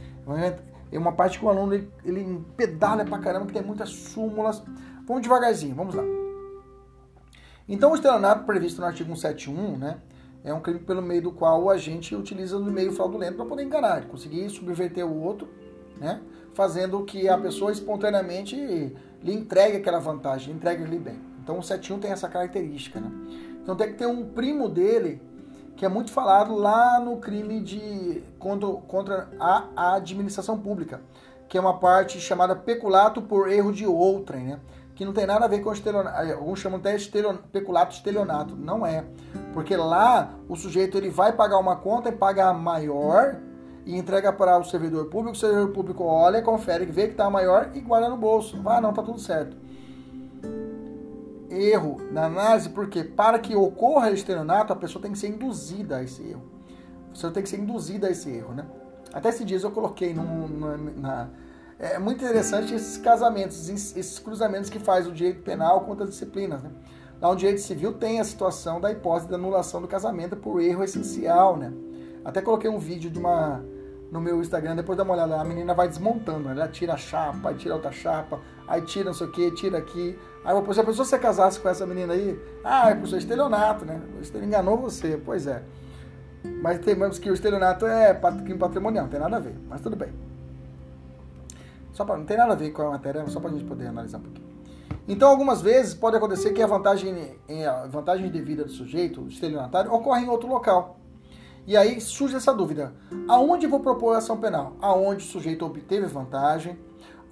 É 0.92 0.98
uma 0.98 1.12
parte 1.12 1.40
que 1.40 1.46
o 1.46 1.50
aluno 1.50 1.74
ele, 1.74 1.92
ele 2.04 2.46
pedala 2.56 3.04
pra 3.06 3.18
caramba, 3.20 3.46
que 3.46 3.54
tem 3.54 3.64
muitas 3.64 3.90
súmulas. 3.90 4.64
Vamos 5.08 5.24
devagarzinho, 5.24 5.76
vamos 5.76 5.96
lá. 5.96 6.04
Então, 7.68 7.92
o 7.92 7.96
estelionato 7.96 8.46
previsto 8.46 8.80
no 8.80 8.88
artigo 8.88 9.16
171, 9.16 9.78
né? 9.78 9.98
É 10.44 10.54
um 10.54 10.62
crime 10.62 10.80
pelo 10.80 11.02
meio 11.02 11.24
do 11.24 11.32
qual 11.32 11.64
o 11.64 11.70
agente 11.72 12.16
utiliza 12.16 12.56
o 12.56 12.64
meio 12.64 12.92
fraudulento 12.92 13.36
para 13.36 13.46
poder 13.46 13.64
enganar, 13.64 14.06
conseguir 14.06 14.48
subverter 14.52 15.04
o 15.04 15.24
outro, 15.24 15.50
né? 16.00 16.22
fazendo 16.56 17.04
que 17.04 17.28
a 17.28 17.38
pessoa 17.38 17.72
espontaneamente 17.72 18.56
lhe 18.56 19.34
entregue 19.34 19.78
aquela 19.78 20.00
vantagem, 20.00 20.50
lhe 20.50 20.54
entregue 20.54 20.86
lhe 20.86 20.98
bem. 20.98 21.20
Então 21.44 21.60
o 21.60 21.64
71 21.64 22.00
tem 22.00 22.12
essa 22.12 22.30
característica. 22.30 23.00
Né? 23.00 23.12
Então 23.62 23.76
tem 23.76 23.88
que 23.88 23.96
ter 23.96 24.08
um 24.08 24.24
primo 24.30 24.70
dele 24.70 25.22
que 25.76 25.86
é 25.86 25.90
muito 25.90 26.12
falado 26.12 26.56
lá 26.56 27.00
no 27.00 27.18
crime 27.18 27.60
de 27.60 28.24
contra, 28.40 28.68
contra 28.88 29.30
a, 29.40 29.66
a 29.76 29.96
administração 29.96 30.58
pública, 30.58 31.02
que 31.50 31.58
é 31.58 31.62
uma 31.62 31.78
parte 31.78 32.20
chamada 32.20 32.56
peculato 32.56 33.22
por 33.22 33.50
erro 33.50 33.72
de 33.72 33.86
outrem, 33.86 34.46
né? 34.46 34.60
que 34.96 35.04
não 35.04 35.12
tem 35.12 35.26
nada 35.26 35.46
a 35.46 35.48
ver 35.48 35.60
com 35.60 35.72
estelionato. 35.74 36.34
Alguns 36.34 36.60
chamam 36.60 36.80
até 36.80 36.96
estelionato, 36.96 37.44
peculato 37.50 37.94
estelionato. 37.94 38.56
Não 38.56 38.86
é. 38.86 39.04
Porque 39.54 39.76
lá 39.76 40.34
o 40.48 40.56
sujeito 40.56 40.98
ele 40.98 41.10
vai 41.10 41.34
pagar 41.34 41.58
uma 41.60 41.76
conta 41.76 42.10
e 42.10 42.14
paga 42.14 42.48
a 42.48 42.54
maior 42.54 43.36
e 43.86 43.96
entrega 43.96 44.32
para 44.32 44.58
o 44.58 44.64
servidor 44.64 45.06
público, 45.06 45.36
o 45.36 45.40
servidor 45.40 45.70
público 45.72 46.04
olha, 46.04 46.42
confere, 46.42 46.86
vê 46.86 47.04
que 47.04 47.12
está 47.12 47.30
maior 47.30 47.70
e 47.76 47.82
guarda 47.82 48.10
no 48.10 48.18
bolso. 48.18 48.60
Ah, 48.66 48.82
não, 48.82 48.94
tá 48.94 49.04
tudo 49.04 49.20
certo. 49.20 49.56
Erro 51.56 51.98
na 52.12 52.26
análise, 52.26 52.70
porque 52.70 53.04
para 53.04 53.40
que 53.40 53.56
ocorra 53.56 54.12
estelionato, 54.12 54.74
a 54.74 54.76
pessoa 54.76 55.02
tem 55.02 55.12
que 55.12 55.18
ser 55.18 55.30
induzida 55.30 55.98
a 55.98 56.04
esse 56.04 56.22
erro. 56.22 56.44
A 57.08 57.12
pessoa 57.12 57.32
tem 57.32 57.44
que 57.44 57.50
ser 57.50 57.58
induzida 57.58 58.08
a 58.08 58.12
esse 58.12 58.30
erro, 58.30 58.54
né? 58.54 58.66
Até 59.14 59.30
esses 59.30 59.46
dias 59.46 59.64
eu 59.64 59.72
coloquei 59.72 60.14
no, 60.14 60.48
na... 60.98 61.30
É 61.78 62.00
muito 62.00 62.24
interessante 62.24 62.74
esses 62.74 62.98
casamentos, 62.98 63.70
esses 63.70 64.20
cruzamentos 64.20 64.70
que 64.70 64.80
faz 64.80 65.08
o 65.08 65.12
direito 65.12 65.42
penal 65.42 65.82
com 65.82 65.92
outras 65.92 66.10
disciplinas, 66.10 66.64
né? 66.64 66.72
Lá 67.22 67.30
no 67.30 67.36
direito 67.36 67.62
civil 67.62 67.94
tem 67.94 68.20
a 68.20 68.24
situação 68.24 68.80
da 68.82 68.92
hipótese 68.92 69.30
da 69.30 69.36
anulação 69.36 69.82
do 69.82 69.88
casamento 69.88 70.36
por 70.36 70.62
erro 70.62 70.84
essencial, 70.84 71.58
né? 71.58 71.72
Até 72.24 72.42
coloquei 72.42 72.70
um 72.70 72.80
vídeo 72.80 73.10
de 73.10 73.20
uma 73.20 73.64
no 74.12 74.22
meu 74.22 74.40
Instagram, 74.40 74.76
depois 74.76 74.98
dá 74.98 75.04
uma 75.04 75.14
olhada, 75.14 75.40
a 75.40 75.44
menina 75.44 75.74
vai 75.74 75.88
desmontando, 75.88 76.50
ela 76.50 76.68
tira 76.68 76.94
a 76.94 76.98
chapa, 76.98 77.54
tira 77.54 77.74
outra 77.74 77.92
chapa, 77.92 78.40
aí 78.68 78.82
tira 78.82 79.06
não 79.06 79.14
sei 79.14 79.28
o 79.28 79.32
que, 79.32 79.52
tira 79.52 79.78
aqui. 79.78 80.18
Aí 80.46 80.56
depois, 80.56 80.76
se 80.76 80.82
a 80.82 80.84
pessoa 80.84 81.04
você 81.06 81.18
casasse 81.18 81.60
com 81.60 81.68
essa 81.68 81.88
menina 81.88 82.14
aí, 82.14 82.40
ah, 82.64 82.92
é 82.92 83.06
seu 83.08 83.18
estelionato, 83.18 83.84
né? 83.84 84.00
Ele 84.34 84.46
enganou 84.46 84.78
você, 84.78 85.20
pois 85.26 85.48
é. 85.48 85.64
Mas 86.62 86.80
temos 86.80 87.18
que 87.18 87.32
o 87.32 87.34
estelionato 87.34 87.88
é 87.88 88.14
patrimonial, 88.14 89.06
não 89.06 89.12
tem 89.12 89.20
nada 89.20 89.38
a 89.38 89.40
ver, 89.40 89.56
mas 89.68 89.82
tudo 89.82 89.96
bem. 89.96 90.14
Só 91.92 92.06
pra, 92.06 92.16
não 92.16 92.26
tem 92.26 92.38
nada 92.38 92.54
a 92.54 92.56
ver 92.56 92.70
com 92.72 92.84
a 92.84 92.92
matéria, 92.92 93.26
só 93.28 93.40
para 93.40 93.50
a 93.50 93.54
gente 93.54 93.66
poder 93.66 93.88
analisar 93.88 94.20
um 94.20 94.22
pouquinho. 94.22 94.46
Então, 95.08 95.30
algumas 95.30 95.62
vezes 95.62 95.94
pode 95.96 96.16
acontecer 96.16 96.52
que 96.54 96.62
a 96.62 96.68
vantagem, 96.68 97.38
a 97.68 97.88
vantagem 97.88 98.30
devida 98.30 98.64
do 98.64 98.72
sujeito, 98.72 99.22
o 99.22 99.28
estelionatário, 99.28 99.92
ocorre 99.92 100.26
em 100.26 100.30
outro 100.30 100.48
local. 100.48 101.00
E 101.66 101.76
aí 101.76 102.00
surge 102.00 102.36
essa 102.36 102.54
dúvida: 102.54 102.94
aonde 103.28 103.66
vou 103.66 103.80
propor 103.80 104.14
a 104.14 104.18
ação 104.20 104.38
penal? 104.38 104.74
Aonde 104.80 105.24
o 105.24 105.28
sujeito 105.28 105.66
obteve 105.66 106.06
vantagem, 106.06 106.78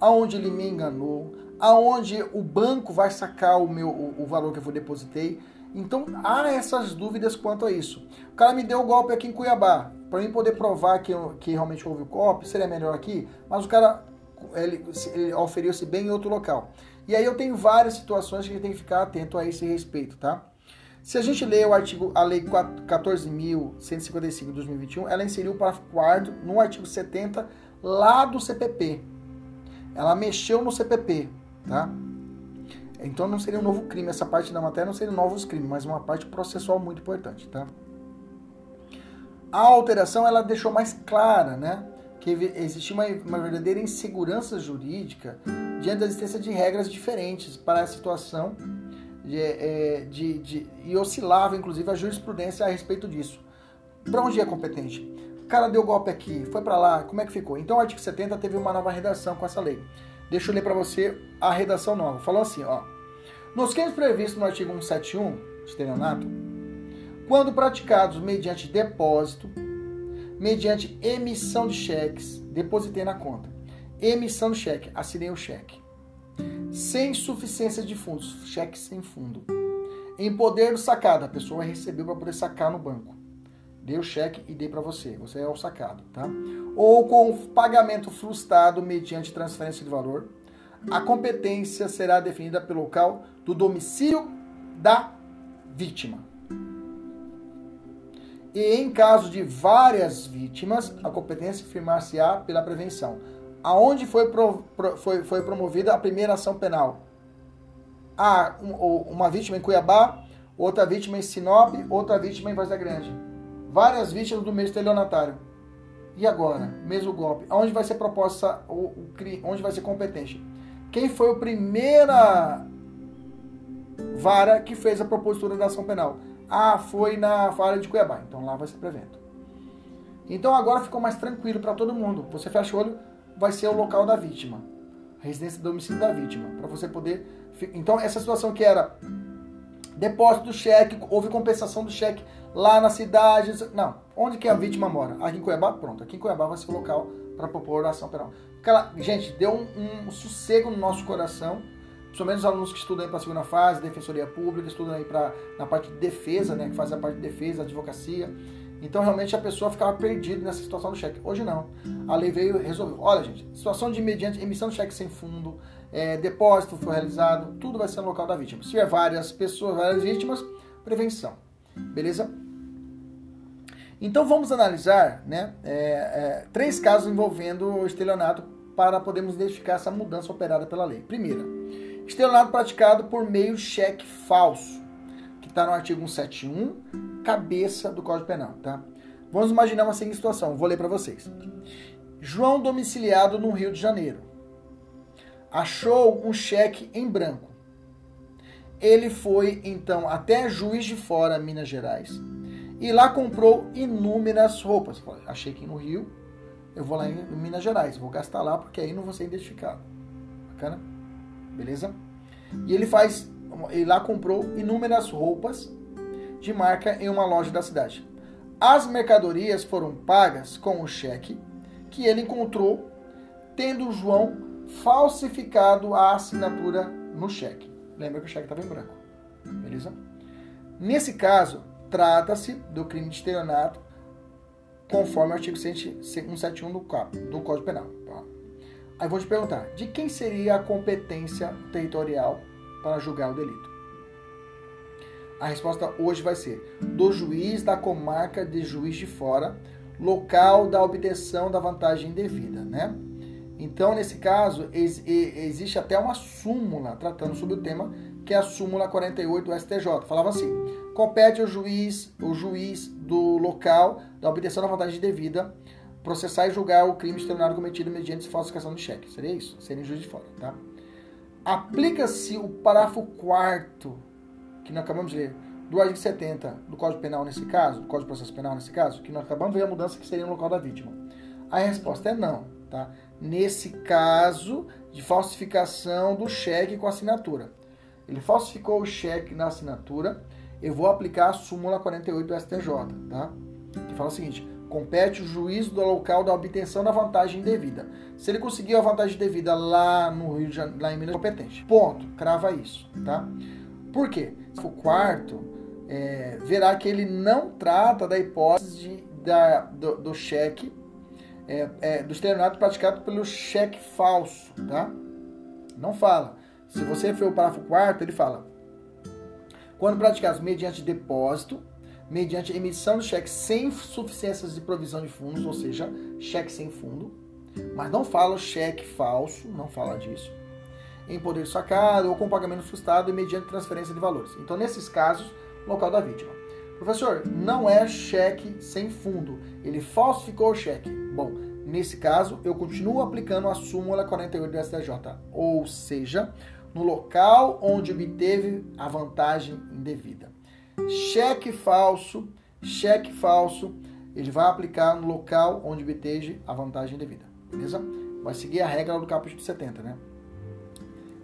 aonde 0.00 0.36
ele 0.36 0.50
me 0.50 0.68
enganou, 0.68 1.34
aonde 1.58 2.22
o 2.32 2.42
banco 2.42 2.92
vai 2.92 3.10
sacar 3.10 3.60
o 3.60 3.68
meu 3.68 3.88
o, 3.88 4.26
valor 4.26 4.52
que 4.52 4.58
eu 4.58 4.72
depositei. 4.72 5.40
Então 5.74 6.06
há 6.22 6.48
essas 6.48 6.94
dúvidas 6.94 7.36
quanto 7.36 7.66
a 7.66 7.70
isso. 7.70 8.06
O 8.32 8.36
cara 8.36 8.52
me 8.52 8.62
deu 8.62 8.80
o 8.80 8.84
golpe 8.84 9.12
aqui 9.12 9.28
em 9.28 9.32
Cuiabá. 9.32 9.90
Para 10.10 10.20
mim 10.20 10.30
poder 10.30 10.52
provar 10.52 11.00
que, 11.00 11.12
que 11.40 11.52
realmente 11.52 11.88
houve 11.88 12.02
o 12.02 12.06
golpe, 12.06 12.46
seria 12.46 12.68
melhor 12.68 12.94
aqui, 12.94 13.26
mas 13.48 13.64
o 13.64 13.68
cara 13.68 14.04
ele, 14.54 14.84
ele 15.14 15.34
oferiu-se 15.34 15.84
bem 15.86 16.06
em 16.06 16.10
outro 16.10 16.28
local. 16.28 16.70
E 17.06 17.16
aí 17.16 17.24
eu 17.24 17.36
tenho 17.36 17.56
várias 17.56 17.94
situações 17.94 18.48
que 18.48 18.58
tem 18.58 18.72
que 18.72 18.78
ficar 18.78 19.02
atento 19.02 19.36
a 19.36 19.44
esse 19.44 19.66
respeito, 19.66 20.16
tá? 20.16 20.42
Se 21.02 21.18
a 21.18 21.22
gente 21.22 21.44
lê 21.44 21.62
o 21.66 21.74
artigo, 21.74 22.10
a 22.14 22.22
lei 22.22 22.42
14.155 22.42 24.46
de 24.46 24.52
2021, 24.52 25.06
ela 25.06 25.22
inseriu 25.22 25.52
o 25.52 25.54
parágrafo 25.54 25.86
4 25.92 26.32
no 26.42 26.58
artigo 26.58 26.86
70 26.86 27.46
lá 27.82 28.24
do 28.24 28.40
CPP. 28.40 29.02
Ela 29.94 30.14
mexeu 30.14 30.64
no 30.64 30.72
CPP, 30.72 31.28
tá? 31.66 31.88
Então 33.00 33.28
não 33.28 33.38
seria 33.38 33.60
um 33.60 33.62
novo 33.62 33.82
crime, 33.82 34.08
essa 34.08 34.24
parte 34.24 34.52
da 34.52 34.60
matéria 34.60 34.86
não 34.86 34.94
seria 34.94 35.12
novos 35.12 35.44
crimes, 35.44 35.68
mas 35.68 35.84
uma 35.84 36.00
parte 36.00 36.26
processual 36.26 36.78
muito 36.78 37.00
importante, 37.00 37.46
tá? 37.48 37.66
A 39.52 39.60
alteração 39.60 40.26
ela 40.26 40.42
deixou 40.42 40.72
mais 40.72 40.94
clara, 41.06 41.56
né? 41.56 41.86
Que 42.20 42.30
existia 42.56 42.94
uma, 42.94 43.06
uma 43.06 43.38
verdadeira 43.38 43.78
insegurança 43.78 44.58
jurídica 44.58 45.38
diante 45.80 45.98
da 45.98 46.06
existência 46.06 46.40
de 46.40 46.50
regras 46.50 46.90
diferentes 46.90 47.56
para 47.56 47.82
a 47.82 47.86
situação 47.86 48.56
de, 49.24 49.40
é, 49.40 50.06
de, 50.10 50.38
de, 50.38 50.66
e 50.84 50.96
oscilava, 50.96 51.56
inclusive, 51.56 51.90
a 51.90 51.94
jurisprudência 51.94 52.64
a 52.66 52.68
respeito 52.68 53.06
disso. 53.06 53.40
Para 54.10 54.22
onde 54.22 54.40
é 54.40 54.44
competente? 54.44 55.00
O 55.44 55.46
cara 55.46 55.68
deu 55.68 55.82
golpe 55.82 56.10
aqui, 56.10 56.44
foi 56.46 56.62
para 56.62 56.76
lá, 56.76 57.02
como 57.02 57.20
é 57.20 57.26
que 57.26 57.32
ficou? 57.32 57.56
Então 57.58 57.76
o 57.76 57.80
artigo 57.80 58.00
70 58.00 58.36
teve 58.38 58.56
uma 58.56 58.72
nova 58.72 58.90
redação 58.90 59.34
com 59.34 59.44
essa 59.44 59.60
lei. 59.60 59.82
Deixa 60.34 60.50
eu 60.50 60.54
ler 60.56 60.62
para 60.62 60.74
você 60.74 61.16
a 61.40 61.52
redação 61.52 61.94
nova. 61.94 62.18
Falou 62.18 62.42
assim, 62.42 62.64
ó. 62.64 62.82
Nos 63.54 63.72
crimes 63.72 63.94
previstos 63.94 64.36
no 64.36 64.44
artigo 64.44 64.72
171, 64.72 65.64
estelionato, 65.64 66.26
quando 67.28 67.52
praticados 67.52 68.20
mediante 68.20 68.66
depósito, 68.66 69.48
mediante 70.40 70.98
emissão 71.00 71.68
de 71.68 71.74
cheques, 71.74 72.38
depositei 72.50 73.04
na 73.04 73.14
conta. 73.14 73.48
Emissão 74.02 74.50
de 74.50 74.58
cheque, 74.58 74.90
assinei 74.92 75.30
o 75.30 75.36
cheque 75.36 75.80
sem 76.72 77.14
suficiência 77.14 77.84
de 77.84 77.94
fundos, 77.94 78.42
cheque 78.46 78.76
sem 78.76 79.00
fundo. 79.00 79.44
Em 80.18 80.36
poder 80.36 80.72
do 80.72 80.78
sacado, 80.78 81.24
a 81.24 81.28
pessoa 81.28 81.62
recebeu 81.62 82.04
para 82.04 82.16
poder 82.16 82.34
sacar 82.34 82.72
no 82.72 82.80
banco. 82.80 83.14
Dei 83.84 83.98
o 83.98 84.02
cheque 84.02 84.42
e 84.48 84.54
dei 84.54 84.68
para 84.68 84.80
você, 84.80 85.16
você 85.16 85.40
é 85.40 85.46
o 85.46 85.54
sacado, 85.54 86.02
tá? 86.12 86.26
Ou 86.74 87.06
com 87.06 87.36
pagamento 87.48 88.10
frustrado 88.10 88.80
mediante 88.80 89.32
transferência 89.32 89.84
de 89.84 89.90
valor, 89.90 90.28
a 90.90 91.00
competência 91.00 91.86
será 91.88 92.18
definida 92.18 92.60
pelo 92.60 92.80
local 92.80 93.24
do 93.44 93.54
domicílio 93.54 94.28
da 94.78 95.12
vítima. 95.76 96.18
E 98.54 98.74
em 98.74 98.90
caso 98.90 99.30
de 99.30 99.42
várias 99.42 100.26
vítimas, 100.26 100.94
a 101.04 101.10
competência 101.10 101.66
firmar-se-á 101.66 102.36
pela 102.36 102.62
prevenção 102.62 103.20
aonde 103.64 104.04
foi, 104.04 104.28
pro, 104.28 104.62
pro, 104.76 104.96
foi, 104.98 105.24
foi 105.24 105.42
promovida 105.42 105.94
a 105.94 105.98
primeira 105.98 106.34
ação 106.34 106.54
penal? 106.54 107.00
Ah, 108.16 108.56
um, 108.62 108.72
uma 109.10 109.30
vítima 109.30 109.56
em 109.56 109.60
Cuiabá, 109.60 110.22
outra 110.56 110.84
vítima 110.84 111.16
em 111.16 111.22
Sinop, 111.22 111.74
outra 111.88 112.18
vítima 112.18 112.50
em 112.50 112.54
Varza 112.54 112.76
Grande. 112.76 113.10
Várias 113.74 114.12
vítimas 114.12 114.44
do 114.44 114.52
mesmo 114.52 114.68
estelionatário. 114.68 115.34
E 116.16 116.24
agora? 116.28 116.66
Mesmo 116.86 117.12
golpe. 117.12 117.44
Aonde 117.50 117.72
vai 117.72 117.82
ser 117.82 117.96
proposta 117.96 118.62
o, 118.68 118.84
o 118.86 119.14
onde 119.42 119.60
vai 119.60 119.72
ser 119.72 119.80
competente? 119.80 120.40
Quem 120.92 121.08
foi 121.08 121.32
a 121.32 121.34
primeira 121.34 122.64
vara 124.14 124.60
que 124.60 124.76
fez 124.76 125.00
a 125.00 125.04
propositura 125.04 125.56
da 125.56 125.66
ação 125.66 125.82
penal? 125.82 126.18
Ah, 126.48 126.78
foi 126.78 127.16
na 127.16 127.48
vara 127.48 127.80
de 127.80 127.88
Cuiabá. 127.88 128.22
Então 128.28 128.44
lá 128.44 128.54
vai 128.54 128.68
ser 128.68 128.76
prevento. 128.76 129.18
Então 130.30 130.54
agora 130.54 130.78
ficou 130.78 131.00
mais 131.00 131.16
tranquilo 131.16 131.58
para 131.58 131.74
todo 131.74 131.92
mundo. 131.92 132.28
Você 132.30 132.48
fecha 132.48 132.76
o 132.76 132.78
olho, 132.78 132.96
vai 133.36 133.50
ser 133.50 133.66
o 133.66 133.74
local 133.74 134.06
da 134.06 134.14
vítima, 134.14 134.62
a 135.20 135.26
residência 135.26 135.60
do 135.60 135.70
domicílio 135.70 136.00
da 136.00 136.12
vítima, 136.12 136.48
para 136.58 136.68
você 136.68 136.86
poder. 136.86 137.26
Então 137.74 137.98
essa 137.98 138.20
situação 138.20 138.52
que 138.52 138.62
era 138.62 138.96
Depósito 139.96 140.46
do 140.46 140.52
cheque, 140.52 140.98
houve 141.08 141.28
compensação 141.28 141.84
do 141.84 141.90
cheque 141.90 142.22
lá 142.54 142.80
na 142.80 142.90
cidade. 142.90 143.52
Não, 143.72 143.96
onde 144.16 144.38
que 144.38 144.48
a 144.48 144.54
vítima 144.54 144.88
mora? 144.88 145.16
Aqui 145.24 145.38
em 145.38 145.40
Cuiabá? 145.40 145.72
Pronto, 145.72 146.02
aqui 146.02 146.16
em 146.16 146.18
Cuiabá 146.18 146.46
vai 146.46 146.56
ser 146.56 146.70
o 146.70 146.74
local 146.74 147.06
para 147.36 147.48
propor 147.48 147.84
ação 147.86 148.08
penal. 148.08 148.32
Aquela, 148.60 148.92
gente, 148.96 149.32
deu 149.32 149.52
um, 149.52 150.06
um, 150.06 150.10
sossego 150.10 150.70
no 150.70 150.76
nosso 150.76 151.04
coração, 151.04 151.62
principalmente 152.06 152.38
os 152.38 152.44
alunos 152.44 152.72
que 152.72 152.78
estudam 152.78 153.06
para 153.08 153.18
a 153.18 153.20
segunda 153.20 153.44
fase, 153.44 153.80
defensoria 153.82 154.26
pública, 154.26 154.68
estudam 154.68 154.94
aí 154.94 155.04
para 155.04 155.34
na 155.58 155.66
parte 155.66 155.90
de 155.90 155.98
defesa, 155.98 156.54
né, 156.54 156.70
que 156.70 156.74
faz 156.74 156.92
a 156.92 156.96
parte 156.96 157.16
de 157.16 157.22
defesa, 157.22 157.62
advocacia. 157.62 158.32
Então, 158.80 159.02
realmente, 159.02 159.34
a 159.34 159.38
pessoa 159.38 159.70
ficava 159.70 159.96
perdida 159.96 160.44
nessa 160.44 160.62
situação 160.62 160.90
do 160.90 160.96
cheque. 160.96 161.18
Hoje 161.24 161.42
não. 161.42 161.68
A 162.06 162.16
lei 162.16 162.30
veio 162.30 162.60
e 162.60 162.66
resolveu. 162.66 162.98
Olha, 163.00 163.24
gente, 163.24 163.46
situação 163.54 163.90
de 163.90 164.02
mediante 164.02 164.40
emissão 164.42 164.68
de 164.68 164.74
cheque 164.74 164.92
sem 164.92 165.08
fundo, 165.08 165.58
é, 165.94 166.18
depósito 166.18 166.76
foi 166.76 166.92
realizado, 166.92 167.54
tudo 167.58 167.78
vai 167.78 167.88
ser 167.88 168.02
no 168.02 168.08
local 168.08 168.26
da 168.26 168.36
vítima. 168.36 168.62
Se 168.62 168.70
tiver 168.70 168.86
várias 168.86 169.32
pessoas, 169.32 169.76
várias 169.76 170.02
vítimas, 170.02 170.44
prevenção. 170.84 171.34
Beleza? 171.74 172.30
Então, 174.00 174.26
vamos 174.26 174.52
analisar 174.52 175.22
né, 175.26 175.54
é, 175.64 175.72
é, 175.72 176.46
três 176.52 176.78
casos 176.78 177.10
envolvendo 177.10 177.66
o 177.66 177.86
estelionato 177.86 178.42
para 178.76 179.00
podermos 179.00 179.36
identificar 179.36 179.74
essa 179.74 179.90
mudança 179.90 180.30
operada 180.30 180.66
pela 180.66 180.84
lei. 180.84 181.00
Primeira, 181.00 181.42
estelionato 182.06 182.50
praticado 182.50 183.04
por 183.04 183.30
meio 183.30 183.56
cheque 183.56 184.04
falso 184.04 184.84
está 185.54 185.64
no 185.64 185.72
artigo 185.72 186.00
171, 186.00 187.22
cabeça 187.22 187.92
do 187.92 188.02
Código 188.02 188.26
Penal, 188.26 188.54
tá? 188.60 188.82
Vamos 189.30 189.52
imaginar 189.52 189.84
uma 189.84 189.94
seguinte 189.94 190.16
situação, 190.16 190.56
vou 190.56 190.66
ler 190.66 190.76
para 190.76 190.88
vocês. 190.88 191.30
João 192.20 192.60
domiciliado 192.60 193.38
no 193.38 193.50
Rio 193.50 193.72
de 193.72 193.80
Janeiro. 193.80 194.18
Achou 195.54 196.26
um 196.26 196.32
cheque 196.32 196.90
em 196.92 197.08
branco. 197.08 197.48
Ele 198.80 199.08
foi 199.08 199.60
então 199.62 200.08
até 200.08 200.48
Juiz 200.48 200.84
de 200.84 200.96
Fora, 200.96 201.38
Minas 201.38 201.68
Gerais, 201.68 202.20
e 202.80 202.90
lá 202.90 203.08
comprou 203.08 203.70
inúmeras 203.72 204.60
roupas. 204.62 205.00
Achei 205.28 205.52
que 205.52 205.64
no 205.64 205.76
Rio, 205.76 206.10
eu 206.74 206.84
vou 206.84 206.98
lá 206.98 207.08
em 207.08 207.24
Minas 207.36 207.62
Gerais, 207.62 207.96
vou 207.96 208.10
gastar 208.10 208.42
lá 208.42 208.58
porque 208.58 208.80
aí 208.80 208.92
não 208.92 209.04
vou 209.04 209.12
ser 209.12 209.26
identificado. 209.26 209.80
Bacana? 210.48 210.80
Beleza? 211.52 211.94
E 212.66 212.74
ele 212.74 212.84
faz 212.84 213.30
e 213.70 213.84
lá 213.84 214.00
comprou 214.00 214.58
inúmeras 214.58 215.08
roupas 215.08 215.72
de 216.40 216.52
marca 216.52 217.00
em 217.00 217.08
uma 217.08 217.24
loja 217.24 217.52
da 217.52 217.62
cidade. 217.62 218.04
As 218.60 218.88
mercadorias 218.88 219.62
foram 219.62 219.94
pagas 219.94 220.56
com 220.56 220.82
o 220.82 220.88
cheque 220.88 221.38
que 221.92 222.06
ele 222.06 222.22
encontrou, 222.22 222.90
tendo 223.54 223.92
João 223.92 224.43
falsificado 224.82 225.94
a 225.94 226.14
assinatura 226.14 226.84
no 226.84 227.28
cheque. 227.28 227.72
Lembra 227.98 228.20
que 228.20 228.26
o 228.26 228.30
cheque 228.30 228.46
estava 228.46 228.60
em 228.60 228.68
branco. 228.68 228.94
Beleza? 229.44 229.92
Nesse 230.80 231.14
caso, 231.14 231.62
trata-se 231.90 232.54
do 232.70 232.84
crime 232.84 233.08
de 233.08 233.16
estelionato, 233.16 233.80
conforme 234.90 235.32
o 235.32 235.34
artigo 235.34 235.56
171 235.56 236.72
do, 236.72 236.80
do 237.30 237.40
Código 237.40 237.64
Penal. 237.64 237.86
Tá? 238.06 238.22
Aí 238.98 239.08
vou 239.08 239.18
te 239.18 239.26
perguntar, 239.26 239.70
de 239.74 239.86
quem 239.86 240.08
seria 240.08 240.56
a 240.56 240.62
competência 240.62 241.54
territorial 241.72 242.40
para 242.82 242.98
julgar 242.98 243.30
o 243.30 243.34
delito? 243.34 243.74
A 245.40 245.46
resposta 245.46 245.92
hoje 245.98 246.22
vai 246.22 246.34
ser 246.34 246.78
do 246.80 247.12
juiz 247.12 247.62
da 247.62 247.76
comarca 247.76 248.44
de 248.46 248.62
Juiz 248.62 248.96
de 248.96 249.06
Fora, 249.06 249.56
local 249.98 250.68
da 250.68 250.82
obtenção 250.82 251.50
da 251.50 251.60
vantagem 251.60 252.12
devida, 252.12 252.64
né? 252.64 252.94
Então, 253.58 253.94
nesse 253.94 254.16
caso, 254.16 254.68
ex 254.72 255.02
existe 255.06 255.78
até 255.78 255.98
uma 255.98 256.14
súmula 256.14 256.96
tratando 256.96 257.34
sobre 257.34 257.54
o 257.54 257.62
tema, 257.62 257.92
que 258.26 258.34
é 258.34 258.36
a 258.36 258.42
súmula 258.42 258.88
48 258.88 259.44
do 259.44 259.58
STJ. 259.58 260.06
Falava 260.06 260.30
assim: 260.30 260.50
compete 260.94 261.40
ao 261.40 261.46
juiz, 261.46 262.12
o 262.20 262.34
juiz 262.34 262.88
do 262.88 263.38
local 263.38 264.00
da 264.20 264.28
obtenção 264.28 264.62
da 264.62 264.68
vantagem 264.68 265.00
devida 265.00 265.54
processar 266.02 266.48
e 266.48 266.50
julgar 266.50 266.86
o 266.86 266.96
crime 266.96 267.16
extraordinário 267.16 267.56
cometido 267.56 267.90
mediante 267.90 268.28
falsificação 268.28 268.74
de 268.74 268.82
cheque. 268.82 269.10
Seria 269.10 269.32
isso? 269.32 269.56
Seria 269.60 269.82
juiz 269.82 270.00
de 270.00 270.08
fora, 270.08 270.24
tá? 270.38 270.54
aplica-se 271.44 272.38
o 272.38 272.48
parágrafo 272.48 273.02
4 273.02 273.96
que 274.64 274.72
nós 274.72 274.82
acabamos 274.82 275.10
de 275.10 275.18
ler, 275.18 275.36
do 275.68 275.78
artigo 275.78 275.98
70 275.98 276.56
do 276.68 276.76
Código 276.76 277.00
Penal 277.02 277.24
nesse 277.24 277.44
caso, 277.44 277.82
do 277.82 277.86
Código 277.86 278.06
de 278.10 278.16
Processo 278.16 278.32
Penal 278.32 278.54
nesse 278.54 278.70
caso, 278.70 279.02
que 279.02 279.12
nós 279.12 279.24
acabamos 279.24 279.52
de 279.52 279.60
ver 279.60 279.66
a 279.66 279.68
mudança 279.68 279.98
que 279.98 280.06
seria 280.06 280.24
no 280.24 280.32
local 280.32 280.48
da 280.48 280.58
vítima. 280.58 280.90
A 281.50 281.58
resposta 281.58 282.08
é 282.08 282.14
não, 282.14 282.44
tá? 282.70 282.90
Nesse 283.20 283.70
caso 283.70 284.66
de 284.92 285.02
falsificação 285.02 286.14
do 286.14 286.28
cheque 286.28 286.76
com 286.76 286.86
assinatura. 286.86 287.52
Ele 288.08 288.20
falsificou 288.20 288.80
o 288.80 288.86
cheque 288.86 289.34
na 289.34 289.46
assinatura, 289.46 290.22
eu 290.62 290.74
vou 290.74 290.86
aplicar 290.86 291.30
a 291.30 291.32
súmula 291.32 291.80
48 291.80 292.26
do 292.26 292.40
STJ, 292.40 292.68
tá? 293.10 293.32
Que 293.88 293.94
fala 293.94 294.08
o 294.08 294.12
seguinte: 294.12 294.46
compete 294.68 295.22
o 295.22 295.26
juízo 295.26 295.72
do 295.72 295.80
local 295.80 296.22
da 296.22 296.32
obtenção 296.32 296.84
da 296.84 296.90
vantagem 296.90 297.42
devida. 297.42 297.86
Se 298.16 298.30
ele 298.30 298.38
conseguiu 298.38 298.78
a 298.78 298.82
vantagem 298.82 299.18
devida 299.18 299.54
lá 299.54 300.10
no 300.10 300.36
Rio 300.36 300.48
de 300.48 300.56
Janeiro, 300.56 300.80
lá 300.80 300.92
em 300.92 300.98
Minas, 300.98 301.14
competente. 301.14 301.64
Ponto. 301.64 302.06
Crava 302.16 302.52
isso, 302.52 302.88
tá? 303.04 303.28
Por 303.92 304.08
quê? 304.08 304.34
O 304.62 304.70
quarto 304.70 305.42
é, 305.88 306.38
verá 306.42 306.74
que 306.76 306.88
ele 306.88 307.04
não 307.04 307.50
trata 307.50 308.08
da 308.08 308.18
hipótese 308.18 308.78
de, 308.78 309.04
da, 309.24 309.60
do, 309.60 309.96
do 309.96 310.14
cheque, 310.14 310.72
é, 311.46 311.68
é, 311.80 312.02
do 312.02 312.12
estelionato 312.12 312.58
praticado 312.58 313.02
pelo 313.02 313.24
cheque 313.24 313.78
falso, 313.78 314.52
tá? 314.68 314.90
Não 315.76 315.92
fala. 315.92 316.36
Se 316.68 316.82
você 316.84 317.12
for 317.14 317.28
o 317.28 317.32
parágrafo 317.32 317.66
quarto, 317.66 318.02
ele 318.02 318.12
fala: 318.12 318.46
quando 319.78 319.98
praticados 319.98 320.40
mediante 320.40 320.82
depósito, 320.82 321.62
mediante 322.10 322.56
emissão 322.56 322.98
de 322.98 323.04
cheque 323.04 323.28
sem 323.28 323.70
suficiências 323.70 324.54
de 324.54 324.60
provisão 324.60 325.02
de 325.02 325.08
fundos, 325.08 325.44
ou 325.44 325.52
seja, 325.52 325.92
cheque 326.18 326.50
sem 326.50 326.70
fundo, 326.70 327.12
mas 327.74 327.90
não 327.90 328.04
fala 328.04 328.38
cheque 328.38 328.84
falso, 328.84 329.48
não 329.48 329.68
fala 329.68 329.98
disso, 329.98 330.32
em 331.08 331.18
poder 331.18 331.46
sacado 331.46 332.08
ou 332.08 332.16
com 332.16 332.28
pagamento 332.28 332.62
frustrado 332.62 333.10
e 333.10 333.12
mediante 333.12 333.48
transferência 333.48 333.94
de 333.94 334.00
valores. 334.00 334.30
Então, 334.40 334.56
nesses 334.56 334.88
casos, 334.88 335.30
local 335.66 335.90
da 335.90 336.00
vítima. 336.00 336.32
Professor, 336.78 337.22
não 337.26 337.68
é 337.68 337.86
cheque 337.86 338.60
sem 338.62 338.90
fundo, 338.90 339.38
ele 339.62 339.80
falsificou 339.80 340.50
o 340.50 340.54
cheque. 340.54 341.03
Bom, 341.14 341.30
nesse 341.66 341.96
caso, 341.96 342.40
eu 342.44 342.54
continuo 342.54 343.00
aplicando 343.00 343.48
a 343.48 343.54
súmula 343.54 344.04
48 344.04 344.50
do 344.50 344.64
STJ, 344.64 344.90
ou 345.32 345.66
seja, 345.66 346.32
no 346.74 346.82
local 346.82 347.58
onde 347.62 347.92
obteve 347.92 348.64
a 348.76 348.88
vantagem 348.88 349.54
indevida 349.72 350.34
cheque 350.88 351.52
falso, 351.52 352.28
cheque 352.62 353.12
falso, 353.12 353.74
ele 354.14 354.30
vai 354.30 354.46
aplicar 354.46 354.94
no 354.94 355.06
local 355.06 355.62
onde 355.64 355.82
obteja 355.82 356.36
a 356.46 356.52
vantagem 356.52 356.98
devida, 356.98 357.24
beleza? 357.50 357.82
Vai 358.22 358.34
seguir 358.34 358.60
a 358.60 358.66
regra 358.66 358.98
do 358.98 359.06
capítulo 359.06 359.40
70, 359.40 359.82
né? 359.82 359.96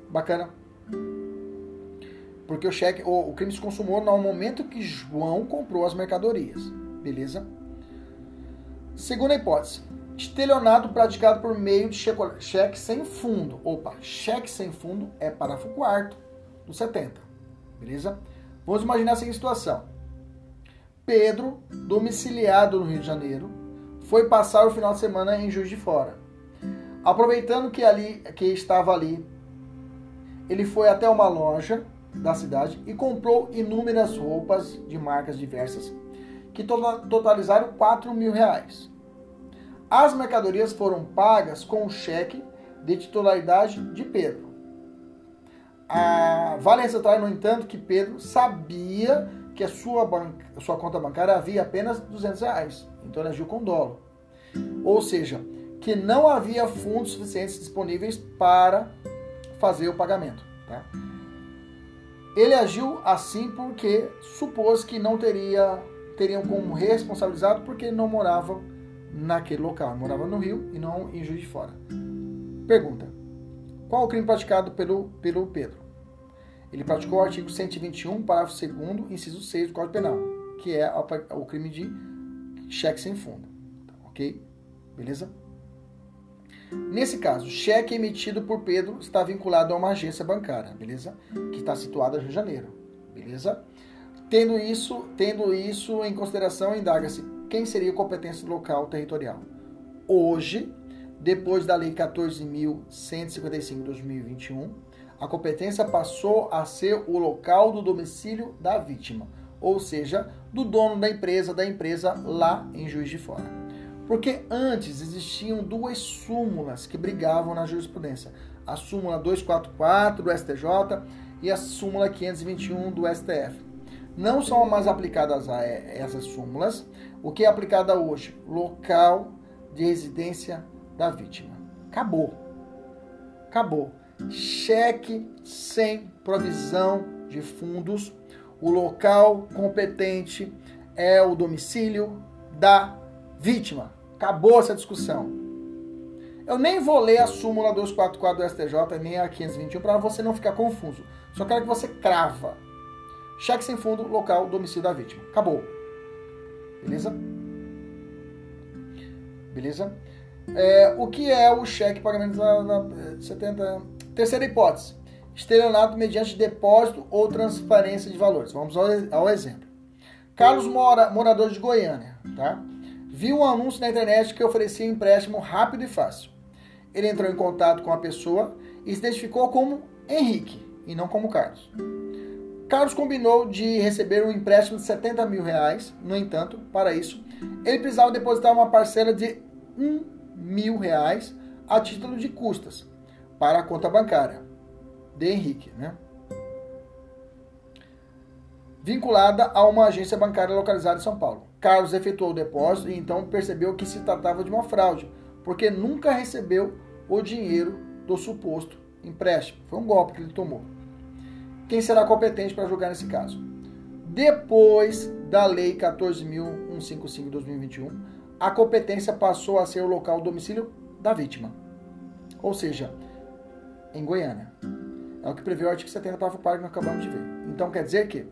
Bacana. 0.09 0.51
Porque 2.47 2.66
o 2.66 2.72
cheque, 2.72 3.03
o, 3.03 3.30
o 3.30 3.34
crime 3.34 3.53
se 3.53 3.61
consumou 3.61 4.03
no 4.03 4.18
momento 4.18 4.64
que 4.64 4.82
João 4.82 5.47
comprou 5.47 5.86
as 5.86 5.95
mercadorias, 5.95 6.62
beleza? 7.03 7.47
Segunda 8.97 9.34
hipótese, 9.34 9.82
estelionato 10.16 10.91
praticado 10.91 11.41
por 11.41 11.59
meio 11.59 11.88
de 11.88 11.96
cheque 11.96 12.79
sem 12.79 13.04
fundo. 13.04 13.61
Opa, 13.64 13.95
cheque 14.00 14.50
sem 14.50 14.71
fundo 14.72 15.11
é 15.18 15.30
parágrafo 15.30 15.68
4 15.71 16.17
do 16.67 16.75
70, 16.75 17.21
beleza? 17.79 18.18
Vamos 18.67 18.83
imaginar 18.83 19.12
a 19.12 19.17
seguinte 19.17 19.34
situação. 19.34 19.84
Pedro, 21.07 21.62
domiciliado 21.71 22.79
no 22.79 22.87
Rio 22.87 23.00
de 23.00 23.07
Janeiro, 23.07 23.50
foi 24.03 24.29
passar 24.29 24.67
o 24.67 24.71
final 24.71 24.92
de 24.92 25.00
semana 25.00 25.37
em 25.37 25.50
Juiz 25.50 25.68
de 25.68 25.76
Fora. 25.76 26.18
Aproveitando 27.03 27.71
que 27.71 27.83
ali 27.83 28.18
que 28.37 28.45
estava 28.45 28.92
ali, 28.92 29.25
ele 30.49 30.64
foi 30.64 30.88
até 30.88 31.08
uma 31.08 31.29
loja 31.29 31.84
da 32.14 32.34
cidade 32.34 32.80
e 32.87 32.92
comprou 32.92 33.49
inúmeras 33.53 34.18
roupas 34.18 34.79
de 34.87 34.99
marcas 34.99 35.38
diversas 35.38 35.92
que 36.61 37.08
totalizaram 37.08 37.72
4 37.72 38.12
mil 38.12 38.32
reais. 38.32 38.91
As 39.91 40.14
mercadorias 40.14 40.72
foram 40.72 41.04
pagas 41.07 41.64
com 41.64 41.87
o 41.87 41.91
cheque 41.91 42.45
de 42.84 42.99
titularidade 42.99 43.82
de 43.95 44.04
Pedro. 44.04 44.50
A, 45.88 46.58
vale 46.61 46.82
ressaltar, 46.82 47.18
no 47.18 47.28
entanto, 47.28 47.66
que 47.66 47.78
Pedro 47.78 48.20
sabia 48.20 49.28
que 49.54 49.64
a 49.64 49.68
sua, 49.68 50.04
banca, 50.04 50.46
a 50.54 50.61
sua 50.61 50.76
conta 50.76 51.00
bancária 51.00 51.34
havia 51.34 51.62
apenas 51.62 51.99
200 51.99 52.41
reais. 52.42 52.88
Então 53.04 53.22
ele 53.22 53.30
agiu 53.30 53.46
com 53.46 53.64
dolo. 53.64 54.03
Ou 54.84 55.00
seja, 55.00 55.41
que 55.80 55.96
não 55.96 56.28
havia 56.28 56.68
fundos 56.68 57.12
suficientes 57.12 57.58
disponíveis 57.58 58.18
para 58.38 58.91
fazer 59.58 59.88
o 59.88 59.95
pagamento. 59.95 60.45
Tá? 60.68 60.84
Ele 62.37 62.54
agiu 62.54 63.00
assim 63.04 63.50
porque 63.50 64.08
supôs 64.20 64.84
que 64.84 64.99
não 64.99 65.18
teria 65.18 65.82
teriam 66.21 66.42
como 66.42 66.75
responsabilizado 66.75 67.63
porque 67.63 67.91
não 67.91 68.07
morava 68.07 68.61
naquele 69.11 69.63
local, 69.63 69.97
morava 69.97 70.26
no 70.26 70.38
Rio 70.38 70.68
e 70.75 70.79
não 70.79 71.09
em 71.14 71.25
Juiz 71.25 71.41
de 71.41 71.47
Fora. 71.47 71.72
Pergunta: 72.68 73.09
qual 73.88 74.05
o 74.05 74.09
crime 74.09 74.26
praticado 74.26 74.72
pelo, 74.72 75.09
pelo 75.22 75.47
Pedro? 75.47 75.80
Ele 76.71 76.84
praticou 76.84 77.21
o 77.21 77.22
artigo 77.22 77.49
121, 77.49 78.22
parágrafo 78.22 78.55
2 78.55 79.11
inciso 79.11 79.41
6 79.41 79.68
do 79.68 79.72
Código 79.72 79.95
Penal, 79.95 80.18
que 80.63 80.76
é 80.76 80.92
o 81.33 81.47
crime 81.47 81.71
de 81.71 81.91
cheque 82.68 83.01
sem 83.01 83.14
fundo. 83.17 83.49
Ok? 84.05 84.45
Beleza? 84.95 85.33
Nesse 86.71 87.17
caso, 87.18 87.47
o 87.47 87.51
cheque 87.51 87.95
emitido 87.95 88.42
por 88.42 88.61
Pedro 88.61 88.99
está 89.01 89.25
vinculado 89.25 89.72
a 89.72 89.76
uma 89.76 89.88
agência 89.88 90.25
bancária, 90.25 90.75
beleza? 90.75 91.17
Que 91.51 91.59
está 91.59 91.75
situada 91.75 92.18
no 92.18 92.25
Rio 92.25 92.29
de 92.29 92.34
Janeiro, 92.34 92.75
beleza? 93.14 93.64
Tendo 94.30 94.57
isso, 94.57 95.07
tendo 95.16 95.52
isso 95.52 96.04
em 96.04 96.14
consideração, 96.14 96.76
indaga-se 96.76 97.24
quem 97.48 97.66
seria 97.66 97.90
a 97.90 97.94
competência 97.94 98.48
local 98.48 98.86
territorial. 98.86 99.40
Hoje, 100.07 100.72
depois 101.18 101.66
da 101.66 101.74
Lei 101.74 101.92
14.155 101.92 103.74
de 103.74 103.82
2021, 103.82 104.70
a 105.20 105.26
competência 105.26 105.84
passou 105.84 106.48
a 106.52 106.64
ser 106.64 107.02
o 107.08 107.18
local 107.18 107.72
do 107.72 107.82
domicílio 107.82 108.54
da 108.61 108.78
vítima, 108.78 109.26
ou 109.61 109.80
seja, 109.80 110.30
do 110.52 110.64
dono 110.64 111.00
da 111.00 111.11
empresa, 111.11 111.52
da 111.52 111.66
empresa 111.66 112.14
lá 112.24 112.70
em 112.72 112.88
Juiz 112.88 113.11
de 113.11 113.18
Fora. 113.18 113.44
Porque 114.07 114.42
antes 114.48 115.00
existiam 115.02 115.61
duas 115.61 115.98
súmulas 115.98 116.86
que 116.86 116.96
brigavam 116.96 117.52
na 117.52 117.66
jurisprudência: 117.66 118.30
a 118.64 118.76
súmula 118.76 119.18
244 119.18 120.22
do 120.22 120.30
STJ 120.30 121.02
e 121.42 121.50
a 121.50 121.57
súmula 121.57 122.08
521 122.08 122.92
do 122.92 123.12
STF. 123.12 123.70
Não 124.16 124.42
são 124.42 124.68
mais 124.68 124.87
aplicadas 124.87 125.49
a 125.49 125.62
essas 125.64 126.24
súmulas. 126.24 126.87
O 127.22 127.32
que 127.32 127.45
é 127.45 127.49
aplicada 127.49 127.99
hoje? 127.99 128.38
Local 128.46 129.32
de 129.74 129.84
residência 129.84 130.64
da 130.96 131.11
vítima. 131.11 131.57
Acabou. 131.88 132.34
Acabou 133.49 133.92
cheque 134.28 135.26
sem 135.42 136.08
provisão 136.22 137.04
de 137.28 137.41
fundos. 137.41 138.12
O 138.61 138.70
local 138.70 139.49
competente 139.54 140.53
é 140.95 141.22
o 141.22 141.34
domicílio 141.34 142.22
da 142.58 142.99
vítima. 143.38 143.92
Acabou 144.16 144.61
essa 144.61 144.74
discussão. 144.74 145.30
Eu 146.46 146.58
nem 146.58 146.80
vou 146.80 146.99
ler 146.99 147.18
a 147.18 147.26
súmula 147.26 147.72
244 147.72 148.42
do 148.42 148.49
STJ 148.49 148.99
nem 149.00 149.18
a 149.18 149.28
521 149.28 149.80
para 149.80 149.96
você 149.96 150.22
não 150.22 150.34
ficar 150.34 150.53
confuso. 150.53 151.04
Só 151.32 151.45
quero 151.45 151.62
que 151.62 151.68
você 151.68 151.88
crava. 151.88 152.57
Cheque 153.41 153.64
sem 153.64 153.76
fundo, 153.76 154.07
local, 154.07 154.49
domicílio 154.49 154.83
da 154.83 154.92
vítima. 154.92 155.22
Acabou. 155.30 155.64
Beleza? 156.83 157.11
Beleza? 159.54 159.96
É, 160.54 160.95
o 160.99 161.07
que 161.07 161.30
é 161.30 161.50
o 161.50 161.64
cheque 161.64 162.00
pagamento 162.00 162.37
da, 162.37 162.62
da 162.62 163.21
70 163.21 163.83
Terceira 164.14 164.45
hipótese: 164.45 164.95
estelionato 165.34 165.96
mediante 165.96 166.37
depósito 166.37 167.07
ou 167.11 167.29
transferência 167.29 168.11
de 168.11 168.18
valores. 168.18 168.53
Vamos 168.53 168.76
ao, 168.76 168.87
ao 169.11 169.29
exemplo. 169.29 169.68
Carlos 170.37 170.67
Mora, 170.67 171.08
morador 171.08 171.50
de 171.50 171.58
Goiânia, 171.58 172.18
tá? 172.37 172.62
Viu 173.08 173.38
um 173.38 173.45
anúncio 173.45 173.80
na 173.80 173.88
internet 173.88 174.34
que 174.34 174.45
oferecia 174.45 174.84
empréstimo 174.84 175.38
rápido 175.38 175.84
e 175.84 175.88
fácil. 175.88 176.30
Ele 176.95 177.08
entrou 177.08 177.30
em 177.30 177.37
contato 177.37 177.83
com 177.83 177.92
a 177.92 177.99
pessoa 177.99 178.54
e 178.84 178.92
se 178.92 178.99
identificou 178.99 179.49
como 179.49 179.83
Henrique 180.08 180.62
e 180.87 180.95
não 180.95 181.08
como 181.08 181.30
Carlos. 181.30 181.71
Carlos 182.71 182.95
combinou 182.95 183.49
de 183.49 183.80
receber 183.80 184.25
um 184.25 184.30
empréstimo 184.30 184.79
de 184.79 184.84
70 184.84 185.26
mil 185.26 185.42
reais. 185.42 185.92
No 186.01 186.17
entanto, 186.17 186.57
para 186.72 186.95
isso, 186.95 187.21
ele 187.64 187.80
precisava 187.80 188.13
depositar 188.13 188.53
uma 188.53 188.71
parcela 188.71 189.13
de 189.13 189.42
1 189.76 190.05
mil 190.37 190.79
reais 190.79 191.34
a 191.68 191.80
título 191.80 192.17
de 192.17 192.29
custas, 192.29 192.88
para 193.41 193.59
a 193.59 193.63
conta 193.64 193.88
bancária 193.88 194.42
de 195.17 195.26
Henrique, 195.26 195.72
né? 195.76 195.97
vinculada 198.83 199.51
a 199.53 199.67
uma 199.67 199.87
agência 199.87 200.17
bancária 200.17 200.55
localizada 200.55 201.01
em 201.01 201.03
São 201.03 201.18
Paulo. 201.18 201.49
Carlos 201.61 201.92
efetuou 201.92 202.30
o 202.30 202.34
depósito 202.34 202.88
e 202.88 202.97
então 202.97 203.26
percebeu 203.26 203.75
que 203.75 203.84
se 203.84 203.99
tratava 204.01 204.45
de 204.45 204.51
uma 204.51 204.63
fraude, 204.63 205.11
porque 205.42 205.71
nunca 205.71 206.13
recebeu 206.13 206.79
o 207.09 207.21
dinheiro 207.21 207.80
do 208.07 208.17
suposto 208.17 208.79
empréstimo. 209.03 209.61
Foi 209.68 209.79
um 209.79 209.87
golpe 209.87 210.13
que 210.13 210.22
ele 210.22 210.33
tomou. 210.33 210.63
Quem 211.71 211.80
será 211.80 212.05
competente 212.05 212.53
para 212.53 212.67
julgar 212.67 212.88
nesse 212.88 213.07
caso? 213.07 213.41
Depois 214.09 215.07
da 215.30 215.47
Lei 215.47 215.76
14.155 215.76 217.22
de 217.22 217.30
2021, 217.30 217.92
a 218.41 218.51
competência 218.51 219.13
passou 219.13 219.61
a 219.61 219.64
ser 219.64 219.80
o 219.80 219.87
local 219.87 220.21
domicílio 220.21 220.72
da 221.01 221.14
vítima. 221.14 221.53
Ou 222.42 222.53
seja, 222.53 222.92
em 223.95 224.05
Goiânia. 224.05 224.53
É 225.22 225.30
o 225.30 225.34
que 225.37 225.42
prevê 225.42 225.64
o 225.64 225.68
artigo 225.68 225.88
70, 225.88 226.17
parágrafo 226.17 226.42
4 226.42 226.59
que 226.59 226.63
nós 226.64 226.76
acabamos 226.76 227.05
de 227.05 227.09
ver. 227.09 227.22
Então 227.55 227.71
quer 227.71 227.84
dizer 227.84 228.09
que, 228.09 228.26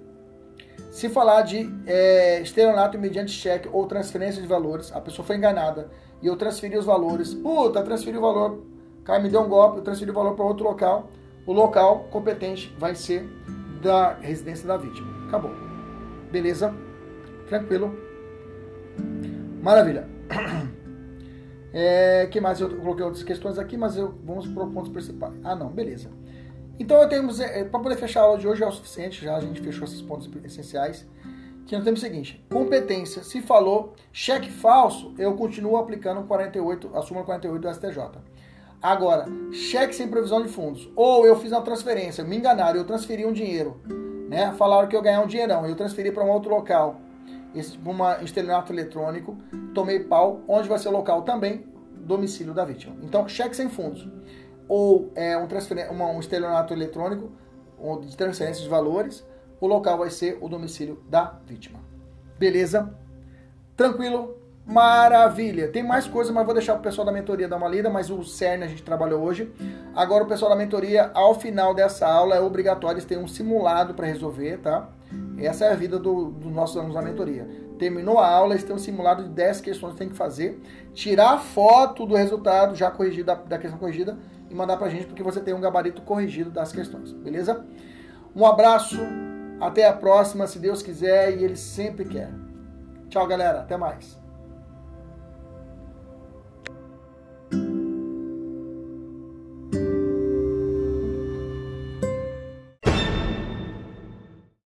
se 0.90 1.08
falar 1.08 1.42
de 1.42 1.72
é, 1.86 2.40
estelionato 2.40 2.98
mediante 2.98 3.30
cheque 3.30 3.68
ou 3.72 3.86
transferência 3.86 4.42
de 4.42 4.48
valores, 4.48 4.90
a 4.92 5.00
pessoa 5.00 5.24
foi 5.24 5.36
enganada 5.36 5.88
e 6.20 6.26
eu 6.26 6.36
transferi 6.36 6.76
os 6.76 6.86
valores, 6.86 7.34
puta, 7.34 7.84
transferi 7.84 8.18
o 8.18 8.20
valor, 8.20 8.64
cara 9.04 9.22
me 9.22 9.28
deu 9.28 9.42
um 9.42 9.48
golpe, 9.48 9.78
eu 9.78 9.84
transferi 9.84 10.10
o 10.10 10.14
valor 10.14 10.34
para 10.34 10.44
outro 10.44 10.64
local, 10.64 11.08
o 11.48 11.52
local 11.54 12.00
competente 12.10 12.76
vai 12.78 12.94
ser 12.94 13.26
da 13.80 14.12
residência 14.12 14.68
da 14.68 14.76
vítima. 14.76 15.08
Acabou. 15.26 15.50
Beleza? 16.30 16.74
Tranquilo? 17.48 17.98
Maravilha. 19.62 20.06
É, 21.70 22.26
que 22.28 22.40
mais? 22.40 22.58
Eu 22.58 22.70
coloquei 22.78 23.04
outras 23.04 23.22
questões 23.22 23.58
aqui, 23.58 23.76
mas 23.76 23.94
eu, 23.94 24.14
vamos 24.24 24.46
para 24.48 24.66
pontos 24.66 24.90
principais. 24.90 25.34
Ah, 25.44 25.54
não, 25.54 25.68
beleza. 25.68 26.10
Então 26.78 27.06
temos, 27.06 27.38
é, 27.40 27.62
para 27.62 27.78
poder 27.78 27.96
fechar 27.96 28.20
a 28.20 28.24
aula 28.24 28.38
de 28.38 28.48
hoje 28.48 28.64
é 28.64 28.66
o 28.66 28.72
suficiente, 28.72 29.22
já 29.22 29.36
a 29.36 29.40
gente 29.40 29.60
fechou 29.60 29.84
esses 29.84 30.00
pontos 30.00 30.30
essenciais. 30.44 31.06
Que 31.66 31.76
nós 31.76 31.84
temos 31.84 32.00
o 32.00 32.02
seguinte: 32.02 32.42
competência. 32.50 33.22
Se 33.22 33.42
falou 33.42 33.94
cheque 34.10 34.50
falso, 34.50 35.14
eu 35.18 35.36
continuo 35.36 35.76
aplicando 35.76 36.26
48, 36.26 36.90
a 36.96 37.02
súmula 37.02 37.26
48 37.26 37.60
do 37.60 37.74
STJ. 37.74 38.18
Agora, 38.80 39.26
cheque 39.52 39.94
sem 39.94 40.08
previsão 40.08 40.42
de 40.42 40.48
fundos. 40.48 40.88
Ou 40.94 41.26
eu 41.26 41.36
fiz 41.36 41.50
uma 41.50 41.62
transferência, 41.62 42.22
me 42.22 42.36
enganaram, 42.36 42.78
eu 42.78 42.84
transferi 42.84 43.26
um 43.26 43.32
dinheiro, 43.32 43.80
né? 44.28 44.52
Falaram 44.52 44.88
que 44.88 44.94
eu 44.94 45.02
ganhar 45.02 45.20
um 45.20 45.26
dinheirão, 45.26 45.66
eu 45.66 45.74
transferi 45.74 46.12
para 46.12 46.24
um 46.24 46.30
outro 46.30 46.50
local 46.50 47.00
esse, 47.54 47.78
uma 47.84 48.22
estelionato 48.22 48.72
eletrônico, 48.72 49.36
tomei 49.74 50.00
pau, 50.00 50.40
onde 50.46 50.68
vai 50.68 50.78
ser 50.78 50.88
o 50.88 50.92
local 50.92 51.22
também, 51.22 51.66
domicílio 51.96 52.54
da 52.54 52.64
vítima. 52.64 52.96
Então, 53.02 53.26
cheque 53.28 53.56
sem 53.56 53.68
fundos. 53.68 54.08
Ou 54.68 55.10
é, 55.14 55.36
um, 55.36 55.48
uma, 55.90 56.06
um 56.06 56.20
estelionato 56.20 56.72
eletrônico, 56.72 57.32
de 58.02 58.16
transferência 58.16 58.62
de 58.62 58.68
valores, 58.68 59.26
o 59.60 59.66
local 59.66 59.98
vai 59.98 60.10
ser 60.10 60.38
o 60.40 60.48
domicílio 60.48 61.02
da 61.08 61.38
vítima. 61.46 61.80
Beleza? 62.38 62.94
Tranquilo? 63.76 64.37
Maravilha! 64.68 65.68
Tem 65.68 65.82
mais 65.82 66.06
coisa, 66.06 66.30
mas 66.30 66.44
vou 66.44 66.52
deixar 66.52 66.74
o 66.74 66.80
pessoal 66.80 67.06
da 67.06 67.10
mentoria 67.10 67.48
dar 67.48 67.56
uma 67.56 67.68
lida, 67.68 67.88
mas 67.88 68.10
o 68.10 68.22
CERN 68.22 68.62
a 68.62 68.66
gente 68.66 68.82
trabalhou 68.82 69.22
hoje. 69.22 69.50
Agora 69.96 70.24
o 70.24 70.26
pessoal 70.26 70.50
da 70.50 70.56
mentoria, 70.56 71.10
ao 71.14 71.34
final 71.34 71.72
dessa 71.72 72.06
aula, 72.06 72.36
é 72.36 72.40
obrigatório 72.40 73.02
terem 73.02 73.24
um 73.24 73.26
simulado 73.26 73.94
para 73.94 74.06
resolver, 74.06 74.58
tá? 74.58 74.90
Essa 75.38 75.64
é 75.64 75.72
a 75.72 75.74
vida 75.74 75.98
dos 75.98 76.34
do 76.34 76.50
nossos 76.50 76.76
alunos 76.76 76.94
da 76.94 77.00
mentoria. 77.00 77.48
Terminou 77.78 78.18
a 78.18 78.28
aula, 78.28 78.52
eles 78.52 78.62
têm 78.62 78.76
um 78.76 78.78
simulado 78.78 79.22
de 79.22 79.30
10 79.30 79.62
questões 79.62 79.92
que 79.92 79.98
tem 80.00 80.10
que 80.10 80.16
fazer, 80.16 80.60
tirar 80.92 81.38
foto 81.38 82.04
do 82.04 82.14
resultado 82.14 82.74
já 82.74 82.90
corrigido, 82.90 83.24
da, 83.24 83.36
da 83.36 83.56
questão 83.56 83.78
corrigida, 83.78 84.18
e 84.50 84.54
mandar 84.54 84.76
pra 84.76 84.90
gente, 84.90 85.06
porque 85.06 85.22
você 85.22 85.40
tem 85.40 85.54
um 85.54 85.60
gabarito 85.62 86.02
corrigido 86.02 86.50
das 86.50 86.72
questões, 86.72 87.12
beleza? 87.12 87.64
Um 88.36 88.44
abraço, 88.44 88.98
até 89.58 89.88
a 89.88 89.94
próxima, 89.94 90.46
se 90.46 90.58
Deus 90.58 90.82
quiser, 90.82 91.38
e 91.38 91.42
Ele 91.42 91.56
sempre 91.56 92.04
quer. 92.04 92.30
Tchau, 93.08 93.26
galera, 93.26 93.60
até 93.60 93.74
mais. 93.74 94.17